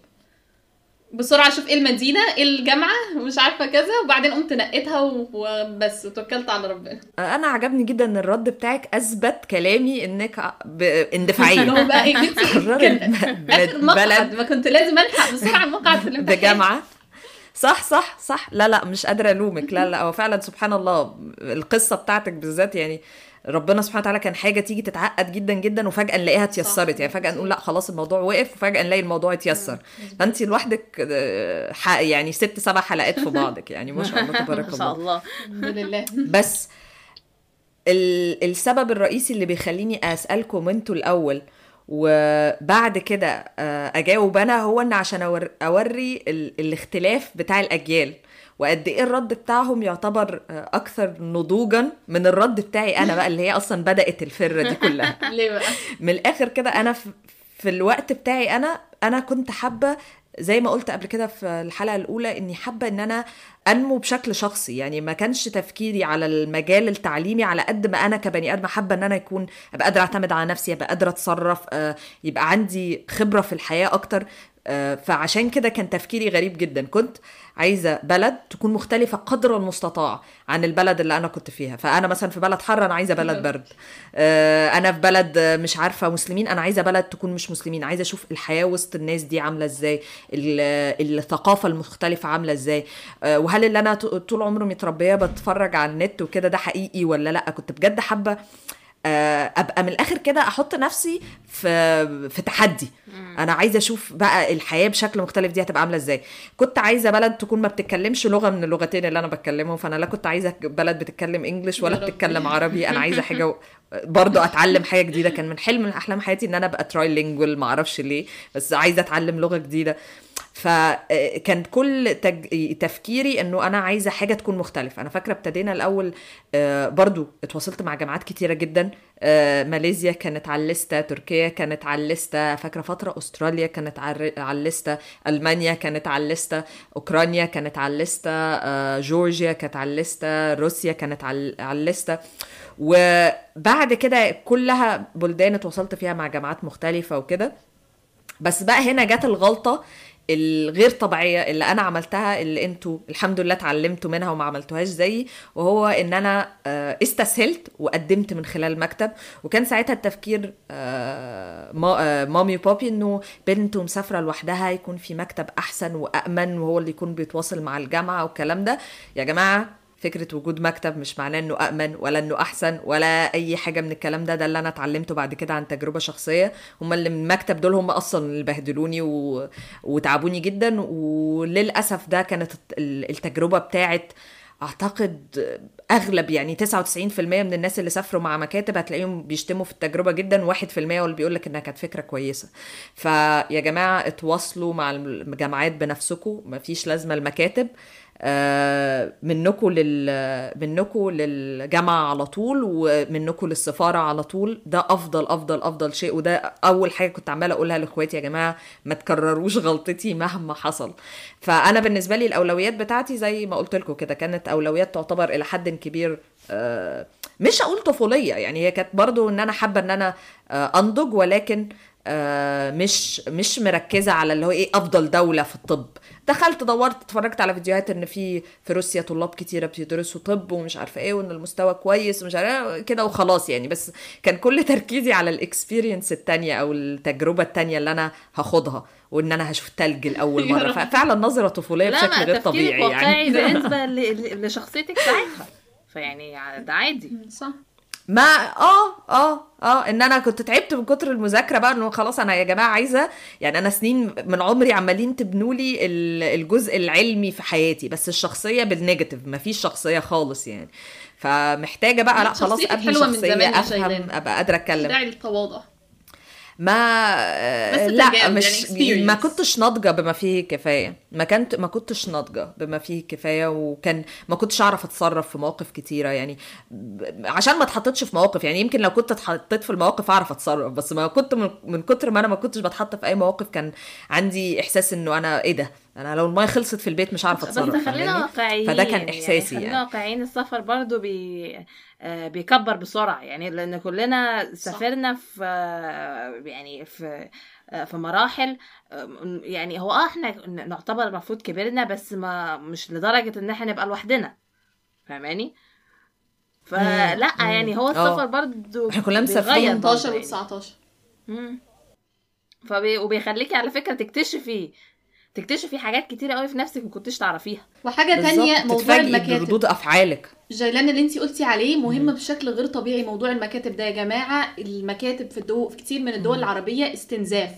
بسرعة 1.13 1.49
أشوف 1.49 1.69
إيه 1.69 1.75
المدينة 1.75 2.21
إيه 2.37 2.43
الجامعة 2.43 2.91
مش 3.17 3.39
عارفة 3.39 3.67
كذا 3.67 3.89
وبعدين 4.05 4.33
قمت 4.33 4.53
نقيتها 4.53 5.01
وبس 5.01 6.07
وتوكلت 6.07 6.51
على 6.51 6.69
ربنا. 6.69 7.01
أنا 7.19 7.47
عجبني 7.47 7.85
جدا 7.85 8.05
إن 8.05 8.17
الرد 8.17 8.45
بتاعك 8.45 8.89
أثبت 8.95 9.45
كلامي 9.51 10.05
إنك 10.05 10.55
ب- 10.65 10.83
اندفاعية. 11.15 11.61
إيه؟ 12.01 12.97
ب- 13.79 13.85
مقعد 13.85 14.35
ما 14.35 14.43
كنت 14.43 14.69
لازم 14.69 14.99
ألحق 14.99 15.33
بسرعة 15.33 15.65
المقعد 15.65 15.99
في 16.01 16.09
الامتحان 16.09 16.37
بجامعة. 16.39 16.83
صح 17.55 17.83
صح 17.83 18.19
صح. 18.19 18.49
لا 18.53 18.69
لا 18.69 18.85
مش 18.85 19.07
قادرة 19.07 19.31
ألومك. 19.31 19.73
لا 19.73 19.91
لا 19.91 20.03
هو 20.03 20.13
فعلا 20.13 20.41
سبحان 20.41 20.73
الله 20.73 21.15
القصة 21.41 21.97
بتاعتك 21.97 22.33
بالذات 22.33 22.75
يعني 22.75 23.01
ربنا 23.47 23.83
سبحانه 23.83 24.01
وتعالى 24.01 24.19
كان 24.19 24.35
حاجة 24.35 24.61
تيجي 24.61 24.83
تتعقد 24.83 25.33
جدا 25.33 25.55
جدا 25.55 25.89
وفجأة 25.89 26.17
نلاقيها 26.19 26.45
اتيسرت. 26.45 27.01
يعني 27.01 27.13
فجأة 27.13 27.35
نقول 27.35 27.49
لا 27.49 27.61
خلاص 27.61 27.91
الموضوع 27.91 28.21
وقف 28.21 28.53
وفجأة 28.53 28.83
نلاقي 28.83 29.01
الموضوع 29.01 29.33
اتيسر. 29.33 29.79
فأنت 30.19 30.43
لوحدك 30.43 31.07
آه، 31.11 31.73
ح- 31.73 32.01
يعني 32.01 32.33
ست 32.33 32.61
سبع 32.61 32.81
حلقات 32.81 33.21
في 33.21 33.31
بعضك. 33.31 33.71
يعني 33.71 33.93
ما 33.93 34.05
شاء 34.05 34.21
الله 34.21 34.39
تبارك 34.45 34.71
ما 34.71 34.77
شاء 34.79 34.93
الله. 34.93 35.01
الله. 35.03 35.23
الحمد 35.47 35.79
لله. 35.79 36.05
بس 36.29 36.69
ال- 37.89 38.45
السبب 38.51 38.91
الرئيسي 38.91 39.35
اللي 39.35 39.47
بيخليني 39.47 40.01
أسألكم 40.13 40.69
أنتوا 40.69 40.95
الأول 40.95 41.43
وبعد 41.89 42.99
كده 42.99 43.45
آه، 43.59 43.93
أجاوب 43.99 44.37
أنا 44.37 44.63
هو 44.63 44.81
إن 44.81 44.93
عشان 44.93 45.21
أور- 45.21 45.49
أوري 45.63 46.23
ال- 46.29 46.53
الاختلاف 46.61 47.31
بتاع 47.35 47.61
الأجيال. 47.61 48.15
وقد 48.61 48.89
إيه 48.89 49.03
الرد 49.03 49.29
بتاعهم 49.29 49.83
يعتبر 49.83 50.43
آه، 50.51 50.71
أكثر 50.75 51.15
نضوجا 51.21 51.93
من 52.09 52.27
الرد 52.27 52.61
بتاعي 52.61 52.99
أنا 52.99 53.15
بقى 53.15 53.27
اللي 53.27 53.43
هي 53.43 53.53
أصلا 53.53 53.85
بدأت 53.85 54.23
الفره 54.23 54.63
دي 54.63 54.75
كلها. 54.75 55.19
ليه 55.37 55.51
بقى؟ 55.51 55.63
من 56.01 56.09
الآخر 56.11 56.49
كده 56.49 56.71
أنا 56.71 56.93
في, 56.93 57.11
في 57.59 57.69
الوقت 57.69 58.13
بتاعي 58.13 58.57
أنا 58.57 58.81
أنا 59.03 59.21
كنت 59.21 59.51
حابة 59.51 59.97
زي 60.39 60.61
ما 60.61 60.71
قلت 60.71 60.91
قبل 60.91 61.07
كده 61.07 61.27
في 61.27 61.47
الحلقة 61.47 61.97
الأولى 61.97 62.39
إني 62.39 62.55
حابة 62.55 62.89
إن 62.89 63.01
أنا 63.01 63.25
أنمو 63.69 63.99
بشكل 63.99 64.35
شخصي. 64.35 64.77
يعني 64.77 65.01
ما 65.01 65.13
كانش 65.13 65.49
تفكيري 65.49 66.05
على 66.05 66.27
المجال 66.27 66.89
التعليمي 66.89 67.45
على 67.45 67.63
قد 67.63 67.87
ما 67.87 67.99
أنا 67.99 68.17
كبني 68.17 68.53
آدم 68.53 68.67
حابة 68.67 68.95
إن 68.95 69.03
أنا 69.03 69.17
يكون 69.17 69.47
أبقى 69.75 69.85
قادرة 69.85 70.01
أعتمد 70.01 70.33
على 70.33 70.51
نفسي 70.51 70.73
أبقى 70.73 70.87
قادرة 70.89 71.11
أتصرف 71.11 71.59
آه، 71.73 71.97
يبقى 72.25 72.51
عندي 72.51 73.05
خبرة 73.11 73.41
في 73.41 73.53
الحياة 73.53 73.95
أكتر. 73.95 74.25
فعشان 75.05 75.51
كده 75.51 75.69
كان 75.69 75.91
تفكيري 75.91 76.29
غريب 76.29 76.59
جدا. 76.59 76.87
كنت 76.87 77.17
عايزة 77.57 77.99
بلد 78.03 78.35
تكون 78.51 78.73
مختلفة 78.73 79.19
قدر 79.19 79.57
المستطاع 79.57 80.21
عن 80.49 80.65
البلد 80.65 81.01
اللي 81.01 81.17
أنا 81.17 81.29
كنت 81.29 81.51
فيها. 81.51 81.77
فأنا 81.77 82.07
مثلا 82.07 82.31
في 82.31 82.41
بلد 82.41 82.63
حر 82.63 82.85
أنا 82.85 82.95
عايزة 82.95 83.15
بلد 83.15 83.43
برد. 83.43 83.65
آه، 84.15 84.69
أنا 84.79 84.93
في 84.93 84.99
بلد 85.01 85.39
آه، 85.39 85.57
مش 85.57 85.77
عارفة 85.77 86.09
مسلمين 86.09 86.49
أنا 86.49 86.61
عايزة 86.61 86.83
بلد 86.83 87.05
تكون 87.05 87.33
مش 87.33 87.51
مسلمين. 87.51 87.85
عايزة 87.85 88.03
أشوف 88.03 88.25
الحياة 88.31 88.65
وسط 88.65 88.95
الناس 88.95 89.23
دي 89.23 89.41
عاملة 89.41 89.65
إزاي 89.65 90.03
ال- 90.35 91.19
الثقافة 91.19 91.69
المختلفة 91.69 92.29
عاملة 92.29 92.53
إزاي. 92.53 92.85
آه، 93.23 93.39
وهل 93.39 93.65
اللي 93.65 93.79
أنا 93.79 93.95
طول 93.95 94.43
عمري 94.43 94.65
متربية 94.65 95.15
بتفرج 95.15 95.77
على 95.77 95.93
النت 95.93 96.23
وكده 96.23 96.49
ده 96.49 96.57
حقيقي 96.59 97.05
ولا 97.05 97.31
لأ؟ 97.31 97.51
كنت 97.51 97.73
بجد 97.73 98.01
حابة 98.01 98.33
آه، 98.33 98.39
أبقى 99.07 99.83
من 99.83 99.89
الآخر 99.89 100.19
كده 100.19 100.41
أحط 100.41 100.75
نفسي 100.75 101.21
في 101.49 102.29
في 102.29 102.43
تحدي. 102.43 102.89
أنا 103.39 103.53
عايزة 103.53 103.79
أشوف 103.79 104.13
بقى 104.13 104.53
الحياة 104.53 104.89
بشكل 104.89 105.23
مختلف 105.23 105.53
دي 105.53 105.63
هتبقى 105.63 105.81
عاملة 105.81 105.97
إزاي. 105.97 106.21
كنت 106.57 106.79
عايزة 106.79 107.11
بلد 107.11 107.33
تكون 107.37 107.61
ما 107.61 107.69
بتتكلمش 107.69 108.27
لغة 108.27 108.51
من 108.51 108.65
اللغتين 108.65 109.05
اللي 109.05 109.19
أنا 109.19 109.27
بتكلمهم 109.27 109.77
فأنا 109.77 109.97
لا 109.97 110.07
كنت 110.07 110.27
عايزة 110.27 110.55
بلد 110.63 110.99
بتتكلم 110.99 111.45
انجلش 111.45 111.83
ولا. 111.83 111.97
بتتكلم 112.07 112.47
عربي. 112.47 112.89
أنا 112.89 112.99
عايزة 113.01 113.23
حاجة 113.23 113.55
برضه 114.05 114.45
أتعلم 114.45 114.85
حاجة 114.85 115.03
جديدة. 115.03 115.31
كان 115.31 115.49
من 115.49 115.59
حلم 115.59 115.83
من 115.83 115.89
أحلام 115.89 116.21
حياتي 116.21 116.47
إن 116.47 116.55
أنا 116.55 116.67
أبقى 116.67 116.85
ترايلينجوال 116.85 117.59
ما 117.59 117.67
أعرفش 117.67 118.01
ليه 118.01 118.27
بس 118.55 118.73
عايزة 118.73 119.01
أتعلم 119.01 119.41
لغة 119.41 119.57
جديدة. 119.57 119.97
فكان 120.61 121.63
كل 121.71 122.15
تج... 122.23 122.73
تفكيري 122.79 123.41
إنه 123.41 123.67
أنا 123.67 123.79
عايزة 123.79 124.11
حاجة 124.11 124.35
تكون 124.35 124.59
مختلفة. 124.59 125.03
أنا 125.03 125.09
فاكرة 125.09 125.33
ابتدينا 125.33 125.73
الأول 125.73 126.15
آه، 126.55 126.89
برضو 126.89 127.27
اتواصلت 127.45 127.83
مع 127.83 127.95
جامعات 127.95 128.23
كتيرة 128.23 128.53
جدا 128.53 128.91
آه، 129.23 129.63
ماليزيا 129.65 130.13
كانت 130.13 130.49
على 130.49 130.63
الليستة 130.63 131.01
تركيا 131.01 131.49
كانت 131.49 131.87
على 131.87 132.03
الليستة 132.03 132.55
فاكرة 132.57 132.81
فترة 132.83 133.15
أستراليا 133.19 133.67
كانت 133.67 133.99
على 133.99 134.33
الليستة 134.59 134.99
ألمانيا 135.27 135.75
كانت 135.75 136.07
على 136.09 136.23
الليستة 136.23 136.65
أوكرانيا 136.97 137.45
كانت 137.45 137.79
على 137.79 137.93
الليستة 137.93 138.31
آه، 138.31 139.01
جورجيا 139.01 139.53
كانت 139.53 139.77
على 139.77 139.91
الليستة 139.91 140.55
روسيا 140.55 140.93
كانت 140.93 141.25
على 141.25 141.55
الليستة. 141.73 142.19
وبعد 142.79 143.93
كده 143.93 144.31
كلها 144.45 145.05
بلدان 145.15 145.55
اتواصلت 145.55 145.95
فيها 145.95 146.13
مع 146.13 146.27
جامعات 146.27 146.65
مختلفة 146.65 147.19
وكده. 147.19 147.53
بس 148.41 148.63
بقى 148.63 148.91
هنا 148.91 149.05
جت 149.05 149.25
الغلطة 149.25 149.85
الغير 150.31 150.91
طبيعية 150.91 151.41
اللي 151.41 151.65
أنا 151.65 151.83
عملتها 151.83 152.41
اللي 152.43 152.65
أنتوا 152.65 152.99
الحمد 153.11 153.41
لله 153.41 153.55
اتعلمتوا 153.55 154.11
منها 154.11 154.31
وما 154.31 154.45
عملتوهاش 154.45 154.89
زيي 154.89 155.27
وهو 155.55 155.87
إن 155.87 156.13
أنا 156.13 156.49
آه، 156.67 156.99
استسهلت 157.03 157.69
وقدمت 157.79 158.33
من 158.33 158.45
خلال 158.45 158.79
مكتب. 158.79 159.11
وكان 159.45 159.65
ساعتها 159.65 159.93
التفكير 159.93 160.55
آه، 160.71 161.73
آه، 161.99 162.25
مامي 162.25 162.57
وبابي 162.57 162.89
إنه 162.89 163.21
بنت 163.47 163.77
ومسافرة 163.77 164.21
لوحدها 164.21 164.71
يكون 164.71 164.97
في 164.97 165.15
مكتب 165.15 165.47
أحسن 165.59 165.95
وامن 165.95 166.59
وهو 166.59 166.79
اللي 166.79 166.91
يكون 166.91 167.15
بيتواصل 167.15 167.63
مع 167.63 167.79
الجامعة 167.79 168.25
والكلام 168.25 168.65
ده. 168.65 168.79
يا 169.17 169.25
جماعة 169.25 169.80
فكرة 170.01 170.37
وجود 170.37 170.61
مكتب 170.61 170.99
مش 170.99 171.19
معناه 171.19 171.39
إنه 171.39 171.55
أأمن 171.57 171.97
ولا 171.99 172.19
إنه 172.19 172.41
أحسن 172.41 172.81
ولا 172.85 173.35
أي 173.35 173.57
حاجة 173.57 173.81
من 173.81 173.93
الكلام 173.93 174.25
ده. 174.25 174.35
ده 174.35 174.47
اللي 174.47 174.59
أنا 174.59 174.69
اتعلمته 174.69 175.15
بعد 175.15 175.35
كده 175.35 175.55
عن 175.55 175.69
تجربة 175.69 175.99
شخصية. 175.99 176.53
هم 176.83 176.93
اللي 176.93 177.09
من 177.11 177.23
المكتب 177.23 177.61
دول 177.61 177.75
هم 177.75 177.91
أصلا 177.91 178.27
اللي 178.27 178.43
بهدلوني 178.43 179.01
و... 179.03 179.49
وتعبوني 179.83 180.41
جدا. 180.41 180.81
وللأسف 180.81 182.09
ده 182.09 182.23
كانت 182.23 182.53
ال- 182.79 183.11
التجربة 183.11 183.59
بتاعت 183.59 184.13
أعتقد 184.63 185.47
أغلب 185.91 186.31
يعني 186.31 186.57
99% 186.57 187.21
من 187.21 187.53
الناس 187.55 187.79
اللي 187.79 187.91
سافروا 187.91 188.23
مع 188.23 188.37
مكاتب 188.37 188.77
هتلاقيهم 188.77 189.23
بيشتموا 189.23 189.65
في 189.65 189.73
التجربة 189.73 190.13
جدا. 190.13 190.53
و1% 190.53 190.79
هو 190.79 191.05
اللي 191.05 191.17
بيقول 191.17 191.35
لك 191.35 191.47
إنها 191.47 191.61
كانت 191.61 191.79
فكرة 191.79 192.01
كويسة. 192.01 192.49
فيا 192.95 193.61
جماعة 193.61 194.07
اتواصلوا 194.07 194.75
مع 194.75 194.91
الجامعات 194.91 195.73
بنفسكم. 195.73 196.43
مفيش 196.47 196.87
لازمة 196.87 197.15
المكاتب 197.15 197.69
منكم 199.23 199.71
لل 199.71 200.11
منكم 200.61 201.11
للجامعة 201.11 202.11
على 202.11 202.27
طول 202.27 202.61
ومنكم 202.65 203.47
للسفارة 203.49 203.99
على 203.99 204.23
طول. 204.23 204.61
ده 204.67 204.87
أفضل 204.91 205.27
أفضل 205.27 205.63
أفضل 205.63 205.95
شيء 205.95 206.15
وده 206.15 206.35
أول 206.65 206.91
حاجة 206.93 207.09
كنت 207.11 207.31
عمالة 207.31 207.55
أقولها 207.55 207.79
لإخواتي 207.79 208.17
يا 208.17 208.23
جماعة 208.23 208.57
ما 208.85 208.95
تكرروش 208.95 209.57
غلطتي 209.59 210.15
مهما 210.15 210.55
حصل. 210.55 210.93
فأنا 211.41 211.81
بالنسبة 211.81 212.17
لي 212.17 212.27
الأولويات 212.27 212.75
بتاعتي 212.75 213.17
زي 213.17 213.47
ما 213.47 213.57
قلت 213.57 213.75
لكم 213.75 213.95
كده 213.95 214.15
كانت 214.15 214.49
أولويات 214.49 214.95
تعتبر 214.95 215.29
إلى 215.31 215.45
حد 215.45 215.69
كبير 215.69 216.19
آه، 216.51 217.07
مش 217.41 217.63
هقول 217.63 217.79
طفولية 217.83 218.35
يعني 218.35 218.67
هي 218.67 218.71
كانت 218.71 218.89
برضو 218.95 219.29
إن 219.29 219.41
أنا 219.41 219.53
حابة 219.53 219.81
إن 219.81 219.91
أنا 219.91 220.15
آه، 220.51 220.79
أنضج 220.79 221.15
ولكن 221.15 221.69
آه، 221.69 221.75
مش 222.77 223.23
مش 223.29 223.59
مركزة 223.59 224.13
على 224.13 224.33
اللي 224.33 224.47
هو 224.47 224.51
إيه 224.51 224.71
أفضل 224.75 225.11
دولة 225.11 225.43
في 225.43 225.55
الطب. 225.55 225.87
دخلت 226.29 226.65
دورت 226.65 227.03
اتفرجت 227.03 227.41
على 227.41 227.55
فيديوهات 227.55 227.91
إن 227.91 228.05
في 228.05 228.43
في 228.65 228.73
روسيا 228.73 229.03
طلاب 229.03 229.29
كتيرة 229.35 229.71
بيدرسوا 229.79 230.21
طب 230.25 230.53
ومش 230.53 230.77
عارفة 230.77 231.01
إيه 231.01 231.15
وإن 231.15 231.31
المستوى 231.31 231.75
كويس 231.75 232.23
ومش 232.23 232.35
عارفة 232.35 232.75
إيه 232.75 232.83
كده 232.83 233.05
وخلاص 233.05 233.49
يعني. 233.51 233.69
بس 233.69 233.93
كان 234.23 234.37
كل 234.37 234.65
تركيزي 234.69 235.13
على 235.13 235.31
ال 235.31 235.38
experience 235.38 236.13
التانية 236.13 236.55
أو 236.55 236.73
التجربة 236.73 237.43
التانية 237.43 237.79
اللي 237.79 237.93
أنا 237.93 238.13
هاخدها 238.35 238.85
وإن 239.11 239.33
أنا 239.33 239.51
هشوف 239.51 239.69
تلج 239.69 240.07
لأول 240.09 240.49
مرة. 240.53 240.73
ففعلا 240.73 241.15
نظرة 241.15 241.49
طفولية 241.49 241.89
لا 241.91 242.07
بشكل 242.07 242.25
غير 242.25 242.41
طبيعي 242.41 242.83
واقعي 242.83 243.03
يعني 243.13 243.31
بالنسبة 243.31 243.87
ل- 243.87 243.95
ل- 244.23 244.47
لشخصيتك 244.47 244.99
ساعتها. 244.99 245.47
فيعني 245.93 246.33
ده 246.65 246.73
عادي. 246.73 247.11
صح. 247.29 247.51
ما 248.11 248.23
آه 248.57 248.95
آه 249.11 249.41
آه 249.63 249.91
إن 249.91 250.03
أنا 250.03 250.19
كنت 250.19 250.43
تعبت 250.43 250.75
من 250.75 250.85
كتر 250.85 251.11
المذاكرة 251.11 251.59
بقى 251.59 251.73
إنه 251.73 251.91
خلاص 251.91 252.19
أنا 252.21 252.35
يا 252.35 252.45
جماعة 252.45 252.69
عايزة 252.69 253.11
يعني 253.41 253.59
أنا 253.59 253.71
سنين 253.71 254.15
من 254.27 254.43
عمري 254.43 254.73
عمالين 254.73 255.17
تبنوا 255.17 255.55
لي 255.55 255.87
ال- 255.87 256.23
الجزء 256.41 256.77
العلمي 256.77 257.31
في 257.33 257.43
حياتي 257.43 257.89
بس 257.89 258.09
الشخصية 258.09 258.65
بال 258.65 258.76
negative 258.76 259.21
مفيش 259.27 259.61
شخصية 259.61 259.99
خالص 260.01 260.47
يعني. 260.47 260.69
فمحتاجة 261.17 262.03
بقى 262.03 262.25
لأ 262.25 262.33
خلاص 262.33 262.61
أبني 262.71 262.95
شخصية 262.95 263.35
أفهم. 263.61 264.11
أبقى 264.11 264.37
قادرة 264.37 264.57
أتكلم. 264.57 264.89
داعي 264.89 265.05
للتواضع. 265.05 265.61
ما 266.61 266.73
آه، 266.73 267.87
لا 267.87 268.29
مش 268.29 268.71
يعني 268.71 269.03
ما. 269.03 269.15
كنتش 269.15 269.59
ناضجة 269.59 269.91
بما 269.91 270.13
فيه 270.13 270.49
كفاية. 270.49 270.97
ما 271.13 271.25
كنت 271.25 271.55
ما 271.55 271.67
كنتش 271.67 272.09
ناضجة 272.09 272.55
بما 272.59 272.79
فيه 272.79 273.07
كفاية 273.09 273.47
وكان 273.47 274.05
ما 274.29 274.37
كنتش 274.37 274.63
أعرف 274.63 274.85
أتصرف 274.85 275.29
في 275.29 275.39
مواقف 275.39 275.71
كتيرة. 275.71 276.09
يعني 276.09 276.39
عشان 277.25 277.57
ما 277.57 277.63
اتحطيتش 277.63 278.05
في 278.05 278.17
مواقف 278.17 278.45
يعني 278.45 278.61
يمكن 278.61 278.81
لو 278.81 278.91
كنت 278.91 279.13
اتحطيت 279.13 279.65
في 279.65 279.71
المواقف 279.71 280.11
أعرف 280.11 280.33
أتصرف 280.33 280.73
بس 280.73 280.93
ما 280.93 281.07
كنت 281.07 281.35
من, 281.35 281.51
من 281.65 281.83
كتر 281.83 282.11
ما 282.11 282.21
أنا 282.21 282.29
ما 282.29 282.35
كنتش 282.35 282.61
بتحط 282.61 282.97
في 282.97 283.07
أي 283.07 283.15
مواقف 283.15 283.49
كان 283.49 283.73
عندي 284.11 284.61
إحساس 284.61 284.93
إنه 284.93 285.19
أنا 285.19 285.45
إيه 285.45 285.53
ده؟ 285.53 285.71
أنا 285.97 286.15
لو 286.15 286.27
الميه 286.27 286.47
خلصت 286.47 286.81
في 286.81 286.91
البيت 286.91 287.15
مش 287.15 287.25
عارفة 287.25 287.49
أتصرف 287.49 287.75
بس 287.75 287.85
خلينا؟ 287.85 288.19
واقعيين 288.19 288.67
فده 288.67 288.85
كان 288.85 289.09
إحساسي 289.09 289.33
يعني 289.35 289.47
خلينا 289.47 289.73
يعني. 289.73 289.85
واقعيين 289.85 290.23
السفر 290.23 290.61
برضو 290.61 290.99
بي 290.99 291.67
آه، 292.01 292.29
بيكبر 292.29 292.77
بسرعة 292.77 293.23
يعني 293.23 293.51
لأن 293.51 293.79
كلنا 293.79 294.55
سافرنا 294.55 295.15
في 295.15 295.45
آه، 295.45 296.49
يعني 296.49 296.85
في 296.85 297.29
آه، 297.71 297.85
في 297.85 297.97
مراحل 297.97 298.57
آه، 298.93 299.41
يعني 299.43 299.81
هو 299.81 299.91
آه 299.91 300.07
إحنا 300.07 300.47
نعتبر 300.47 301.09
المفروض 301.09 301.43
كبرنا 301.43 301.85
بس 301.85 302.13
ما 302.13 302.57
مش 302.57 302.91
لدرجة 302.91 303.39
إن 303.39 303.51
إحنا 303.51 303.73
نبقى 303.73 303.87
لوحدنا 303.87 304.37
فاهماني 305.07 305.55
فلا. 306.65 307.33
يعني 307.39 307.77
هو 307.77 307.89
آه. 307.89 307.91
السفر 307.91 308.27
برضو 308.27 308.91
إحنا 308.91 309.03
كلنا 309.03 309.21
بيغير 309.21 309.41
مسافرين 309.41 309.81
برضو 309.81 309.97
18 309.97 310.13
يعني. 310.13 310.49
و19 310.49 310.65
مم. 311.29 311.59
فبي... 312.67 312.99
وبيخليكي 312.99 313.55
على 313.55 313.71
فكرة 313.71 313.95
تكتشفي 313.95 314.73
تكتشفي 315.35 315.79
حاجات 315.79 316.07
كتيرة 316.07 316.35
قوي 316.35 316.49
في 316.49 316.59
نفسك 316.59 316.85
ما 316.85 316.91
كنتش 316.91 317.19
تعرفيها. 317.19 317.67
وحاجة 317.85 318.21
تانية 318.21 318.65
موضوع 318.65 318.97
المكاتب. 318.97 319.39
بردود 319.39 319.65
أفعالك. 319.65 320.29
جيلان 320.53 320.89
اللي 320.89 321.01
انت 321.01 321.19
قلتي 321.19 321.45
عليه 321.45 321.77
مهم 321.77 322.13
بشكل 322.13 322.49
غير 322.49 322.67
طبيعي 322.67 323.03
موضوع 323.03 323.31
المكاتب 323.31 323.77
ده. 323.77 323.85
يا 323.85 323.91
جماعة 323.91 324.49
المكاتب 324.59 325.31
في 325.31 325.39
الدول 325.39 325.71
في 325.71 325.77
كتير 325.77 326.01
من 326.01 326.15
الدول 326.15 326.39
العربية 326.39 326.93
استنزاف. 326.95 327.51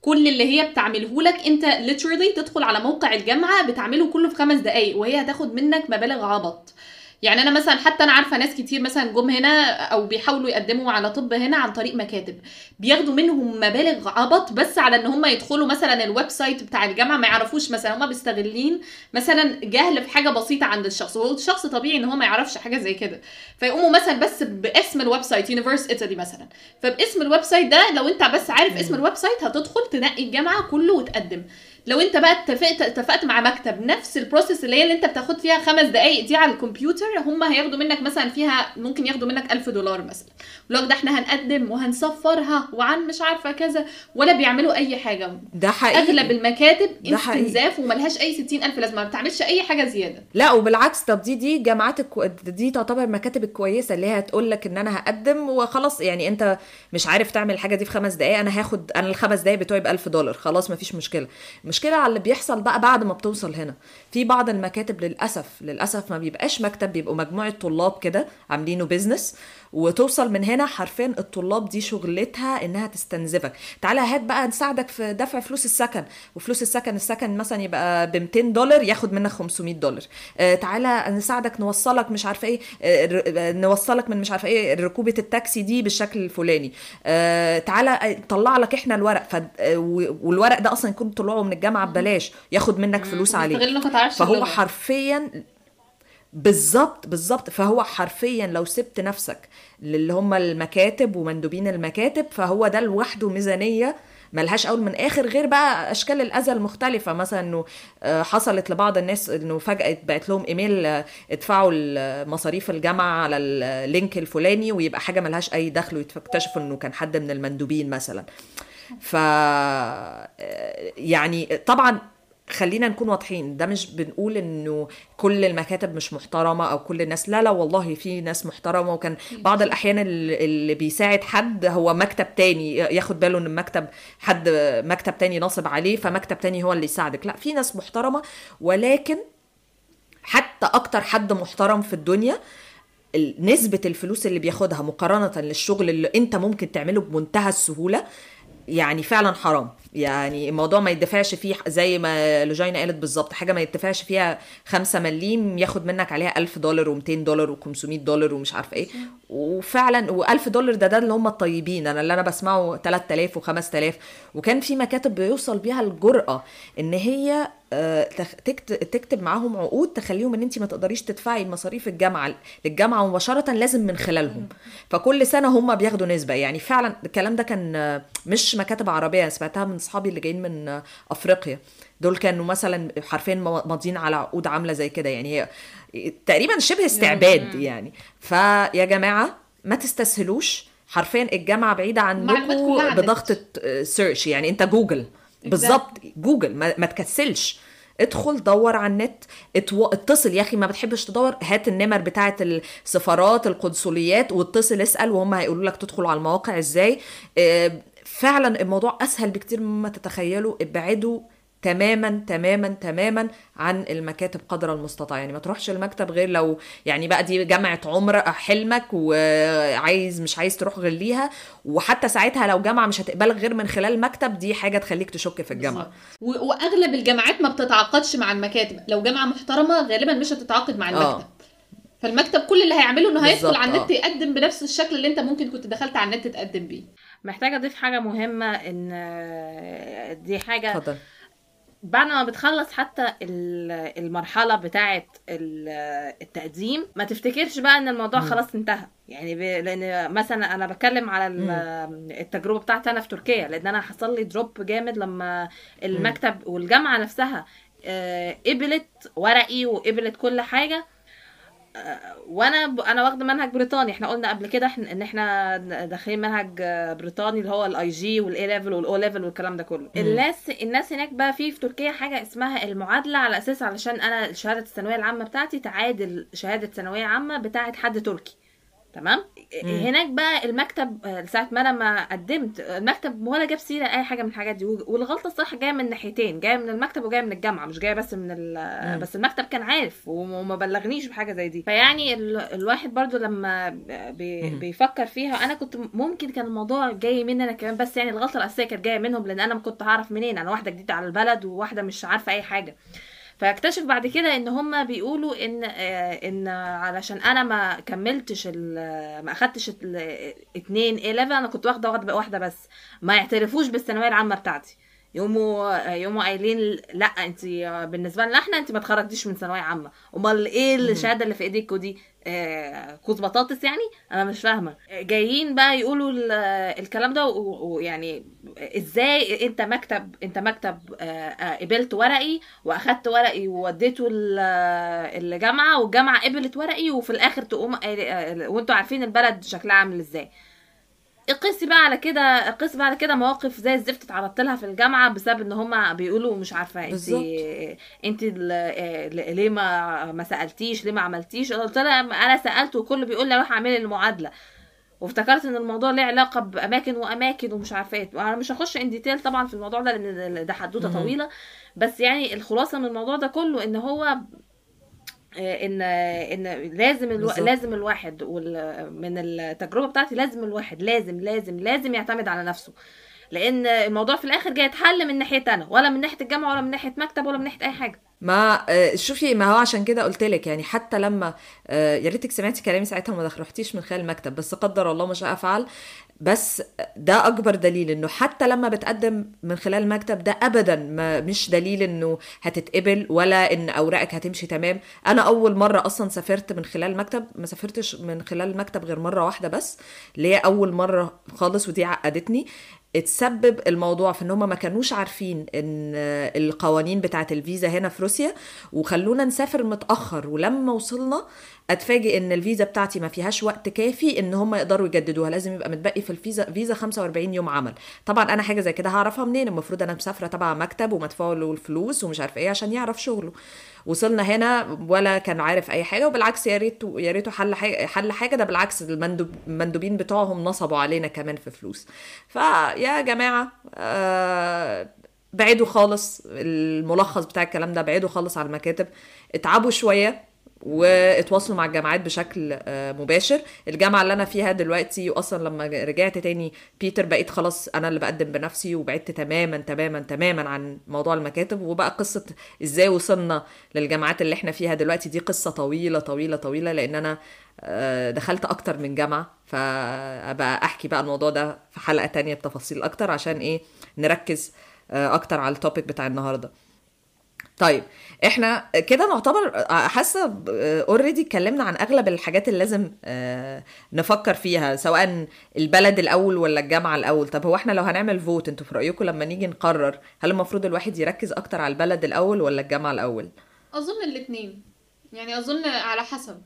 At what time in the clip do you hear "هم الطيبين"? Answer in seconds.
161.12-161.86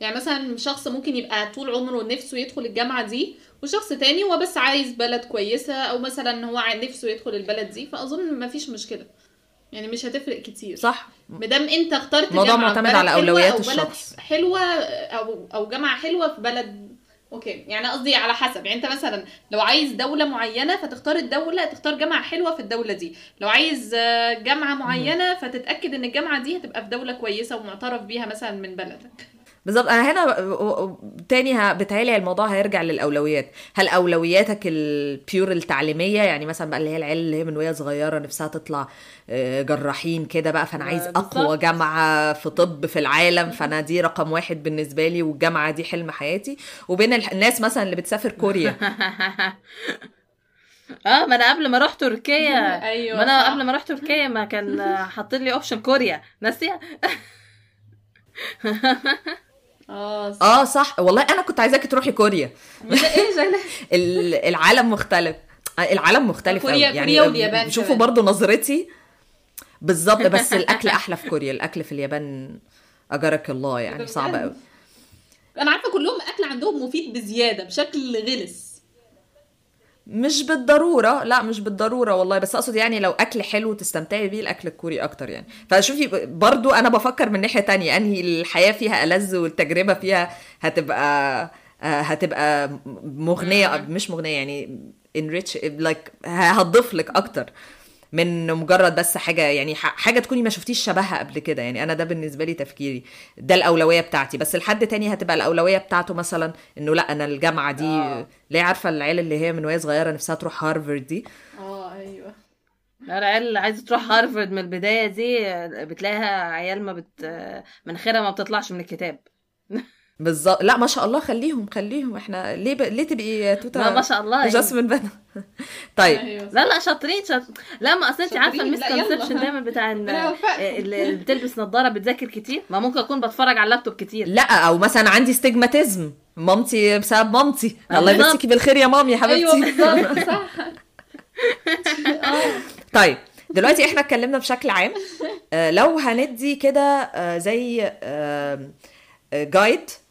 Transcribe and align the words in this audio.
يعني 0.00 0.16
مثلا 0.16 0.56
شخص 0.56 0.88
ممكن 0.88 1.16
يبقى 1.16 1.52
طول 1.52 1.74
عمره 1.74 2.02
نفسه 2.02 2.38
يدخل 2.38 2.66
الجامعة 2.66 3.06
دي 3.06 3.36
وشخص 3.62 3.88
تاني 3.88 4.24
هو 4.24 4.38
بس 4.38 4.56
عايز 4.56 4.92
بلد 4.92 5.24
كويسة 5.24 5.74
أو 5.74 5.98
مثلا 5.98 6.46
هو 6.46 6.62
نفسه 6.82 7.08
يدخل 7.08 7.34
البلد 7.34 7.70
دي. 7.70 7.86
فأظن 7.86 8.38
مفيش 8.40 8.70
مشكلة. 8.70 9.06
يعني 9.72 9.88
مش 9.88 10.06
هتفرق 10.06 10.42
كتير. 10.42 10.76
صح. 10.76 11.08
مادام 11.28 11.62
انت 11.62 11.92
اخترت 11.92 12.30
الموضوع 12.30 12.56
معتمد 12.56 12.94
على 12.94 13.14
أو 13.14 13.20
بلد 13.20 13.58
الشخص. 13.58 14.16
حلوة 14.18 14.60
أو 14.60 15.48
أو 15.54 15.68
جامعة 15.68 15.96
حلوة 15.96 16.34
في 16.34 16.40
بلد 16.40 16.88
أوكي. 17.32 17.50
يعني 17.50 17.88
قصدي 17.88 18.14
على 18.14 18.34
حسب. 18.34 18.66
يعني 18.66 18.84
انت 18.84 18.92
مثلا 18.92 19.24
لو 19.50 19.60
عايز 19.60 19.92
دولة 19.92 20.24
معينة 20.24 20.76
فتختار 20.76 21.16
الدولة 21.16 21.64
تختار 21.64 21.94
جامعة 21.94 22.22
حلوة 22.22 22.54
في 22.54 22.60
الدولة 22.60 22.92
دي. 22.92 23.16
لو 23.40 23.48
عايز 23.48 23.94
آه، 23.94 24.32
جامعة 24.34 24.74
معينة 24.74 25.34
فتتأكد 25.34 25.94
إن 25.94 26.04
الجامعة 26.04 26.42
دي 26.42 26.56
هتبقى 26.56 26.82
في 26.82 26.88
دولة 26.88 27.12
كويسة 27.12 27.56
ومعترف 27.56 28.02
بيها 28.02 28.26
مثلا 28.26 28.50
من 28.50 28.76
بلدك. 28.76 29.10
بالظبط. 29.68 29.88
أنا 29.88 30.12
هنا 30.12 30.96
تاني 31.28 31.74
بتهيألي 31.74 32.16
الموضوع 32.16 32.46
هيرجع 32.46 32.82
للأولويات. 32.82 33.50
هل 33.74 33.88
أولوياتك 33.88 34.60
ال 34.66 34.83
pure 34.83 35.52
التعليمية 35.52 36.22
يعني 36.22 36.46
مثلا 36.46 36.70
بقى 36.70 36.78
اللي 36.78 36.90
هي 36.90 36.96
العيال 36.96 37.18
اللي 37.18 37.36
هي 37.36 37.44
من 37.44 37.56
وهي 37.56 37.74
صغيرة 37.74 38.18
نفسها 38.18 38.48
تطلع 38.48 38.88
آه، 39.30 39.62
جراحين 39.62 40.24
كده 40.26 40.50
بقى 40.50 40.66
فأنا 40.66 40.84
عايز 40.84 41.06
بالظبط. 41.06 41.36
أقوى 41.36 41.56
جامعة 41.56 42.32
في 42.32 42.50
طب 42.50 42.86
في 42.86 42.98
العالم 42.98 43.50
فأنا 43.50 43.80
دي 43.80 44.00
رقم 44.00 44.32
واحد 44.32 44.62
بالنسبة 44.62 45.08
لي 45.08 45.22
والجامعة 45.22 45.70
دي 45.70 45.84
حلم 45.84 46.10
حياتي. 46.10 46.56
وبين 46.88 47.12
الناس 47.12 47.60
مثلا 47.60 47.82
اللي 47.82 47.96
بتسافر 47.96 48.32
كوريا. 48.32 48.76
آه 51.06 51.26
ما 51.26 51.36
أنا 51.36 51.52
قبل 51.54 51.68
ما 51.68 51.76
أروح 51.78 51.94
تركيا. 51.94 52.82
أيوه 52.90 53.16
ما 53.16 53.22
أنا 53.22 53.42
صح. 53.42 53.50
قبل 53.50 53.64
ما 53.64 53.70
أروح 53.70 53.82
تركيا 53.82 54.28
ما 54.28 54.44
كان 54.44 54.96
حاطين 54.96 55.42
لي 55.44 55.52
option 55.52 55.80
كوريا. 55.80 56.22
ناسية؟ 56.40 56.80
آه 59.90 60.32
صح. 60.32 60.42
آه 60.42 60.64
صح. 60.64 60.98
والله 61.00 61.22
أنا 61.22 61.42
كنت 61.42 61.60
عايزاكي 61.60 61.88
تروحي 61.88 62.12
كوريا. 62.12 62.50
إيه 62.92 63.50
ال- 63.92 64.34
العالم 64.34 64.90
مختلف. 64.90 65.36
العالم 65.78 66.28
مختلف 66.28 66.62
كوريا- 66.62 66.86
قوي. 66.88 66.98
كوريا 66.98 67.22
واليابان 67.22 67.70
شوفوا. 67.70 67.94
برضو 67.94 68.22
نظرتي. 68.22 68.88
بالظبط 69.82 70.26
بس 70.36 70.52
الأكل 70.52 70.88
أحلى 70.88 71.16
في 71.16 71.28
كوريا. 71.28 71.52
الأكل 71.52 71.84
في 71.84 71.92
اليابان 71.92 72.58
أجرك 73.12 73.50
الله 73.50 73.80
يعني 73.80 74.06
صعب 74.06 74.34
قوي 74.34 74.52
أنا 75.58 75.70
عارفة 75.70 75.90
كلهم 75.92 76.18
أكل 76.34 76.44
عندهم 76.44 76.82
مفيد 76.82 77.12
بزيادة 77.12 77.64
بشكل 77.64 78.16
غلس. 78.16 78.67
مش 80.08 80.42
بالضرورة 80.42 81.24
لا 81.24 81.42
مش 81.42 81.60
بالضرورة 81.60 82.14
والله 82.14 82.38
بس 82.38 82.54
أقصد 82.54 82.76
يعني 82.76 83.00
لو 83.00 83.10
أكل 83.10 83.42
حلو 83.42 83.72
تستمتعي 83.72 84.28
بيه 84.28 84.40
الأكل 84.40 84.68
الكوري 84.68 84.98
أكتر 84.98 85.28
يعني. 85.30 85.46
فشوفي 85.70 86.26
برضو 86.26 86.70
أنا 86.70 86.88
بفكر 86.88 87.30
من 87.30 87.40
ناحية 87.40 87.60
تانية 87.60 87.96
أنهي 87.96 88.20
الحياة 88.20 88.72
فيها 88.72 89.04
ألذ 89.04 89.36
والتجربة 89.36 89.94
فيها 89.94 90.30
هتبقى 90.60 91.42
آه، 91.82 92.00
هتبقى 92.00 92.70
مغنية 93.04 93.86
مش 93.88 94.10
مغنية 94.10 94.36
يعني 94.36 94.80
enrich 95.18 95.58
like 95.80 96.26
هتضيف 96.26 96.94
لك 96.94 97.10
أكتر. 97.16 97.50
من 98.12 98.54
مجرد 98.54 98.94
بس 98.94 99.16
حاجة 99.16 99.42
يعني 99.42 99.74
حاجة 99.74 100.18
تكوني 100.20 100.42
ما 100.42 100.50
شفتيش 100.50 100.84
شبهها 100.84 101.18
قبل 101.18 101.38
كده. 101.38 101.62
يعني 101.62 101.82
أنا 101.82 101.94
ده 101.94 102.04
بالنسبة 102.04 102.44
لي 102.44 102.54
تفكيري. 102.54 103.04
ده 103.38 103.54
الأولوية 103.54 104.00
بتاعتي. 104.00 104.38
بس 104.38 104.56
لحد 104.56 104.86
تاني 104.86 105.12
هتبقى 105.12 105.36
الأولوية 105.36 105.78
بتاعته 105.78 106.14
مثلا 106.14 106.52
إنه 106.78 106.94
لأ 106.94 107.12
أنا 107.12 107.24
الجامعة 107.24 107.72
دي 107.72 107.84
آه. 107.84 108.26
ليه 108.50 108.62
عارفة 108.62 108.88
العيال 108.88 109.18
اللي 109.18 109.38
هي 109.40 109.52
من 109.52 109.64
وهي 109.64 109.78
صغيرة 109.78 110.10
نفسها 110.10 110.34
تروح 110.34 110.64
هارفرد 110.64 111.06
دي؟ 111.06 111.24
آه 111.60 111.94
أيوه. 111.94 112.34
العيال 113.02 113.48
اللي 113.48 113.58
عايزة 113.58 113.84
تروح 113.84 114.10
هارفرد 114.10 114.50
من 114.50 114.58
البداية 114.58 115.06
دي 115.06 115.38
بتلاقيها 115.86 116.42
عيال 116.52 116.82
ما 116.82 116.92
بت 116.92 117.24
مناخيرها 117.86 118.20
ما 118.20 118.30
بتطلعش 118.30 118.72
من 118.72 118.80
الكتاب. 118.80 119.18
بالظبط. 120.20 120.62
لا 120.62 120.76
ما 120.76 120.86
شاء 120.86 121.04
الله 121.04 121.20
خليهم 121.20 121.66
خليهم. 121.74 122.16
إحنا 122.16 122.56
ليه 122.56 122.74
ب... 122.74 122.82
ليه 122.82 123.02
تبقي 123.02 123.56
توتا 123.56 123.78
لا 123.78 123.90
ما 123.90 124.02
شاء 124.02 124.20
الله 124.20 124.38
يعني. 124.38 124.50
جاسمين 124.50 124.86
بنا 124.86 125.00
طيب. 125.96 126.18
أيوة. 126.18 126.48
لا 126.52 126.66
لا 126.66 126.78
شاطرين 126.78 127.24
شاط... 127.28 127.42
لا 127.80 127.94
ما 127.94 128.10
اصل 128.10 128.22
انت 128.22 128.36
عارفة 128.36 128.60
ال 128.60 128.66
misconception 128.66 129.40
دايما 129.40 129.60
بتاع 129.60 129.92
اللي 130.58 131.14
بتلبس 131.14 131.58
نظارة 131.58 131.88
بتذاكر 131.88 132.26
كتير. 132.26 132.62
ما 132.70 132.78
ممكن 132.78 132.98
أكون 132.98 133.20
بتفرج 133.20 133.58
على 133.58 133.64
اللابتوب 133.64 133.94
كتير. 133.94 134.28
لا 134.28 134.42
أو 134.42 134.78
مثلا 134.78 135.10
عندي 135.10 135.32
astigmatism 135.32 136.12
مامتي 136.36 136.98
بسبب 136.98 137.32
مامتي. 137.32 137.76
الله 137.92 138.12
يمسكي 138.12 138.46
بالخير 138.46 138.76
يا 138.76 138.86
مامي 138.86 139.12
يا 139.12 139.16
حبيبتي. 139.16 139.52
أيوه 139.52 140.12
بالظبط 140.12 140.26
صح. 140.26 140.42
طيب. 142.94 143.16
دلوقتي 143.50 143.84
إحنا 143.84 144.00
اتكلمنا 144.00 144.38
بشكل 144.38 144.70
عام. 144.70 144.92
آه 145.52 145.70
لو 145.70 145.98
هندي 145.98 146.56
كده 146.56 147.10
آه 147.14 147.38
زي 147.38 147.92
آه 148.02 148.68
guide 149.34 149.80
آه، 149.80 150.07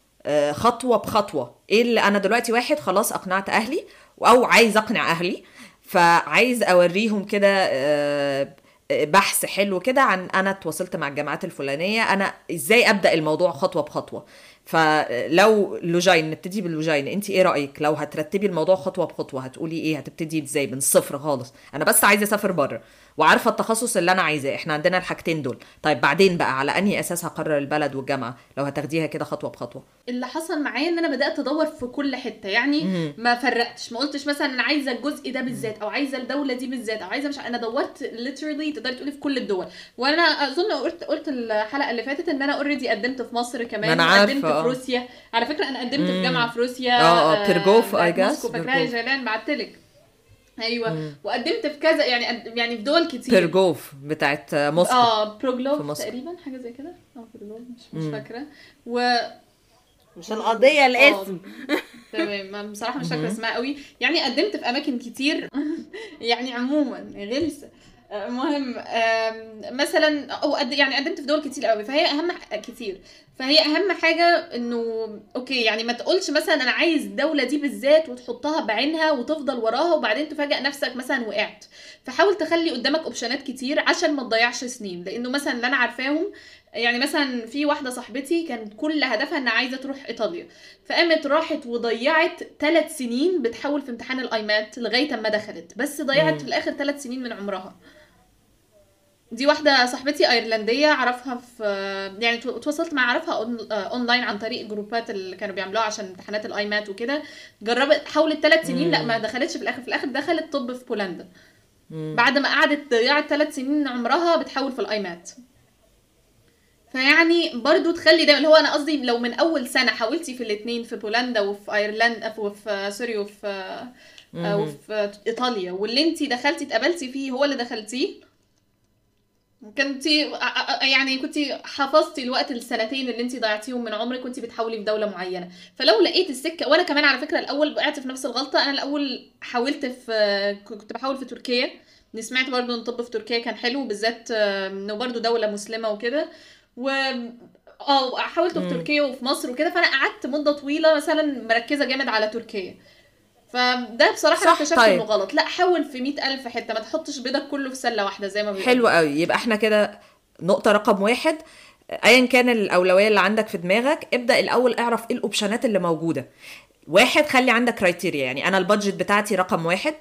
خطوة 0.52 0.96
بخطوة. 0.96 1.54
إيه 1.70 1.82
اللي 1.82 2.00
أنا 2.00 2.18
دلوقتي 2.18 2.52
واحد 2.52 2.78
خلاص 2.78 3.12
أقنعت 3.12 3.48
أهلي 3.48 3.84
أو 4.26 4.44
عايز 4.44 4.76
أقنع 4.76 5.10
أهلي 5.10 5.42
فعايز 5.82 6.62
أوريهم 6.62 7.24
كده 7.24 7.48
آه، 7.48 8.48
بحث 8.92 9.46
حلو 9.46 9.80
كده 9.80 10.02
عن 10.02 10.28
أنا 10.34 10.50
اتواصلت 10.50 10.96
مع 10.96 11.08
الجامعات 11.08 11.44
الفلانية 11.44 12.02
أنا 12.02 12.34
إزاي 12.50 12.90
أبدأ 12.90 13.14
الموضوع 13.14 13.50
خطوة 13.50 13.82
بخطوة. 13.82 14.24
فلو 14.64 15.78
لوجين 15.82 16.30
نبتدي 16.30 16.60
باللوجين 16.60 17.08
أنت 17.08 17.30
إيه 17.30 17.42
رأيك؟ 17.42 17.82
لو 17.82 17.92
هترتبي 17.92 18.46
الموضوع 18.46 18.74
خطوة 18.76 19.06
بخطوة 19.06 19.40
هتقولي 19.40 19.76
إيه؟ 19.76 19.98
هتبتدي 19.98 20.42
إزاي؟ 20.44 20.66
من 20.66 20.78
الصفر 20.78 21.18
خالص. 21.18 21.54
أنا 21.74 21.84
بس 21.84 22.04
عايزة 22.04 22.22
أسافر 22.24 22.52
بره. 22.52 22.80
وعارفة 23.16 23.50
التخصص 23.50 23.96
اللي 23.96 24.12
أنا 24.12 24.22
عايزاه. 24.22 24.54
إحنا 24.54 24.72
عندنا 24.74 24.98
الحاجتين 24.98 25.42
دول. 25.42 25.58
طيب 25.82 26.00
بعدين 26.00 26.36
بقى 26.36 26.58
على 26.58 26.78
أنهي 26.78 27.00
أساس 27.00 27.24
هقرر 27.24 27.58
البلد 27.58 27.94
والجامعة؟ 27.94 28.36
لو 28.58 28.64
هتاخديها 28.64 29.06
كده 29.06 29.24
خطوة 29.24 29.50
بخطوة. 29.50 29.82
اللي 30.08 30.26
حصل 30.26 30.62
معايا 30.62 30.88
إن 30.88 30.98
أنا 30.98 31.16
بدأت 31.16 31.38
أدور 31.38 31.66
في 31.66 31.86
كل 31.86 32.16
حتة. 32.16 32.48
يعني 32.48 32.84
م- 32.84 33.14
ما 33.18 33.34
فرقتش. 33.34 33.92
ما 33.92 33.98
قلتش 33.98 34.26
مثلا 34.26 34.46
أنا 34.46 34.62
عايزة 34.62 34.92
الجزء 34.92 35.32
ده 35.32 35.40
بالذات 35.40 35.78
أو 35.82 35.88
عايزة 35.88 36.18
الدولة 36.18 36.54
دي 36.54 36.66
بالذات 36.66 37.02
أو 37.02 37.08
عايزة 37.10 37.28
مش 37.28 37.38
أنا 37.38 37.58
دورت 37.58 37.98
literally 37.98 38.74
تقدري 38.74 38.94
تقولي 38.94 39.12
في 39.12 39.18
كل 39.18 39.36
الدول. 39.38 39.66
وأنا 39.98 40.22
أظن 40.22 40.72
قلت 40.72 41.04
قلت 41.04 41.28
الحلقة 41.28 41.90
اللي 41.90 42.02
فاتت 42.02 42.28
إن 42.28 42.42
أنا 42.42 42.52
already 42.52 42.88
قدمت 42.88 43.22
في 43.22 43.34
مصر 43.34 43.64
كمان 43.64 43.90
أنا 43.90 44.04
عارفة 44.04 44.32
قدمت 44.32 44.46
في 44.46 44.60
روسيا. 44.68 45.08
على 45.34 45.46
فكرة 45.46 45.64
أنا 45.68 45.80
قدمت 45.80 46.10
في 46.10 46.22
جامعة 46.22 46.50
في 46.52 46.58
روسيا 46.58 47.00
آه 47.00 47.34
آه 47.44 47.46
بيروجوف 47.46 47.96
اي 47.96 48.12
جاس 48.12 48.46
فاكراها 48.46 48.84
جيلان 48.84 49.24
بعتلك. 49.24 49.78
أيوه. 50.60 50.94
مم. 50.94 51.14
وقدمت 51.24 51.66
في 51.66 51.78
كذا 51.78 52.04
يعني 52.04 52.24
يعني 52.58 52.76
في 52.76 52.82
دول 52.82 53.08
كتير. 53.08 53.34
بيروجوف 53.34 53.92
بتاعت 54.02 54.54
موسكو. 54.54 54.94
آه 54.94 55.38
بيروجوف 55.38 55.98
تقريبا 55.98 56.36
حاجة 56.44 56.56
زي 56.56 56.72
كده. 56.72 56.94
آه 57.16 57.28
بيروجوف 57.34 57.60
مش, 57.60 57.82
مش 57.94 58.10
فاكرة. 58.12 58.42
و 58.86 59.16
مش 60.16 60.32
القضية 60.32 60.86
الاسم. 60.86 61.38
تمام. 62.12 62.72
بصراحة 62.72 63.00
مش 63.00 63.08
فاكرة 63.08 63.28
اسمها 63.28 63.54
قوي. 63.54 63.76
يعني 64.00 64.24
قدمت 64.24 64.56
في 64.56 64.68
أماكن 64.70 64.98
كتير. 64.98 65.48
يعني 66.20 66.52
عموما 66.52 66.98
غلسه 67.16 67.68
مهم. 68.12 68.74
مثلا 69.76 70.32
أو 70.32 70.56
يعني 70.56 70.96
قدمت 70.96 71.20
في 71.20 71.26
دول 71.26 71.42
كتير 71.42 71.66
قوي. 71.66 71.84
فهي 71.84 72.06
أهم 72.06 72.28
كتير. 72.52 73.00
فهي 73.38 73.58
أهم 73.60 73.92
حاجة 73.92 74.24
إنه 74.54 75.08
okay 75.36 75.62
يعني 75.62 75.84
ما 75.84 75.92
تقولش 75.92 76.30
مثلا 76.30 76.54
أنا 76.54 76.70
عايز 76.70 77.04
الدولة 77.04 77.44
دي 77.44 77.58
بالذات 77.58 78.08
وتحطها 78.08 78.60
بعينها 78.60 79.12
وتفضل 79.12 79.58
وراها 79.58 79.94
وبعدين 79.94 80.28
تفاجئ 80.28 80.60
نفسك 80.62 80.96
مثلا 80.96 81.28
وقعت. 81.28 81.64
فحاول 82.04 82.34
تخلي 82.34 82.70
قدامك 82.70 83.00
أوبشنات 83.00 83.42
كتير 83.42 83.80
عشان 83.80 84.14
ما 84.14 84.22
تضيعش 84.22 84.64
سنين. 84.64 85.04
لأنه 85.04 85.30
مثلا 85.30 85.52
اللي 85.52 85.66
أنا 85.66 85.76
عارفاهم 85.76 86.32
يعني 86.72 86.98
مثلا 86.98 87.46
في 87.46 87.66
واحدة 87.66 87.90
صاحبتي 87.90 88.46
كانت 88.46 88.74
كل 88.76 89.04
هدفها 89.04 89.38
إنها 89.38 89.52
عايزة 89.52 89.76
تروح 89.76 90.06
إيطاليا. 90.08 90.48
فقامت 90.86 91.26
راحت 91.26 91.66
وضيعت 91.66 92.42
ثلاث 92.60 92.96
سنين 92.96 93.42
بتحاول 93.42 93.82
في 93.82 93.90
امتحان 93.90 94.20
الأيمات 94.20 94.78
لغاية 94.78 95.14
أما 95.14 95.28
دخلت. 95.28 95.72
بس 95.76 96.00
ضيعت. 96.00 96.40
في 96.40 96.48
الآخر 96.48 96.70
ثلاث 96.72 97.02
سنين 97.02 97.22
من 97.22 97.32
عمرها. 97.32 97.76
دي 99.32 99.46
واحدة 99.46 99.86
صاحبتي 99.86 100.30
أيرلندية 100.30 100.86
أعرفها 100.86 101.34
في 101.36 101.64
يعني 102.20 102.38
تواصلت 102.38 102.94
مع 102.94 103.02
أعرفها 103.10 103.34
أونلاين 103.72 104.22
عن 104.24 104.38
طريق 104.38 104.66
جروبات 104.66 105.10
اللي 105.10 105.36
كانوا 105.36 105.54
بيعملوها 105.54 105.82
عشان 105.84 106.04
امتحانات 106.04 106.46
الايمات 106.46 106.88
وكده. 106.88 107.22
جربت 107.62 108.08
حاولت 108.08 108.40
ثلاث 108.42 108.66
سنين. 108.66 108.90
لأ 108.90 109.02
ما 109.02 109.18
دخلتش 109.18 109.56
في 109.56 109.62
الآخر. 109.62 109.82
في 109.82 109.88
الآخر 109.88 110.06
دخلت 110.08 110.52
طب 110.52 110.72
في 110.72 110.84
بولندا. 110.84 111.28
بعد 111.90 112.38
ما 112.38 112.48
قعدت 112.48 112.90
ضيعت 112.90 113.28
ثلاث 113.28 113.54
سنين 113.54 113.88
عمرها 113.88 114.36
بتحاول 114.36 114.72
في 114.72 114.78
الايمات 114.78 115.30
فيعني 116.92 117.50
برضو 117.54 117.92
تخلي 117.92 118.24
ده 118.24 118.36
اللي 118.36 118.48
هو 118.48 118.56
أنا 118.56 118.72
قصدي 118.72 119.02
لو 119.02 119.18
من 119.18 119.32
أول 119.34 119.66
سنة 119.68 119.90
حاولتي 119.90 120.34
في 120.34 120.42
الاثنين 120.42 120.82
في 120.82 120.96
بولندا 120.96 121.40
وفي 121.40 121.74
ايرلندا 121.74 122.34
وفي 122.38 122.90
سوري 122.90 123.18
وفي 123.18 123.86
وفي 124.34 125.10
إيطاليا 125.26 125.72
واللي 125.72 126.08
انت 126.08 126.22
دخلتي 126.22 126.64
اتقبلتي 126.64 127.12
فيه 127.12 127.30
هو 127.30 127.44
اللي 127.44 127.56
دخلتيه 127.56 128.27
كنتي 129.78 130.32
يعني 130.82 131.18
كنتي 131.18 131.58
حفظتي 131.64 132.22
الوقت 132.22 132.50
السنتين 132.50 133.08
اللي 133.08 133.20
انت 133.20 133.36
ضيعتيهم 133.36 133.84
من 133.84 133.94
عمرك 133.94 134.20
كنتي 134.20 134.40
بتحاولي 134.40 134.76
في 134.76 134.84
دولة 134.84 135.10
معينة. 135.10 135.48
فلو 135.76 136.00
لقيت 136.00 136.30
السكة 136.30 136.68
وأنا 136.68 136.82
كمان 136.82 137.04
على 137.04 137.18
فكرة 137.18 137.38
الأول 137.38 137.72
وقعت 137.72 138.00
في 138.00 138.08
نفس 138.08 138.26
الغلطة 138.26 138.62
أنا 138.62 138.70
الأول 138.70 139.30
حاولت 139.40 139.86
في 139.86 140.56
كنت 140.64 140.92
بحاول 140.92 141.16
في 141.16 141.24
تركيا. 141.24 141.70
سمعت 142.20 142.50
برضو 142.50 142.74
إن 142.74 142.78
الطب 142.78 143.02
في 143.02 143.10
تركيا 143.10 143.38
كان 143.38 143.54
حلو 143.54 143.84
بالذات 143.84 144.30
إنه 144.30 144.94
برضو 144.94 145.18
دولة 145.18 145.50
مسلمة 145.50 145.90
وكده. 145.90 146.28
و 146.76 146.88
آه 147.80 148.18
حاولت 148.18 148.58
في 148.58 148.70
تركيا 148.70 149.02
وفي 149.02 149.24
مصر 149.24 149.50
وكده 149.50 149.70
فأنا 149.70 149.86
قعدت 149.86 150.26
مدة 150.26 150.52
طويلة 150.52 150.96
مثلا 150.96 151.42
مركزة 151.42 151.84
جامد 151.84 152.08
على 152.08 152.28
تركيا. 152.28 152.76
فده 153.52 154.12
بصراحة 154.12 154.42
أنا 154.42 154.52
اكتشفت 154.52 154.76
طيب. 154.76 154.94
إنه 154.94 155.02
غلط. 155.02 155.34
لا 155.34 155.44
حاول 155.44 155.84
في 155.84 156.00
مئة 156.00 156.26
ألف 156.34 156.48
حتة 156.48 156.74
ما 156.74 156.80
تحطش 156.80 157.18
بيضك 157.18 157.48
كله 157.50 157.70
في 157.70 157.76
سلة 157.76 158.04
واحدة 158.04 158.28
زي 158.28 158.42
ما 158.42 158.52
بيقولوا. 158.52 158.66
حلو 158.74 158.88
قوي. 158.88 159.20
يبقى 159.20 159.36
إحنا 159.36 159.56
كده 159.56 160.00
نقطة 160.42 160.72
رقم 160.72 161.02
واحد. 161.02 161.36
ايا 162.04 162.26
كان 162.26 162.48
الأولوية 162.48 163.08
اللي 163.08 163.20
عندك 163.20 163.48
في 163.48 163.58
دماغك 163.58 164.08
ابدأ 164.14 164.38
الأول 164.38 164.74
اعرف 164.74 165.04
إيه 165.10 165.16
ال 165.16 165.21
options 165.21 165.59
ات 165.59 165.64
اللي 165.64 165.78
موجودة. 165.78 166.26
واحد 166.88 167.26
خلي 167.26 167.50
عندك 167.50 167.74
criteria 167.74 168.24
يعني 168.24 168.48
أنا 168.48 168.58
ال 168.58 168.63
budget 168.63 168.94
بتاعتي 168.94 169.34
رقم 169.34 169.66
واحد. 169.66 169.94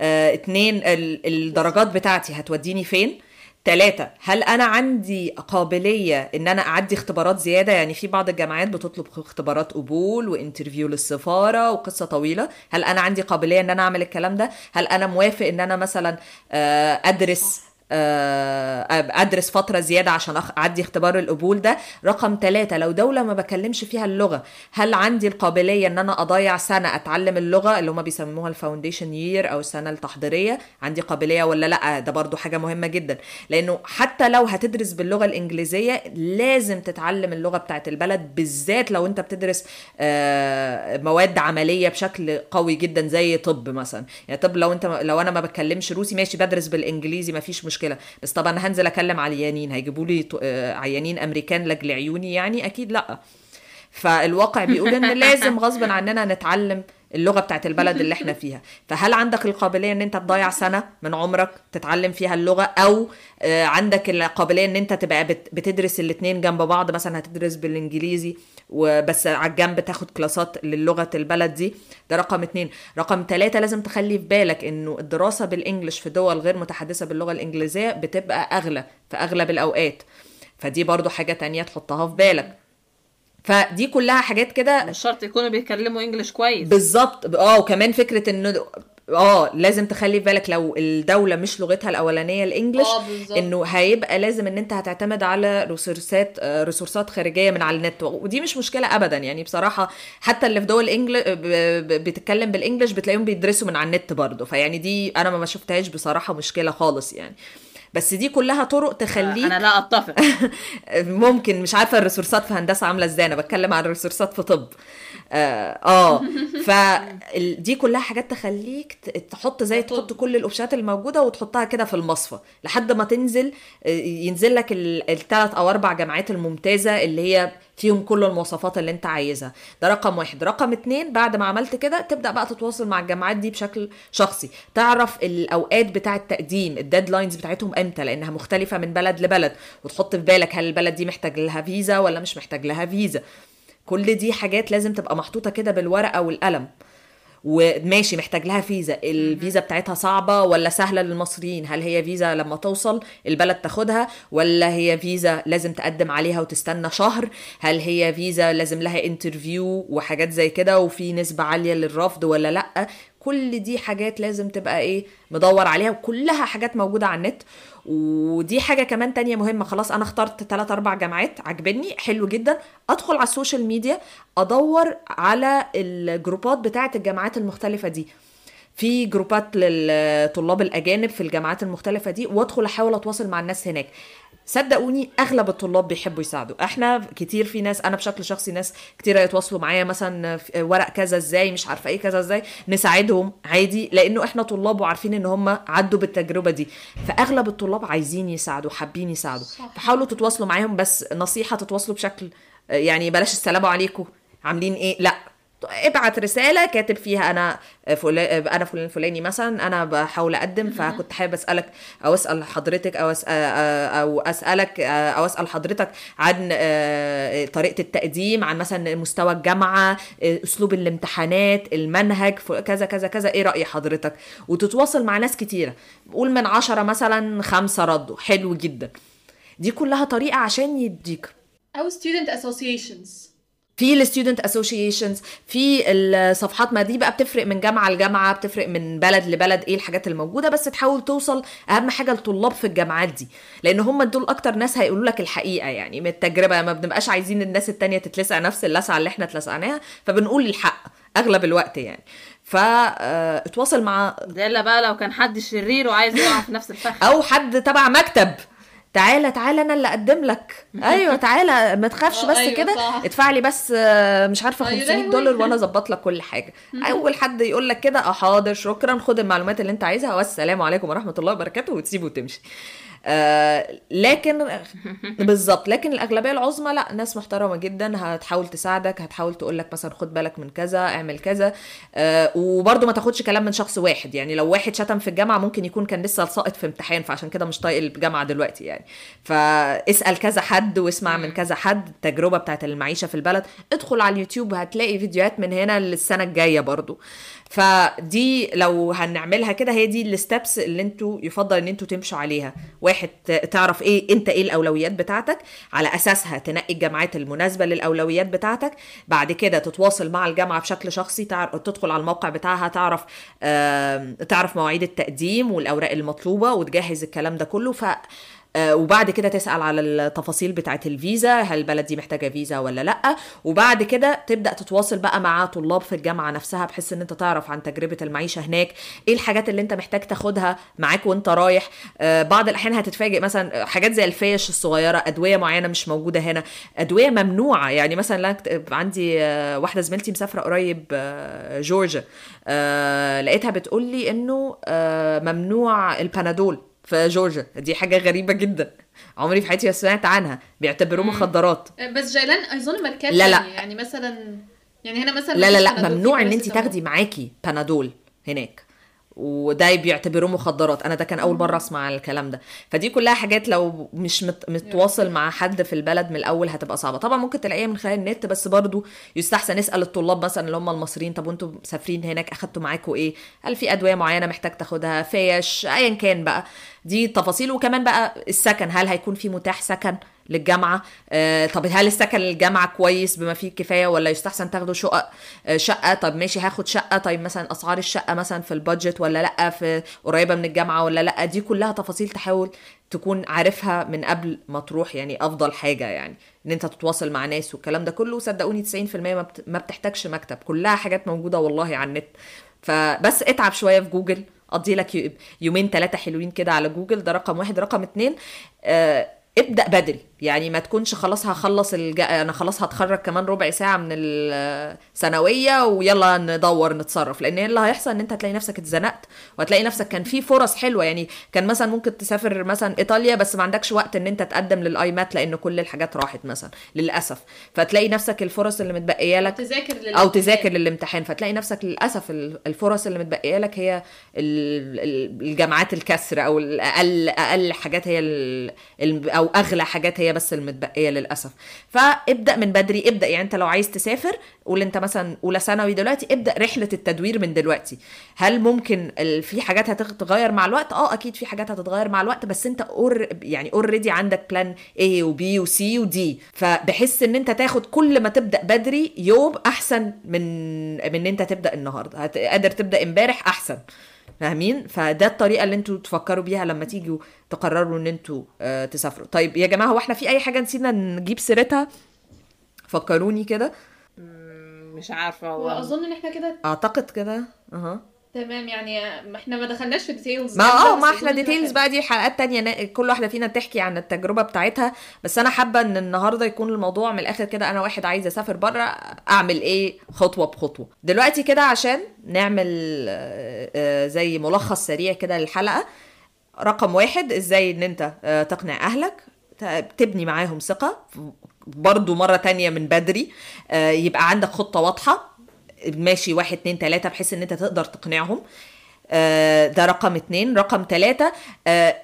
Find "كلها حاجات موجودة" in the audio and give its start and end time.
400.36-401.38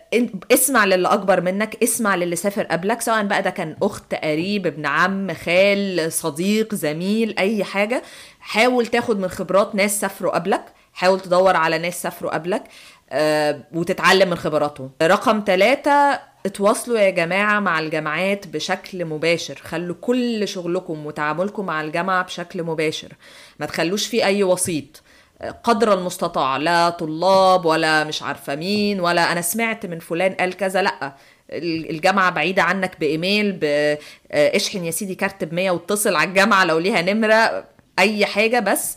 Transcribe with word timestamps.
اسمع 0.53 0.85
للي 0.85 1.09
أكبر 1.09 1.41
منك 1.41 1.83
اسمع 1.83 2.15
للي 2.17 2.37
سافر 2.37 2.63
قبلك 2.63 3.01
سواء 3.01 3.23
بقى 3.25 3.43
ده 3.43 3.51
كان 3.51 3.77
أخت 3.83 4.15
قريب 4.15 4.67
ابن 4.67 4.87
عم 4.87 5.35
خال 5.35 6.13
صديق 6.13 6.75
زميل 6.75 7.35
أي 7.39 7.65
حاجة. 7.65 8.03
حاول 8.41 8.87
تاخد 8.87 9.19
من 9.21 9.29
خبرات 9.29 9.75
ناس 9.75 10.01
سافروا 10.01 10.35
قبلك. 10.35 10.65
حاول 10.93 11.21
تدور 11.21 11.57
على 11.57 11.79
ناس 11.79 12.03
سافروا 12.03 12.35
قبلك 12.35 12.63
آه، 13.11 13.61
وتتعلم 13.75 14.31
من 14.31 14.37
خبراتهم. 14.37 14.91
رقم 15.03 15.43
ثلاثة 15.47 16.21
اتواصلوا 16.47 16.99
يا 16.99 17.11
جماعة 17.11 17.61
مع 17.61 17.79
الجامعات 17.79 18.47
بشكل 18.47 19.05
مباشر. 19.05 19.55
خلوا 19.65 19.97
كل 20.01 20.49
شغلكم 20.49 21.07
وتعاملكم 21.07 21.67
مع 21.67 21.81
الجامعة 21.81 22.23
بشكل 22.25 22.63
مباشر. 22.63 23.13
ما 23.61 23.67
تخلوش 23.67 24.07
فيه 24.07 24.25
أي 24.25 24.43
وسيط. 24.43 25.03
قدر 25.65 25.93
المستطاع. 25.95 26.57
لا 26.57 26.91
طلاب 26.91 27.65
ولا 27.65 28.05
مش 28.05 28.23
عارفة 28.23 28.55
مين 28.57 29.01
ولا 29.01 29.33
أنا 29.33 29.41
سمعت 29.41 29.87
من 29.87 29.99
فلان 29.99 30.33
قال 30.35 30.55
كذا. 30.57 30.83
لأ 30.83 31.13
ال- 31.51 31.91
الجامعة 31.91 32.31
بعيدة 32.31 32.63
عنك 32.63 33.01
بإيميل 33.01 33.53
ب- 33.53 33.65
آه، 34.33 34.57
اشحن 34.57 34.85
يا 34.85 34.91
سيدي 34.91 35.15
كارت 35.15 35.45
بمية 35.45 35.71
واتصل 35.71 36.15
على 36.17 36.29
الجامعة 36.29 36.65
لو 36.65 36.79
ليها 36.79 37.03
نمرة 37.03 37.65
أي 37.99 38.27
حاجة. 38.27 38.59
بس 38.61 38.97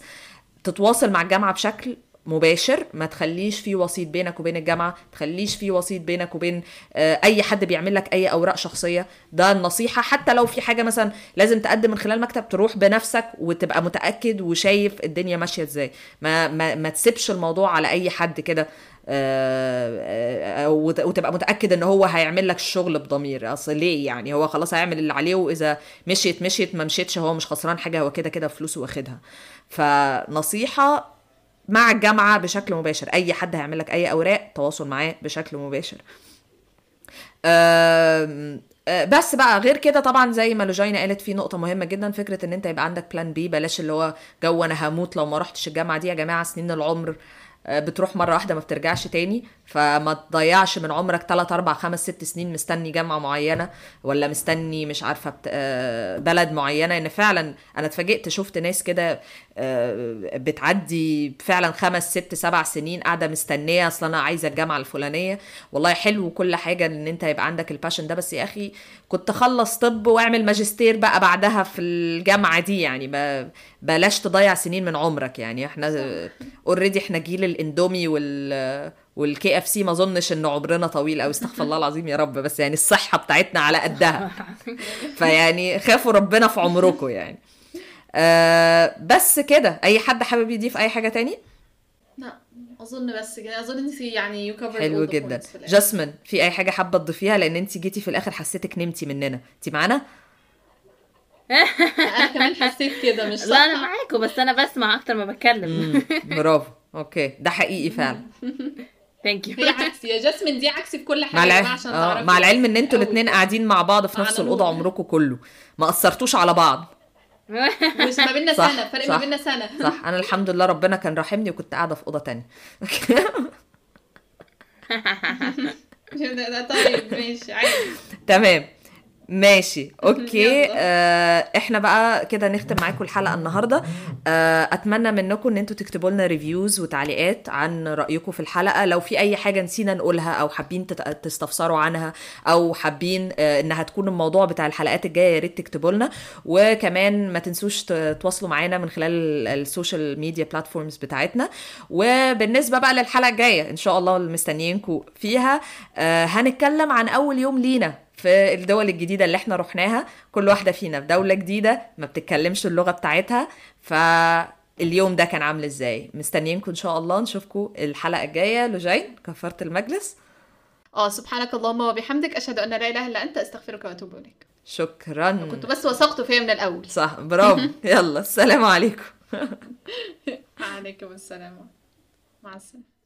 تتواصل 0.64 1.10
مع 1.12 1.22
الجامعة 1.22 1.54
بشكل 1.54 1.98
مباشر 2.30 2.86
ما 2.94 3.06
تخليش 3.06 3.60
في 3.60 3.76
وسيط 3.76 4.08
بينك 4.08 4.40
وبين 4.40 4.58
الجامعة 4.58 4.96
تخليش 5.12 5.56
في 5.56 5.72
وسيط 5.72 6.02
بينك 6.02 6.36
وبين 6.36 6.62
آه، 6.96 7.20
أي 7.24 7.44
حد 7.44 7.66
بيعمل 7.66 7.96
لك 7.96 8.14
أي 8.14 8.28
أوراق 8.28 8.58
شخصية. 8.58 9.06
ده 9.34 9.52
النصيحة 9.52 10.02
حتى 10.02 10.34
لو 10.34 10.46
في 10.46 10.62
حاجة 10.62 10.84
مثلا 10.84 11.12
لازم 11.36 11.60
تقدم 11.60 11.92
من 11.92 11.98
خلال 11.98 12.22
مكتب 12.22 12.50
تروح 12.50 12.78
بنفسك 12.78 13.26
وتبقى 13.40 13.84
متأكد 13.84 14.42
وشايف 14.42 14.94
الدنيا 15.04 15.38
ماشية 15.38 15.64
إزاي. 15.64 15.92
ما, 16.22 16.48
ما, 16.48 16.76
ما 16.76 16.90
تسيبش 16.90 17.32
الموضوع 17.32 17.72
على 17.72 17.90
أي 17.90 18.10
حد 18.10 18.40
كده 18.40 18.68
آه، 19.12 20.66
آه، 20.66 20.70
وت- 20.70 21.00
وتبقى 21.00 21.34
متأكد 21.34 21.74
إن 21.74 21.84
هو 21.84 22.06
هيعمل 22.06 22.48
لك 22.48 22.56
الشغل 22.56 23.00
بضمير. 23.00 23.54
أصل 23.54 23.76
ليه 23.78 24.06
يعني؟ 24.06 24.34
هو 24.34 24.48
خلاص 24.48 24.74
هيعمل 24.74 25.00
اللي 25.00 25.14
عليه 25.14 25.36
وإذا 25.36 25.78
مشيت 26.08 26.42
مشيت 26.42 26.76
ما 26.76 26.84
مشيتش 26.84 27.18
هو 27.18 27.34
مش 27.34 27.48
خسران 27.48 27.80
حاجة 27.80 28.02
هو 28.02 28.12
كده 28.12 28.30
كده 28.30 28.48
فلوسه 28.48 28.82
واخدها. 28.82 29.20
فنصيحة 29.70 31.19
مع 31.70 31.92
الجامعة 31.92 32.38
بشكل 32.38 32.76
مباشر. 32.76 33.08
أي 33.14 33.34
حد 33.34 33.56
هيعمل 33.56 33.80
لك 33.80 33.92
أي 33.92 34.12
أوراق 34.12 34.52
تواصل 34.56 34.88
معاه 34.88 35.16
بشكل 35.22 35.58
مباشر. 35.58 35.98
آه، 37.46 38.60
بس 38.90 39.36
بقى 39.36 39.60
غير 39.60 39.78
كده 39.78 40.00
طبعا 40.00 40.32
زي 40.32 40.54
ما 40.54 40.64
لوجينا 40.64 41.00
قالت 41.00 41.22
في 41.22 41.34
نقطة 41.34 41.58
مهمة 41.58 41.86
جدا 41.86 42.12
فكرة 42.12 42.46
إن 42.46 42.54
أنت 42.54 42.66
يبقى 42.66 42.86
عندك 42.86 43.06
plan 43.14 43.34
B 43.34 43.48
بلاش 43.48 43.80
اللي 43.80 43.94
هو 43.94 44.14
جو 44.44 44.64
أنا 44.64 44.88
هموت 44.90 45.16
لو 45.16 45.26
ما 45.26 45.38
رحتش 45.38 45.68
الجامعة 45.68 45.98
دي 45.98 46.08
يا 46.08 46.14
جماعة 46.14 46.44
سنين 46.44 46.72
العمر 46.72 47.16
آه، 47.68 47.80
بتروح 47.80 48.16
مرة 48.16 48.34
واحدة 48.34 48.56
ما 48.56 48.62
بترجعش 48.62 49.08
تاني. 49.08 49.44
فما 49.70 50.14
تضيعش 50.14 50.78
من 50.78 50.92
عمرك 50.92 51.22
3 51.30 51.56
4 51.56 51.76
5 51.76 52.02
6 52.12 52.26
سنين 52.26 52.54
مستني 52.54 52.92
جامعة 52.92 53.20
معينة 53.20 53.70
ولا 54.04 54.28
مستني 54.28 54.86
مش 54.86 55.04
عارفة 55.04 55.34
آه، 55.48 56.18
بلد 56.18 56.52
معينة؟ 56.52 56.98
ان 56.98 57.08
فعلا 57.08 57.56
أنا 57.78 57.86
اتفاجئت 57.86 58.30
شفت 58.30 58.58
ناس 58.58 58.84
كده 58.84 59.20
آه، 59.58 60.22
بتعدي 60.36 61.34
فعلا 61.40 61.72
خمس 61.72 62.12
ست 62.12 62.36
سبع 62.36 62.64
سنين 62.64 63.00
قاعدة 63.02 63.28
مستنية 63.28 63.88
أصل 63.88 64.06
أنا 64.06 64.20
عايزة 64.22 64.48
الجامعة 64.48 64.78
الفلانية. 64.78 65.40
والله 65.72 65.94
حلو 65.94 66.30
كل 66.30 66.56
حاجة 66.56 66.86
إن 66.86 67.08
أنت 67.08 67.24
يبقى 67.24 67.46
عندك 67.46 67.72
ال 67.72 67.76
passion 67.76 68.08
ده 68.08 68.16
بس 68.16 68.34
يا 68.34 68.44
أخي 68.44 68.72
كنت 69.10 69.32
خلص 69.32 69.78
طب 69.78 70.08
وأعمل 70.08 70.46
ماجستير 70.46 70.98
بقى 70.98 71.20
بعدها 71.20 71.64
في 71.64 71.82
الجامعة 71.82 72.60
دي 72.60 72.82
يعني. 72.82 73.08
بلاش 73.82 74.20
تضيع 74.20 74.54
سنين 74.54 74.86
من 74.86 74.96
عمرك 74.96 75.40
يعني. 75.40 75.66
إحنا 75.66 76.30
already 76.68 77.00
إحنا 77.00 77.18
جيل 77.18 77.44
الإندومي 77.44 78.08
وال 78.08 78.92
وال 79.20 79.58
KFC 79.58 79.84
ما 79.84 79.92
اظنش 79.92 80.32
ان 80.32 80.46
عمرنا 80.46 80.88
طويل 80.88 81.22
أو 81.22 81.30
استغفر 81.30 81.64
الله 81.64 81.78
العظيم 81.78 82.08
يا 82.08 82.16
رب 82.16 82.34
بس 82.34 82.60
يعني 82.60 82.74
الصحة 82.74 83.18
بتاعتنا 83.18 83.60
على 83.60 83.78
قدها. 83.78 84.32
فيعني 85.18 85.80
خافوا 85.80 86.12
ربنا 86.12 86.48
في 86.48 86.60
عمركم 86.60 87.10
يعني. 87.10 87.40
آه 88.16 88.96
بس 89.02 89.40
كده. 89.40 89.80
أي 89.84 90.00
حد 90.00 90.24
حابب 90.24 90.50
يضيف 90.50 90.78
أي 90.78 90.90
حاجة 90.90 91.10
تاني؟ 91.10 91.38
لا 92.18 92.34
أظن 92.82 93.20
بس 93.20 93.40
كده. 93.40 93.60
أظن 93.60 93.78
انت 93.78 94.02
يعني 94.02 94.48
you 94.48 94.56
covered 94.56 94.80
حلو 94.80 95.06
جدا. 95.06 95.42
جاسمين 95.68 96.14
في 96.26 96.44
أي 96.44 96.52
حاجة 96.52 96.72
حابة 96.72 96.98
تضيفيها؟ 96.98 97.38
لأن 97.38 97.56
انت 97.56 97.78
جيتي 97.78 98.02
في 98.02 98.08
الآخر 98.08 98.32
حسيتك 98.32 98.78
نمتي 98.78 99.06
مننا. 99.06 99.40
انت 99.56 99.74
معانا؟ 99.74 100.02
أنا 102.00 102.28
كمان 102.34 102.56
حسيت 102.56 102.94
كده 103.04 103.30
مش 103.30 103.40
صح 103.40 103.48
لا 103.48 103.66
أنا 103.66 103.82
معاكم 103.82 104.18
بس 104.18 104.40
أنا 104.40 104.64
بسمع 104.64 104.96
أكتر 104.96 105.14
ما 105.14 105.26
بتكلم. 105.26 106.04
برافو. 106.24 106.72
Okay. 106.96 107.34
ده 107.40 107.50
حقيقي 107.50 107.90
فعلا. 107.90 108.22
Thank 109.24 109.48
you 109.48 109.56
هي 109.58 109.70
عكسي 109.70 110.08
يا 110.08 110.22
جاسمين 110.22 110.60
دي 110.60 110.70
عكسي 110.70 110.98
في 110.98 111.04
كل 111.04 111.26
حاجة 111.26 111.36
مع 111.50 111.60
جماعة 111.60 111.74
عشان 111.74 111.92
آه 111.92 112.14
تعرفي. 112.14 112.28
مع 112.28 112.38
العلم 112.38 112.66
إن 112.66 112.78
أنتوا. 112.78 112.98
الاثنين 113.00 113.30
قاعدين 113.30 113.66
مع 113.66 113.82
بعض 113.82 114.06
في 114.08 114.22
نفس 114.22 114.40
الأوضة. 114.40 114.68
عمركم 114.68 115.04
كله. 115.04 115.38
ما 115.78 115.88
قصرتوش 115.88 116.36
على 116.36 116.54
بعض. 116.54 116.94
مش 118.08 118.20
ما 118.20 118.32
بيننا 118.32 118.54
صح، 118.54 118.72
سنة 118.72 118.88
فرق 118.90 119.04
صح. 119.06 119.10
ما 119.14 119.18
بيننا 119.18 119.38
سنة. 119.38 119.70
صح 119.84 119.94
أنا 120.06 120.18
الحمد 120.18 120.50
لله 120.50 120.66
ربنا 120.66 120.96
كان 120.96 121.14
راحمني 121.14 121.50
وكنت 121.50 121.74
قاعدة 121.74 121.96
في 121.96 122.08
أوضة 122.08 122.20
تانية. 122.20 122.48
ده 126.50 126.68
طيب 126.68 127.14
ماشي 127.14 127.54
عادي. 127.54 127.70
تمام. 128.28 128.66
ماشي. 129.32 129.92
Okay. 130.04 130.66
آه 130.76 131.50
إحنا 131.58 131.80
بقى 131.80 132.26
كده 132.26 132.48
نختم 132.48 132.76
معاكم 132.82 133.04
الحلقة 133.04 133.34
النهارده. 133.34 133.84
آه 134.28 134.70
أتمنى 134.74 135.12
منكم 135.12 135.50
إن 135.50 135.58
أنتوا 135.58 135.76
تكتبوا 135.76 136.10
لنا 136.10 136.28
reviews 136.28 136.80
وتعليقات 136.80 137.50
عن 137.50 137.88
رأيكم 137.88 138.32
في 138.32 138.40
الحلقة. 138.40 138.86
لو 138.86 139.00
في 139.00 139.20
أي 139.20 139.36
حاجة 139.36 139.62
نسينا 139.62 139.94
نقولها 139.94 140.32
أو 140.34 140.50
حابين 140.50 140.88
تستفسروا 141.24 141.78
عنها 141.80 142.14
أو 142.48 142.74
حابين 142.74 143.30
آه 143.40 143.60
إنها 143.60 143.84
تكون 143.84 144.08
الموضوع 144.08 144.46
بتاع 144.46 144.66
الحلقات 144.68 145.06
الجاية 145.06 145.36
يا 145.36 145.40
ريت 145.40 145.58
تكتبوا 145.58 145.92
لنا. 145.92 146.10
وكمان 146.46 147.34
ما 147.34 147.40
تنسوش 147.40 147.84
ت- 147.84 148.18
تواصلوا 148.22 148.50
معانا 148.52 148.78
من 148.78 148.90
خلال 148.90 149.12
ال- 149.12 149.48
ال 149.62 149.70
social 149.70 150.20
media 150.20 150.44
platforms 150.54 150.98
بتاعتنا. 150.98 151.50
وبالنسبة 151.90 152.80
بقى 152.80 152.94
للحلقة 152.94 153.30
الجاية 153.30 153.70
إن 153.70 153.76
شاء 153.76 153.98
الله 154.00 154.18
مستنيينكم 154.18 155.02
فيها. 155.16 155.62
آه 155.98 156.26
هنتكلم 156.26 156.92
عن 156.92 157.08
أول 157.08 157.40
يوم 157.40 157.58
لينا. 157.60 158.09
في 158.22 158.54
الدول 158.54 158.90
الجديدة 158.90 159.26
اللي 159.26 159.36
إحنا 159.38 159.56
رحناها 159.56 160.06
كل 160.32 160.48
واحدة 160.48 160.72
فينا 160.72 161.02
في 161.02 161.08
دولة 161.08 161.34
جديدة 161.34 161.82
ما 161.98 162.06
بتتكلمش 162.06 162.66
اللغة 162.66 162.92
بتاعتها. 162.92 163.48
فاليوم 163.82 165.16
ده 165.16 165.26
كان 165.26 165.42
عامل 165.42 165.64
إزاي؟ 165.64 166.10
مستنيينكم 166.14 166.72
إن 166.72 166.76
شاء 166.76 166.98
الله 166.98 167.20
نشوفكم 167.20 167.74
الحلقة 167.78 168.24
الجاية. 168.24 168.68
لجين 168.68 169.16
كفارة 169.26 169.58
المجلس. 169.62 170.16
آه 170.96 171.10
سبحانك 171.10 171.54
اللهم 171.54 171.82
وبحمدك 171.82 172.36
أشهد 172.36 172.60
أن 172.60 172.70
لا 172.70 172.90
إله 172.90 173.08
إلا 173.08 173.24
أنت 173.24 173.38
أستغفرك 173.38 173.86
وأتوب 173.86 174.16
إليك. 174.16 174.46
شكرا. 174.66 175.32
كنت 175.52 175.66
بس 175.66 175.86
وثقت 175.86 176.22
فيها 176.22 176.40
من 176.40 176.50
الأول. 176.50 176.86
صح 176.86 177.20
برافو. 177.20 177.62
يلا 177.84 178.20
السلام 178.20 178.64
عليكم. 178.64 179.04
عليكم 180.76 181.12
السلام. 181.12 181.68
مع 182.44 182.56
السلامة. 182.56 182.99